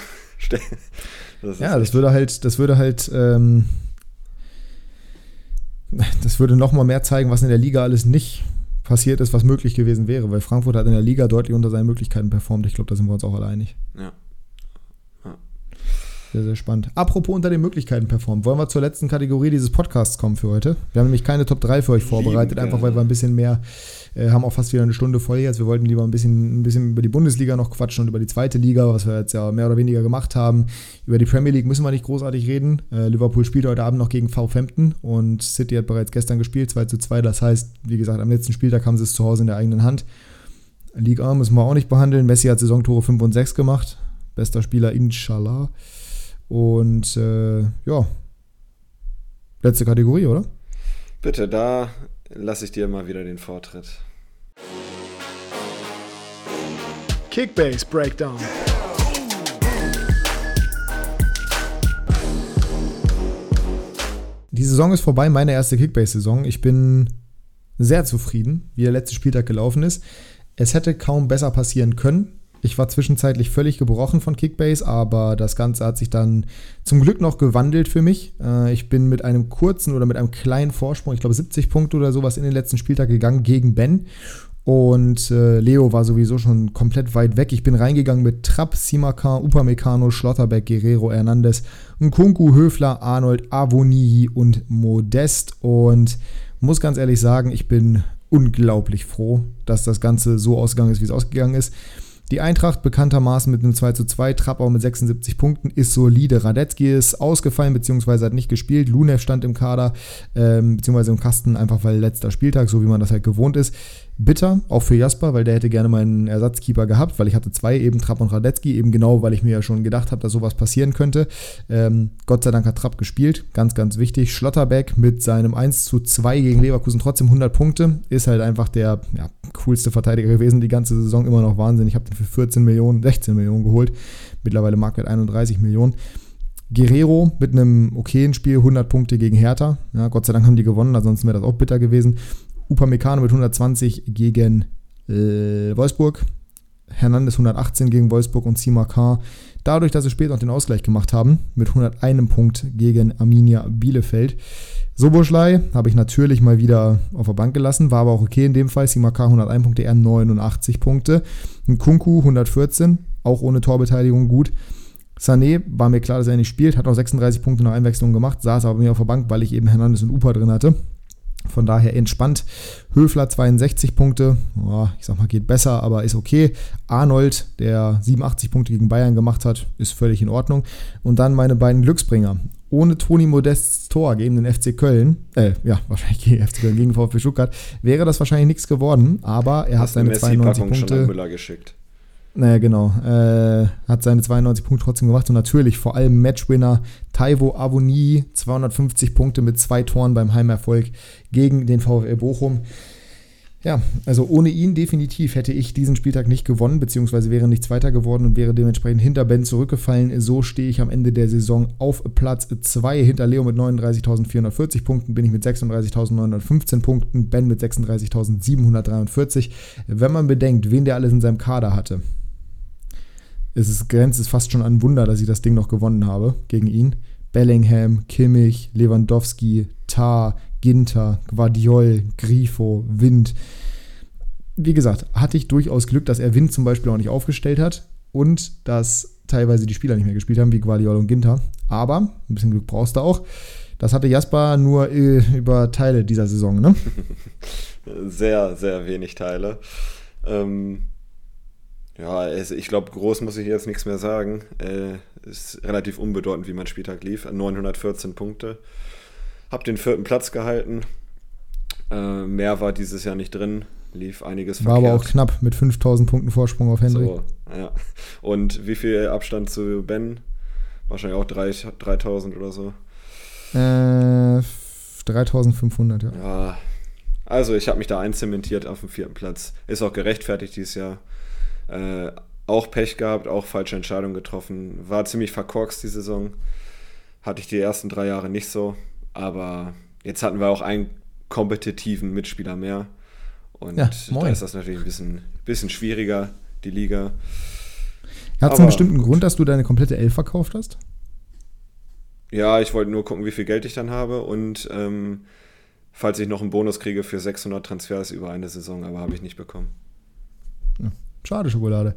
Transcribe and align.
das 1.41 1.59
ja, 1.59 1.77
das 1.77 1.93
würde 1.93 2.11
halt, 2.11 2.45
das 2.45 2.59
würde 2.59 2.77
halt, 2.77 3.11
ähm, 3.13 3.65
das 6.23 6.39
würde 6.39 6.55
noch 6.55 6.71
mal 6.71 6.85
mehr 6.85 7.03
zeigen, 7.03 7.29
was 7.29 7.41
in 7.41 7.49
der 7.49 7.57
Liga 7.57 7.83
alles 7.83 8.05
nicht 8.05 8.43
passiert 8.83 9.19
ist, 9.21 9.33
was 9.33 9.43
möglich 9.43 9.73
gewesen 9.75 10.07
wäre, 10.07 10.29
weil 10.31 10.41
Frankfurt 10.41 10.75
hat 10.75 10.85
in 10.85 10.93
der 10.93 11.01
Liga 11.01 11.27
deutlich 11.27 11.55
unter 11.55 11.69
seinen 11.69 11.87
Möglichkeiten 11.87 12.29
performt. 12.29 12.65
Ich 12.67 12.75
glaube, 12.75 12.89
da 12.89 12.95
sind 12.95 13.07
wir 13.07 13.13
uns 13.13 13.23
auch 13.23 13.33
alle 13.33 13.47
einig. 13.47 13.75
Ja. 13.97 14.13
Sehr, 16.31 16.43
sehr 16.43 16.55
spannend. 16.55 16.89
Apropos 16.95 17.35
unter 17.35 17.49
den 17.49 17.59
Möglichkeiten 17.59 18.07
performt, 18.07 18.45
wollen 18.45 18.57
wir 18.57 18.69
zur 18.69 18.81
letzten 18.81 19.09
Kategorie 19.09 19.49
dieses 19.49 19.69
Podcasts 19.69 20.17
kommen 20.17 20.37
für 20.37 20.47
heute. 20.47 20.77
Wir 20.93 21.01
haben 21.01 21.07
nämlich 21.07 21.25
keine 21.25 21.45
Top 21.45 21.59
3 21.59 21.81
für 21.81 21.91
euch 21.91 22.05
vorbereitet, 22.05 22.57
einfach 22.57 22.81
weil 22.81 22.95
wir 22.95 23.01
ein 23.01 23.09
bisschen 23.09 23.35
mehr, 23.35 23.61
äh, 24.15 24.29
haben 24.29 24.45
auch 24.45 24.53
fast 24.53 24.71
wieder 24.71 24.83
eine 24.83 24.93
Stunde 24.93 25.19
voll 25.19 25.39
jetzt. 25.39 25.59
Wir 25.59 25.65
wollten 25.65 25.85
lieber 25.85 26.03
ein 26.03 26.11
bisschen, 26.11 26.61
ein 26.61 26.63
bisschen 26.63 26.91
über 26.91 27.01
die 27.01 27.09
Bundesliga 27.09 27.57
noch 27.57 27.69
quatschen 27.69 28.03
und 28.03 28.07
über 28.07 28.19
die 28.19 28.27
zweite 28.27 28.57
Liga, 28.59 28.87
was 28.93 29.05
wir 29.05 29.19
jetzt 29.19 29.33
ja 29.33 29.51
mehr 29.51 29.65
oder 29.65 29.75
weniger 29.75 30.03
gemacht 30.03 30.37
haben. 30.37 30.67
Über 31.05 31.17
die 31.17 31.25
Premier 31.25 31.51
League 31.51 31.65
müssen 31.65 31.83
wir 31.83 31.91
nicht 31.91 32.05
großartig 32.05 32.47
reden. 32.47 32.81
Äh, 32.93 33.09
Liverpool 33.09 33.43
spielt 33.43 33.65
heute 33.65 33.83
Abend 33.83 33.99
noch 33.99 34.09
gegen 34.09 34.29
Southampton 34.29 34.95
und 35.01 35.43
City 35.43 35.75
hat 35.75 35.87
bereits 35.87 36.11
gestern 36.11 36.37
gespielt, 36.37 36.69
2 36.69 36.85
zu 36.85 36.97
2. 36.97 37.21
Das 37.23 37.41
heißt, 37.41 37.71
wie 37.85 37.97
gesagt, 37.97 38.21
am 38.21 38.29
letzten 38.29 38.53
Spieltag 38.53 38.85
haben 38.85 38.95
sie 38.95 39.03
es 39.03 39.13
zu 39.13 39.25
Hause 39.25 39.43
in 39.43 39.47
der 39.47 39.57
eigenen 39.57 39.83
Hand. 39.83 40.05
Liga 40.93 41.33
müssen 41.33 41.55
wir 41.55 41.63
auch 41.63 41.73
nicht 41.73 41.89
behandeln. 41.89 42.25
Messi 42.25 42.47
hat 42.47 42.59
Saisontore 42.59 43.01
5 43.01 43.21
und 43.21 43.33
6 43.33 43.53
gemacht. 43.53 43.97
Bester 44.35 44.61
Spieler, 44.61 44.93
inshallah. 44.93 45.69
Und 46.51 47.15
äh, 47.15 47.61
ja, 47.61 48.05
letzte 49.61 49.85
Kategorie, 49.85 50.25
oder? 50.25 50.43
Bitte, 51.21 51.47
da 51.47 51.87
lasse 52.27 52.65
ich 52.65 52.73
dir 52.73 52.89
mal 52.89 53.07
wieder 53.07 53.23
den 53.23 53.37
Vortritt. 53.37 53.87
Kickbase 57.29 57.85
Breakdown. 57.89 58.37
Die 64.51 64.65
Saison 64.65 64.91
ist 64.91 64.99
vorbei, 64.99 65.29
meine 65.29 65.53
erste 65.53 65.77
Kickbase-Saison. 65.77 66.43
Ich 66.43 66.59
bin 66.59 67.13
sehr 67.77 68.03
zufrieden, 68.03 68.71
wie 68.75 68.83
der 68.83 68.91
letzte 68.91 69.15
Spieltag 69.15 69.45
gelaufen 69.45 69.83
ist. 69.83 70.03
Es 70.57 70.73
hätte 70.73 70.95
kaum 70.95 71.29
besser 71.29 71.51
passieren 71.51 71.95
können. 71.95 72.40
Ich 72.61 72.77
war 72.77 72.87
zwischenzeitlich 72.87 73.49
völlig 73.49 73.77
gebrochen 73.77 74.21
von 74.21 74.35
Kickbase, 74.35 74.87
aber 74.87 75.35
das 75.35 75.55
Ganze 75.55 75.85
hat 75.85 75.97
sich 75.97 76.09
dann 76.09 76.45
zum 76.83 77.01
Glück 77.01 77.19
noch 77.19 77.37
gewandelt 77.37 77.87
für 77.87 78.01
mich. 78.01 78.33
Äh, 78.41 78.71
ich 78.73 78.89
bin 78.89 79.07
mit 79.07 79.25
einem 79.25 79.49
kurzen 79.49 79.95
oder 79.95 80.05
mit 80.05 80.17
einem 80.17 80.31
kleinen 80.31 80.71
Vorsprung, 80.71 81.13
ich 81.13 81.19
glaube 81.19 81.33
70 81.33 81.69
Punkte 81.69 81.97
oder 81.97 82.11
sowas 82.11 82.37
in 82.37 82.43
den 82.43 82.53
letzten 82.53 82.77
Spieltag 82.77 83.09
gegangen 83.09 83.43
gegen 83.43 83.75
Ben. 83.75 84.05
Und 84.63 85.31
äh, 85.31 85.59
Leo 85.59 85.91
war 85.91 86.05
sowieso 86.05 86.37
schon 86.37 86.73
komplett 86.73 87.15
weit 87.15 87.35
weg. 87.35 87.51
Ich 87.51 87.63
bin 87.63 87.73
reingegangen 87.73 88.23
mit 88.23 88.43
Trapp, 88.43 88.75
Simakan, 88.75 89.43
Upamecano, 89.43 90.11
Schlotterbeck, 90.11 90.67
Guerrero, 90.67 91.11
Hernandez, 91.11 91.63
Nkunku, 91.99 92.53
Höfler, 92.53 93.01
Arnold, 93.01 93.51
Avoni 93.51 94.29
und 94.31 94.63
Modest. 94.69 95.55
Und 95.61 96.19
muss 96.59 96.79
ganz 96.79 96.99
ehrlich 96.99 97.19
sagen, 97.19 97.49
ich 97.51 97.67
bin 97.67 98.03
unglaublich 98.29 99.05
froh, 99.05 99.41
dass 99.65 99.83
das 99.83 99.99
Ganze 99.99 100.37
so 100.37 100.57
ausgegangen 100.57 100.91
ist, 100.91 101.01
wie 101.01 101.05
es 101.05 101.11
ausgegangen 101.11 101.55
ist. 101.55 101.73
Die 102.31 102.39
Eintracht 102.39 102.81
bekanntermaßen 102.81 103.51
mit 103.51 103.61
einem 103.61 103.75
2 103.75 103.91
zu 103.91 104.05
2, 104.05 104.33
Trappau 104.33 104.69
mit 104.69 104.81
76 104.81 105.37
Punkten 105.37 105.69
ist 105.69 105.91
solide. 105.91 106.45
Radetzky 106.45 106.89
ist 106.89 107.15
ausgefallen 107.15 107.73
bzw. 107.73 108.23
hat 108.23 108.33
nicht 108.33 108.47
gespielt. 108.47 108.87
Lunev 108.87 109.21
stand 109.21 109.43
im 109.43 109.53
Kader 109.53 109.91
ähm, 110.33 110.77
bzw. 110.77 111.11
im 111.11 111.19
Kasten, 111.19 111.57
einfach 111.57 111.83
weil 111.83 111.97
letzter 111.97 112.31
Spieltag, 112.31 112.69
so 112.69 112.81
wie 112.81 112.85
man 112.85 113.01
das 113.01 113.11
halt 113.11 113.23
gewohnt 113.23 113.57
ist. 113.57 113.75
Bitter, 114.17 114.59
auch 114.69 114.81
für 114.83 114.95
Jasper, 114.95 115.33
weil 115.33 115.43
der 115.43 115.55
hätte 115.55 115.69
gerne 115.69 115.89
meinen 115.89 116.27
Ersatzkeeper 116.27 116.85
gehabt, 116.85 117.17
weil 117.17 117.27
ich 117.27 117.35
hatte 117.35 117.51
zwei, 117.51 117.79
eben 117.79 117.99
Trapp 117.99 118.21
und 118.21 118.31
Radetzky, 118.31 118.77
eben 118.77 118.91
genau, 118.91 119.21
weil 119.21 119.33
ich 119.33 119.41
mir 119.41 119.51
ja 119.51 119.61
schon 119.61 119.83
gedacht 119.83 120.11
habe, 120.11 120.21
dass 120.21 120.31
sowas 120.31 120.53
passieren 120.53 120.93
könnte. 120.93 121.27
Ähm, 121.69 122.11
Gott 122.27 122.43
sei 122.43 122.51
Dank 122.51 122.65
hat 122.65 122.77
Trapp 122.77 122.97
gespielt, 122.97 123.45
ganz, 123.53 123.73
ganz 123.73 123.97
wichtig. 123.97 124.33
Schlotterbeck 124.33 124.97
mit 124.97 125.23
seinem 125.23 125.55
1 125.55 125.85
zu 125.85 125.99
2 125.99 126.41
gegen 126.41 126.61
Leverkusen 126.61 126.99
trotzdem 126.99 127.27
100 127.27 127.51
Punkte, 127.51 127.99
ist 128.09 128.27
halt 128.27 128.41
einfach 128.41 128.69
der 128.69 129.01
ja, 129.17 129.29
coolste 129.53 129.91
Verteidiger 129.91 130.29
gewesen, 130.29 130.61
die 130.61 130.67
ganze 130.67 131.01
Saison 131.01 131.25
immer 131.25 131.41
noch 131.41 131.57
Wahnsinn. 131.57 131.87
Ich 131.87 131.95
habe 131.95 132.05
den 132.05 132.15
für 132.15 132.23
14 132.23 132.63
Millionen, 132.63 133.01
16 133.01 133.35
Millionen 133.35 133.63
geholt, 133.63 133.91
mittlerweile 134.43 134.77
Marktwert 134.77 135.07
31 135.07 135.59
Millionen. 135.59 135.95
Guerrero 136.73 137.31
mit 137.39 137.51
einem 137.51 137.91
okayen 137.95 138.33
Spiel, 138.33 138.57
100 138.57 138.87
Punkte 138.87 139.17
gegen 139.17 139.35
Hertha. 139.35 139.77
Ja, 139.93 140.07
Gott 140.07 140.25
sei 140.25 140.33
Dank 140.33 140.45
haben 140.45 140.55
die 140.55 140.63
gewonnen, 140.63 140.95
ansonsten 140.95 141.27
wäre 141.27 141.39
das 141.39 141.47
auch 141.47 141.53
bitter 141.53 141.79
gewesen. 141.79 142.17
Upamecano 142.71 143.21
mit 143.21 143.31
120 143.31 144.03
gegen 144.07 144.65
äh, 145.07 145.75
Wolfsburg. 145.75 146.25
Hernandez 146.87 147.35
118 147.35 147.89
gegen 147.89 148.11
Wolfsburg 148.11 148.45
und 148.45 148.57
Simakar. 148.57 149.19
Dadurch, 149.63 149.91
dass 149.91 150.03
sie 150.03 150.09
später 150.09 150.33
noch 150.33 150.39
den 150.39 150.49
Ausgleich 150.49 150.83
gemacht 150.83 151.13
haben, 151.13 151.39
mit 151.55 151.69
101 151.69 152.29
Punkt 152.29 152.65
gegen 152.75 153.19
Arminia 153.19 153.65
Bielefeld. 153.69 154.37
Soboschlei 154.95 155.61
habe 155.73 155.89
ich 155.89 155.95
natürlich 155.95 156.41
mal 156.41 156.57
wieder 156.57 156.99
auf 157.13 157.27
der 157.27 157.33
Bank 157.33 157.53
gelassen, 157.53 157.91
war 157.91 158.01
aber 158.01 158.11
auch 158.11 158.21
okay 158.21 158.45
in 158.45 158.53
dem 158.53 158.69
Fall. 158.69 158.87
Simakar 158.87 159.27
101 159.27 159.63
Punkte, 159.63 159.83
er 159.83 159.93
89 159.93 160.79
Punkte. 160.79 161.23
Ein 161.67 161.77
Kunku 161.77 162.19
114, 162.19 162.99
auch 163.23 163.41
ohne 163.41 163.61
Torbeteiligung 163.61 164.27
gut. 164.27 164.51
Sané 165.19 165.61
war 165.67 165.89
mir 165.89 166.01
klar, 166.01 166.17
dass 166.17 166.27
er 166.27 166.37
nicht 166.37 166.47
spielt, 166.47 166.77
hat 166.77 166.87
auch 166.87 166.95
36 166.95 167.41
Punkte 167.41 167.63
nach 167.63 167.73
Einwechslung 167.73 168.11
gemacht, 168.11 168.41
saß 168.41 168.65
aber 168.65 168.79
mir 168.79 168.91
auf 168.91 168.97
der 168.97 169.05
Bank, 169.05 169.29
weil 169.29 169.43
ich 169.43 169.53
eben 169.53 169.67
Hernandez 169.67 170.01
und 170.01 170.09
Upa 170.09 170.33
drin 170.33 170.49
hatte. 170.49 170.73
Von 171.49 171.65
daher 171.65 171.95
entspannt. 171.95 172.45
Höfler 172.93 173.29
62 173.29 173.95
Punkte. 173.95 174.37
Oh, 174.63 174.87
ich 174.99 175.05
sag 175.05 175.17
mal, 175.17 175.27
geht 175.27 175.47
besser, 175.47 175.81
aber 175.83 176.03
ist 176.03 176.15
okay. 176.15 176.53
Arnold, 176.87 177.47
der 177.59 177.99
87 178.01 178.51
Punkte 178.51 178.73
gegen 178.73 178.89
Bayern 178.89 179.15
gemacht 179.15 179.45
hat, 179.45 179.67
ist 179.77 179.93
völlig 179.93 180.21
in 180.21 180.29
Ordnung. 180.29 180.63
Und 181.03 181.19
dann 181.19 181.33
meine 181.33 181.55
beiden 181.55 181.81
Glücksbringer. 181.81 182.37
ohne 182.69 182.97
Toni 182.97 183.27
Modests 183.27 183.89
Tor 183.89 184.15
gegen 184.15 184.41
den 184.41 184.51
FC 184.51 184.75
Köln, 184.75 185.17
äh, 185.35 185.51
ja, 185.63 185.79
wahrscheinlich 185.89 186.23
gegen 186.23 186.47
FC 186.47 186.61
Köln, 186.61 186.77
gegen 186.77 186.93
VfB 186.93 187.19
Stuttgart, 187.19 187.53
wäre 187.81 188.05
das 188.05 188.19
wahrscheinlich 188.19 188.47
nichts 188.47 188.67
geworden, 188.67 189.19
aber 189.23 189.67
er 189.67 189.79
hat 189.79 189.89
seine 189.89 190.13
92 190.13 190.63
Punkte. 190.63 190.87
Schon 190.87 190.99
an 190.99 191.07
Müller 191.07 191.27
geschickt. 191.29 191.75
Naja, 192.33 192.59
genau. 192.59 192.93
Äh, 193.03 193.67
hat 193.87 194.03
seine 194.03 194.21
92 194.21 194.63
Punkte 194.63 194.85
trotzdem 194.85 195.09
gemacht 195.09 195.29
und 195.29 195.35
natürlich 195.35 195.77
vor 195.77 195.95
allem 195.95 196.21
Matchwinner 196.21 196.81
Taivo 197.11 197.55
Avoni, 197.55 198.23
250 198.33 199.13
Punkte 199.13 199.41
mit 199.41 199.59
zwei 199.59 199.83
Toren 199.83 200.13
beim 200.13 200.33
Heimerfolg 200.33 200.91
gegen 201.31 201.67
den 201.67 201.81
VfL 201.81 202.15
Bochum. 202.15 202.61
Ja, 203.63 203.79
also 204.07 204.25
ohne 204.27 204.49
ihn 204.49 204.73
definitiv 204.73 205.35
hätte 205.35 205.53
ich 205.53 205.75
diesen 205.75 205.95
Spieltag 205.95 206.27
nicht 206.27 206.45
gewonnen, 206.45 206.79
beziehungsweise 206.79 207.29
wäre 207.29 207.47
nicht 207.47 207.63
Zweiter 207.63 207.91
geworden 207.91 208.25
und 208.25 208.35
wäre 208.35 208.55
dementsprechend 208.55 209.01
hinter 209.01 209.23
Ben 209.23 209.45
zurückgefallen. 209.45 210.19
So 210.19 210.41
stehe 210.41 210.67
ich 210.67 210.81
am 210.81 210.89
Ende 210.89 211.11
der 211.11 211.29
Saison 211.29 211.67
auf 211.77 212.03
Platz 212.15 212.47
2. 212.47 213.03
Hinter 213.03 213.27
Leo 213.27 213.43
mit 213.43 213.55
39.440 213.57 214.83
Punkten 214.83 215.13
bin 215.13 215.25
ich 215.25 215.31
mit 215.31 215.45
36.915 215.45 216.81
Punkten, 216.81 217.29
Ben 217.29 217.45
mit 217.45 217.61
36.743. 217.61 219.51
Wenn 219.85 220.11
man 220.11 220.25
bedenkt, 220.25 220.71
wen 220.71 220.85
der 220.85 220.95
alles 220.95 221.11
in 221.11 221.21
seinem 221.21 221.37
Kader 221.37 221.75
hatte, 221.75 222.01
es 223.53 223.69
ist, 223.69 223.89
grenzt 223.89 224.19
es 224.19 224.27
fast 224.27 224.51
schon 224.51 224.61
an 224.61 224.81
Wunder, 224.81 225.05
dass 225.05 225.21
ich 225.21 225.27
das 225.27 225.41
Ding 225.41 225.53
noch 225.53 225.67
gewonnen 225.67 226.05
habe 226.05 226.35
gegen 226.47 226.67
ihn. 226.67 226.95
Bellingham, 227.31 228.07
Kimmich, 228.07 228.71
Lewandowski, 228.73 229.67
Tar, 229.87 230.37
Ginter, 230.61 231.21
Guardiol, 231.27 232.03
Grifo, 232.17 232.85
Wind. 232.87 233.33
Wie 234.55 234.73
gesagt, 234.73 235.05
hatte 235.13 235.37
ich 235.37 235.47
durchaus 235.47 235.87
Glück, 235.87 236.05
dass 236.05 236.19
er 236.19 236.35
Wind 236.35 236.51
zum 236.51 236.63
Beispiel 236.63 236.91
auch 236.91 236.97
nicht 236.97 237.09
aufgestellt 237.09 237.59
hat 237.59 237.87
und 238.11 238.67
dass 238.67 239.21
teilweise 239.27 239.65
die 239.65 239.73
Spieler 239.73 239.95
nicht 239.95 240.05
mehr 240.05 240.13
gespielt 240.13 240.39
haben, 240.39 240.51
wie 240.51 240.59
Guardiol 240.59 240.97
und 240.97 241.07
Ginter. 241.07 241.39
Aber 241.67 241.97
ein 242.29 242.35
bisschen 242.35 242.51
Glück 242.51 242.67
brauchst 242.67 242.95
du 242.95 242.99
auch. 242.99 243.25
Das 243.79 243.93
hatte 243.93 244.07
Jasper 244.07 244.57
nur 244.57 244.91
äh, 244.91 245.23
über 245.35 245.71
Teile 245.71 246.05
dieser 246.05 246.27
Saison, 246.27 246.59
ne? 246.61 246.75
Sehr, 248.05 248.55
sehr 248.55 248.85
wenig 248.85 249.15
Teile. 249.15 249.57
Ähm, 250.23 250.83
ja, 252.01 252.27
es, 252.27 252.51
ich 252.51 252.67
glaube, 252.67 252.91
groß 252.91 253.21
muss 253.21 253.37
ich 253.37 253.47
jetzt 253.47 253.67
nichts 253.67 253.85
mehr 253.85 253.99
sagen. 253.99 254.43
Äh, 254.57 254.97
ist 255.29 255.63
relativ 255.63 255.99
unbedeutend, 255.99 256.47
wie 256.47 256.53
mein 256.53 256.65
Spieltag 256.67 257.03
lief. 257.03 257.25
914 257.31 258.15
Punkte. 258.15 258.57
Hab 259.51 259.63
den 259.63 259.77
vierten 259.77 260.03
Platz 260.03 260.31
gehalten. 260.31 260.81
Äh, 261.91 262.23
mehr 262.25 262.59
war 262.59 262.73
dieses 262.73 263.03
Jahr 263.03 263.15
nicht 263.15 263.31
drin. 263.31 263.65
Lief 263.93 264.23
einiges 264.23 264.65
War 264.65 264.75
verkehrt. 264.75 264.93
aber 264.93 265.01
auch 265.01 265.05
knapp 265.05 265.41
mit 265.41 265.53
5000 265.53 266.09
Punkten 266.09 266.31
Vorsprung 266.31 266.71
auf 266.71 266.81
Henry. 266.81 267.05
So, 267.05 267.23
ja. 267.55 267.71
Und 268.21 268.65
wie 268.65 268.75
viel 268.75 269.07
Abstand 269.09 269.49
zu 269.49 269.83
Ben? 269.85 270.21
Wahrscheinlich 270.87 271.19
auch 271.19 271.25
3, 271.25 271.51
3000 271.77 272.35
oder 272.35 272.51
so. 272.51 272.73
Äh, 273.53 274.41
3500, 275.05 276.03
ja. 276.03 276.11
Ja. 276.15 276.57
Also, 277.25 277.53
ich 277.53 277.67
habe 277.67 277.77
mich 277.77 277.87
da 277.87 277.99
einzementiert 277.99 278.65
auf 278.65 278.79
dem 278.79 278.89
vierten 278.89 279.13
Platz. 279.13 279.53
Ist 279.67 279.81
auch 279.81 279.93
gerechtfertigt 279.93 280.55
dieses 280.55 280.75
Jahr. 280.75 280.99
Äh, 281.71 282.11
auch 282.47 282.69
Pech 282.69 282.97
gehabt, 282.97 283.27
auch 283.27 283.45
falsche 283.45 283.75
Entscheidungen 283.75 284.13
getroffen. 284.13 284.77
War 284.87 285.05
ziemlich 285.05 285.31
verkorkst 285.31 285.83
die 285.83 285.87
Saison. 285.87 286.33
Hatte 287.21 287.41
ich 287.41 287.47
die 287.47 287.59
ersten 287.59 287.87
drei 287.87 288.07
Jahre 288.07 288.29
nicht 288.29 288.49
so. 288.49 288.75
Aber 289.13 289.73
jetzt 290.03 290.23
hatten 290.23 290.39
wir 290.39 290.47
auch 290.47 290.61
einen 290.61 290.89
kompetitiven 291.29 292.13
Mitspieler 292.13 292.55
mehr. 292.55 292.87
Und 293.53 293.77
ja, 293.77 293.89
da 294.11 294.27
ist 294.27 294.41
das 294.41 294.53
natürlich 294.53 294.79
ein 294.79 294.85
bisschen, 294.85 295.21
bisschen 295.45 295.69
schwieriger, 295.69 296.31
die 296.63 296.71
Liga. 296.71 297.11
Hat 298.41 298.53
es 298.53 298.59
einen 298.59 298.67
bestimmten 298.67 298.97
Grund, 298.97 299.23
dass 299.23 299.35
du 299.35 299.45
deine 299.45 299.63
komplette 299.63 299.97
Elf 299.97 300.15
verkauft 300.15 300.55
hast? 300.55 300.77
Ja, 302.31 302.59
ich 302.59 302.73
wollte 302.73 302.89
nur 302.91 303.05
gucken, 303.05 303.25
wie 303.25 303.31
viel 303.31 303.45
Geld 303.45 303.65
ich 303.65 303.73
dann 303.73 303.91
habe 303.91 304.23
und 304.23 304.67
ähm, 304.71 305.25
falls 305.91 306.17
ich 306.17 306.27
noch 306.27 306.41
einen 306.41 306.49
Bonus 306.49 306.79
kriege 306.79 307.03
für 307.03 307.19
600 307.19 307.63
Transfers 307.63 308.11
über 308.11 308.31
eine 308.31 308.49
Saison, 308.49 308.83
aber 308.83 308.99
habe 308.99 309.13
ich 309.13 309.21
nicht 309.21 309.35
bekommen. 309.35 309.67
Ja. 310.79 310.91
Schade 311.23 311.49
Schokolade. 311.49 311.95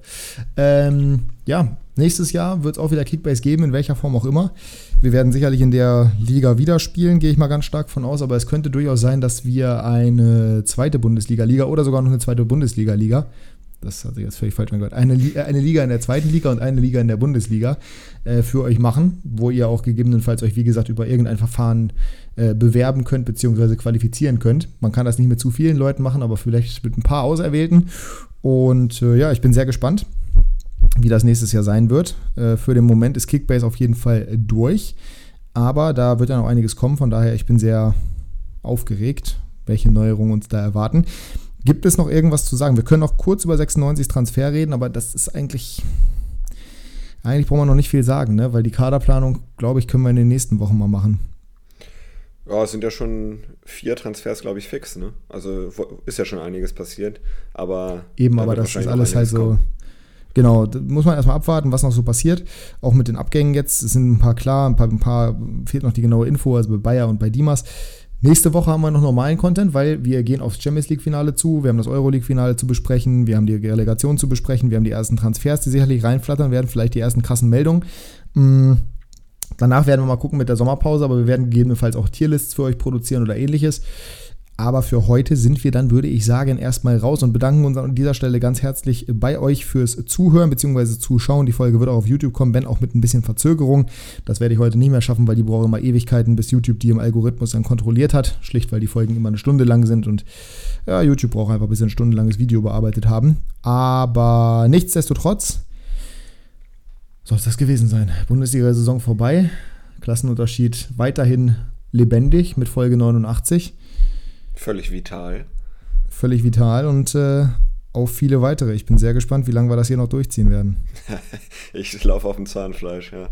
Ähm, 0.56 1.20
ja, 1.46 1.76
nächstes 1.96 2.32
Jahr 2.32 2.62
wird 2.62 2.76
es 2.76 2.82
auch 2.82 2.90
wieder 2.90 3.04
Kickbase 3.04 3.42
geben, 3.42 3.64
in 3.64 3.72
welcher 3.72 3.96
Form 3.96 4.16
auch 4.16 4.24
immer. 4.24 4.52
Wir 5.00 5.12
werden 5.12 5.32
sicherlich 5.32 5.60
in 5.60 5.70
der 5.70 6.12
Liga 6.20 6.58
wieder 6.58 6.78
spielen, 6.78 7.18
gehe 7.18 7.30
ich 7.30 7.38
mal 7.38 7.46
ganz 7.46 7.64
stark 7.64 7.90
von 7.90 8.04
aus, 8.04 8.22
aber 8.22 8.36
es 8.36 8.46
könnte 8.46 8.70
durchaus 8.70 9.00
sein, 9.00 9.20
dass 9.20 9.44
wir 9.44 9.84
eine 9.84 10.64
zweite 10.64 10.98
Bundesliga-Liga 10.98 11.64
oder 11.64 11.84
sogar 11.84 12.02
noch 12.02 12.10
eine 12.10 12.18
zweite 12.18 12.44
Bundesliga-Liga, 12.44 13.26
das 13.84 14.04
hat 14.04 14.14
sich 14.14 14.24
jetzt 14.24 14.36
völlig 14.36 14.54
falsch 14.54 14.72
angehört, 14.72 14.94
eine, 14.94 15.14
eine 15.14 15.60
Liga 15.60 15.82
in 15.82 15.90
der 15.90 16.00
zweiten 16.00 16.30
Liga 16.30 16.50
und 16.50 16.60
eine 16.60 16.80
Liga 16.80 17.00
in 17.00 17.08
der 17.08 17.16
Bundesliga 17.16 17.76
äh, 18.24 18.42
für 18.42 18.62
euch 18.62 18.78
machen, 18.78 19.20
wo 19.24 19.50
ihr 19.50 19.68
auch 19.68 19.82
gegebenenfalls 19.82 20.42
euch, 20.42 20.56
wie 20.56 20.64
gesagt, 20.64 20.88
über 20.88 21.06
irgendein 21.06 21.36
Verfahren 21.36 21.92
äh, 22.36 22.54
bewerben 22.54 23.04
könnt 23.04 23.26
bzw. 23.26 23.76
qualifizieren 23.76 24.38
könnt. 24.38 24.68
Man 24.80 24.92
kann 24.92 25.06
das 25.06 25.18
nicht 25.18 25.28
mit 25.28 25.40
zu 25.40 25.50
vielen 25.50 25.76
Leuten 25.76 26.02
machen, 26.02 26.22
aber 26.22 26.36
vielleicht 26.36 26.84
mit 26.84 26.98
ein 26.98 27.02
paar 27.02 27.22
Auserwählten. 27.22 27.88
Und 28.42 29.02
äh, 29.02 29.16
ja, 29.16 29.32
ich 29.32 29.40
bin 29.40 29.52
sehr 29.52 29.66
gespannt, 29.66 30.06
wie 30.98 31.08
das 31.08 31.24
nächstes 31.24 31.52
Jahr 31.52 31.62
sein 31.62 31.90
wird. 31.90 32.16
Äh, 32.36 32.56
für 32.56 32.74
den 32.74 32.84
Moment 32.84 33.16
ist 33.16 33.26
Kickbase 33.26 33.66
auf 33.66 33.76
jeden 33.76 33.94
Fall 33.94 34.28
durch. 34.36 34.96
Aber 35.54 35.92
da 35.92 36.18
wird 36.18 36.30
ja 36.30 36.36
noch 36.36 36.48
einiges 36.48 36.76
kommen. 36.76 36.96
Von 36.96 37.10
daher, 37.10 37.34
ich 37.34 37.46
bin 37.46 37.58
sehr 37.58 37.94
aufgeregt, 38.62 39.38
welche 39.66 39.90
Neuerungen 39.90 40.32
uns 40.32 40.48
da 40.48 40.60
erwarten. 40.60 41.04
Gibt 41.64 41.86
es 41.86 41.96
noch 41.96 42.10
irgendwas 42.10 42.44
zu 42.44 42.56
sagen? 42.56 42.76
Wir 42.76 42.84
können 42.84 43.00
noch 43.00 43.16
kurz 43.16 43.44
über 43.44 43.56
96 43.56 44.08
Transfer 44.08 44.52
reden, 44.52 44.72
aber 44.72 44.88
das 44.88 45.14
ist 45.14 45.34
eigentlich. 45.34 45.82
Eigentlich 47.22 47.46
brauchen 47.46 47.60
wir 47.60 47.66
noch 47.66 47.74
nicht 47.74 47.88
viel 47.88 48.02
sagen, 48.02 48.34
ne? 48.34 48.52
weil 48.52 48.62
die 48.62 48.70
Kaderplanung, 48.70 49.38
glaube 49.56 49.78
ich, 49.78 49.88
können 49.88 50.02
wir 50.02 50.10
in 50.10 50.16
den 50.16 50.28
nächsten 50.28 50.58
Wochen 50.58 50.76
mal 50.76 50.88
machen. 50.88 51.20
Ja, 52.46 52.62
es 52.62 52.72
sind 52.72 52.84
ja 52.84 52.90
schon 52.90 53.40
vier 53.64 53.96
Transfers, 53.96 54.42
glaube 54.42 54.58
ich, 54.58 54.68
fix. 54.68 54.96
Ne? 54.96 55.12
Also 55.28 55.72
ist 56.04 56.18
ja 56.18 56.24
schon 56.24 56.38
einiges 56.38 56.72
passiert. 56.72 57.20
Aber 57.54 58.04
eben, 58.16 58.38
aber 58.38 58.54
das 58.54 58.76
ist 58.76 58.86
alles 58.86 59.14
halt 59.14 59.28
so. 59.28 59.38
Kommen. 59.38 59.60
Genau, 60.34 60.66
da 60.66 60.80
muss 60.80 61.04
man 61.04 61.14
erstmal 61.14 61.36
abwarten, 61.36 61.70
was 61.70 61.84
noch 61.84 61.92
so 61.92 62.02
passiert. 62.02 62.44
Auch 62.80 62.92
mit 62.92 63.08
den 63.08 63.16
Abgängen 63.16 63.54
jetzt. 63.54 63.82
Es 63.82 63.92
sind 63.92 64.10
ein 64.10 64.18
paar 64.18 64.34
klar, 64.34 64.68
ein 64.68 64.76
paar, 64.76 64.88
ein 64.88 64.98
paar 64.98 65.40
fehlt 65.66 65.84
noch 65.84 65.92
die 65.92 66.02
genaue 66.02 66.26
Info, 66.26 66.56
also 66.56 66.70
bei 66.70 66.76
Bayer 66.76 67.08
und 67.08 67.18
bei 67.18 67.30
Dimas. 67.30 67.64
Nächste 68.20 68.54
Woche 68.54 68.70
haben 68.70 68.80
wir 68.80 68.90
noch 68.90 69.02
normalen 69.02 69.36
Content, 69.36 69.74
weil 69.74 70.02
wir 70.04 70.22
gehen 70.22 70.40
aufs 70.40 70.60
Champions 70.60 70.88
League-Finale 70.88 71.34
zu, 71.34 71.62
wir 71.62 71.68
haben 71.68 71.76
das 71.76 71.86
Euroleague-Finale 71.86 72.56
zu 72.56 72.66
besprechen, 72.66 73.26
wir 73.26 73.36
haben 73.36 73.46
die 73.46 73.54
Relegation 73.54 74.16
zu 74.16 74.30
besprechen, 74.30 74.70
wir 74.70 74.78
haben 74.78 74.84
die 74.84 74.92
ersten 74.92 75.16
Transfers, 75.16 75.60
die 75.60 75.68
sicherlich 75.68 76.02
reinflattern 76.02 76.50
werden, 76.50 76.66
vielleicht 76.66 76.94
die 76.94 77.00
ersten 77.00 77.20
krassen 77.20 77.50
Meldungen. 77.50 77.84
Danach 79.56 79.86
werden 79.86 80.02
wir 80.02 80.06
mal 80.06 80.16
gucken 80.16 80.38
mit 80.38 80.48
der 80.48 80.56
Sommerpause, 80.56 81.04
aber 81.04 81.18
wir 81.18 81.26
werden 81.26 81.50
gegebenenfalls 81.50 81.96
auch 81.96 82.08
Tierlists 82.08 82.54
für 82.54 82.62
euch 82.64 82.78
produzieren 82.78 83.22
oder 83.22 83.36
ähnliches. 83.36 83.82
Aber 84.56 84.82
für 84.82 85.08
heute 85.08 85.36
sind 85.36 85.64
wir 85.64 85.72
dann, 85.72 85.90
würde 85.90 86.06
ich 86.06 86.24
sagen, 86.24 86.58
erstmal 86.58 86.96
raus 86.96 87.24
und 87.24 87.32
bedanken 87.32 87.64
uns 87.64 87.76
an 87.76 87.96
dieser 87.96 88.14
Stelle 88.14 88.38
ganz 88.38 88.62
herzlich 88.62 89.06
bei 89.12 89.40
euch 89.40 89.66
fürs 89.66 90.04
Zuhören 90.06 90.48
bzw. 90.48 90.96
Zuschauen. 90.98 91.46
Die 91.46 91.52
Folge 91.52 91.80
wird 91.80 91.90
auch 91.90 91.96
auf 91.96 92.06
YouTube 92.06 92.32
kommen, 92.32 92.54
wenn 92.54 92.64
auch 92.64 92.80
mit 92.80 92.94
ein 92.94 93.00
bisschen 93.00 93.22
Verzögerung. 93.22 93.86
Das 94.26 94.38
werde 94.38 94.54
ich 94.54 94.60
heute 94.60 94.78
nicht 94.78 94.90
mehr 94.90 95.00
schaffen, 95.00 95.26
weil 95.26 95.34
die 95.34 95.42
brauchen 95.42 95.64
immer 95.64 95.80
Ewigkeiten, 95.80 96.36
bis 96.36 96.52
YouTube 96.52 96.78
die 96.78 96.90
im 96.90 97.00
Algorithmus 97.00 97.50
dann 97.50 97.64
kontrolliert 97.64 98.14
hat. 98.14 98.38
Schlicht, 98.42 98.70
weil 98.70 98.78
die 98.78 98.86
Folgen 98.86 99.16
immer 99.16 99.28
eine 99.28 99.38
Stunde 99.38 99.64
lang 99.64 99.86
sind 99.86 100.06
und 100.06 100.24
ja, 100.86 101.02
YouTube 101.02 101.32
braucht 101.32 101.52
einfach, 101.52 101.66
bis 101.66 101.78
sie 101.78 101.86
ein 101.86 101.90
stundenlanges 101.90 102.38
Video 102.38 102.62
bearbeitet 102.62 103.08
haben. 103.08 103.38
Aber 103.62 104.66
nichtsdestotrotz 104.68 105.64
soll 107.24 107.38
es 107.38 107.44
das 107.44 107.56
gewesen 107.56 107.88
sein. 107.88 108.12
Bundesliga-Saison 108.28 109.00
vorbei. 109.00 109.50
Klassenunterschied 110.00 110.88
weiterhin 110.96 111.56
lebendig 111.90 112.56
mit 112.56 112.68
Folge 112.68 112.96
89. 112.96 113.74
Völlig 114.54 114.92
vital. 114.92 115.46
Völlig 116.08 116.44
vital 116.44 116.86
und 116.86 117.14
äh, 117.14 117.46
auf 117.92 118.10
viele 118.10 118.42
weitere. 118.42 118.74
Ich 118.74 118.86
bin 118.86 118.98
sehr 118.98 119.14
gespannt, 119.14 119.46
wie 119.46 119.52
lange 119.52 119.70
wir 119.70 119.76
das 119.76 119.88
hier 119.88 119.96
noch 119.96 120.08
durchziehen 120.08 120.50
werden. 120.50 120.76
ich 121.72 122.04
laufe 122.04 122.28
auf 122.28 122.36
dem 122.36 122.46
Zahnfleisch, 122.46 123.12
ja. 123.12 123.28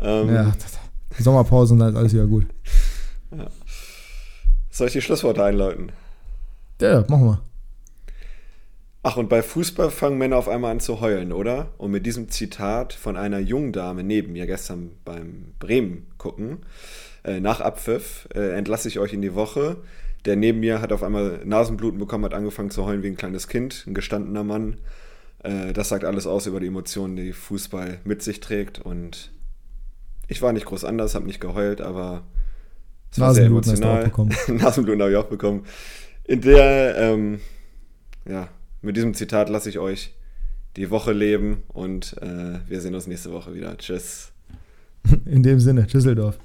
Ähm, 0.00 0.34
ja, 0.34 0.52
Sommerpause 1.18 1.74
und 1.74 1.80
dann 1.80 1.90
ist 1.90 1.96
alles 1.96 2.12
wieder 2.12 2.26
gut. 2.26 2.46
Ja. 3.30 3.46
Soll 4.70 4.88
ich 4.88 4.92
die 4.94 5.00
Schlussworte 5.00 5.42
einläuten? 5.42 5.92
Ja, 6.80 7.00
ja, 7.00 7.04
machen 7.08 7.24
wir. 7.24 7.42
Ach, 9.08 9.16
und 9.16 9.28
bei 9.28 9.40
Fußball 9.40 9.92
fangen 9.92 10.18
Männer 10.18 10.36
auf 10.36 10.48
einmal 10.48 10.72
an 10.72 10.80
zu 10.80 11.00
heulen, 11.00 11.30
oder? 11.30 11.68
Und 11.78 11.92
mit 11.92 12.04
diesem 12.06 12.28
Zitat 12.28 12.92
von 12.92 13.16
einer 13.16 13.38
jungen 13.38 13.72
Dame 13.72 14.02
neben 14.02 14.32
mir 14.32 14.46
gestern 14.46 14.96
beim 15.04 15.52
Bremen 15.60 16.08
gucken, 16.18 16.66
äh, 17.22 17.38
nach 17.38 17.60
Abpfiff, 17.60 18.28
äh, 18.34 18.56
entlasse 18.58 18.88
ich 18.88 18.98
euch 18.98 19.12
in 19.12 19.22
die 19.22 19.36
Woche. 19.36 19.76
Der 20.24 20.34
neben 20.34 20.58
mir 20.58 20.80
hat 20.80 20.90
auf 20.90 21.04
einmal 21.04 21.40
Nasenbluten 21.44 22.00
bekommen, 22.00 22.24
hat 22.24 22.34
angefangen 22.34 22.70
zu 22.70 22.84
heulen 22.84 23.04
wie 23.04 23.06
ein 23.06 23.16
kleines 23.16 23.46
Kind, 23.46 23.84
ein 23.86 23.94
gestandener 23.94 24.42
Mann. 24.42 24.78
Äh, 25.44 25.72
das 25.72 25.88
sagt 25.88 26.04
alles 26.04 26.26
aus 26.26 26.48
über 26.48 26.58
die 26.58 26.66
Emotionen, 26.66 27.14
die 27.14 27.32
Fußball 27.32 28.00
mit 28.02 28.22
sich 28.22 28.40
trägt. 28.40 28.80
Und 28.80 29.30
ich 30.26 30.42
war 30.42 30.52
nicht 30.52 30.66
groß 30.66 30.82
anders, 30.82 31.14
habe 31.14 31.26
nicht 31.26 31.40
geheult, 31.40 31.80
aber 31.80 32.24
es 33.12 33.20
war 33.20 33.32
sehr 33.32 33.46
emotional. 33.46 34.10
Nasenbluten 34.48 35.00
habe 35.00 35.12
ich 35.12 35.16
auch 35.16 35.26
bekommen. 35.26 35.64
In 36.24 36.40
der, 36.40 36.96
ähm, 36.98 37.38
ja, 38.28 38.48
mit 38.86 38.96
diesem 38.96 39.14
Zitat 39.14 39.50
lasse 39.50 39.68
ich 39.68 39.78
euch 39.78 40.14
die 40.76 40.90
Woche 40.90 41.12
leben 41.12 41.64
und 41.68 42.16
äh, 42.22 42.60
wir 42.68 42.80
sehen 42.80 42.94
uns 42.94 43.06
nächste 43.06 43.32
Woche 43.32 43.52
wieder. 43.52 43.76
Tschüss. 43.76 44.32
In 45.24 45.42
dem 45.42 45.60
Sinne, 45.60 45.86
Tschüsseldorf. 45.86 46.38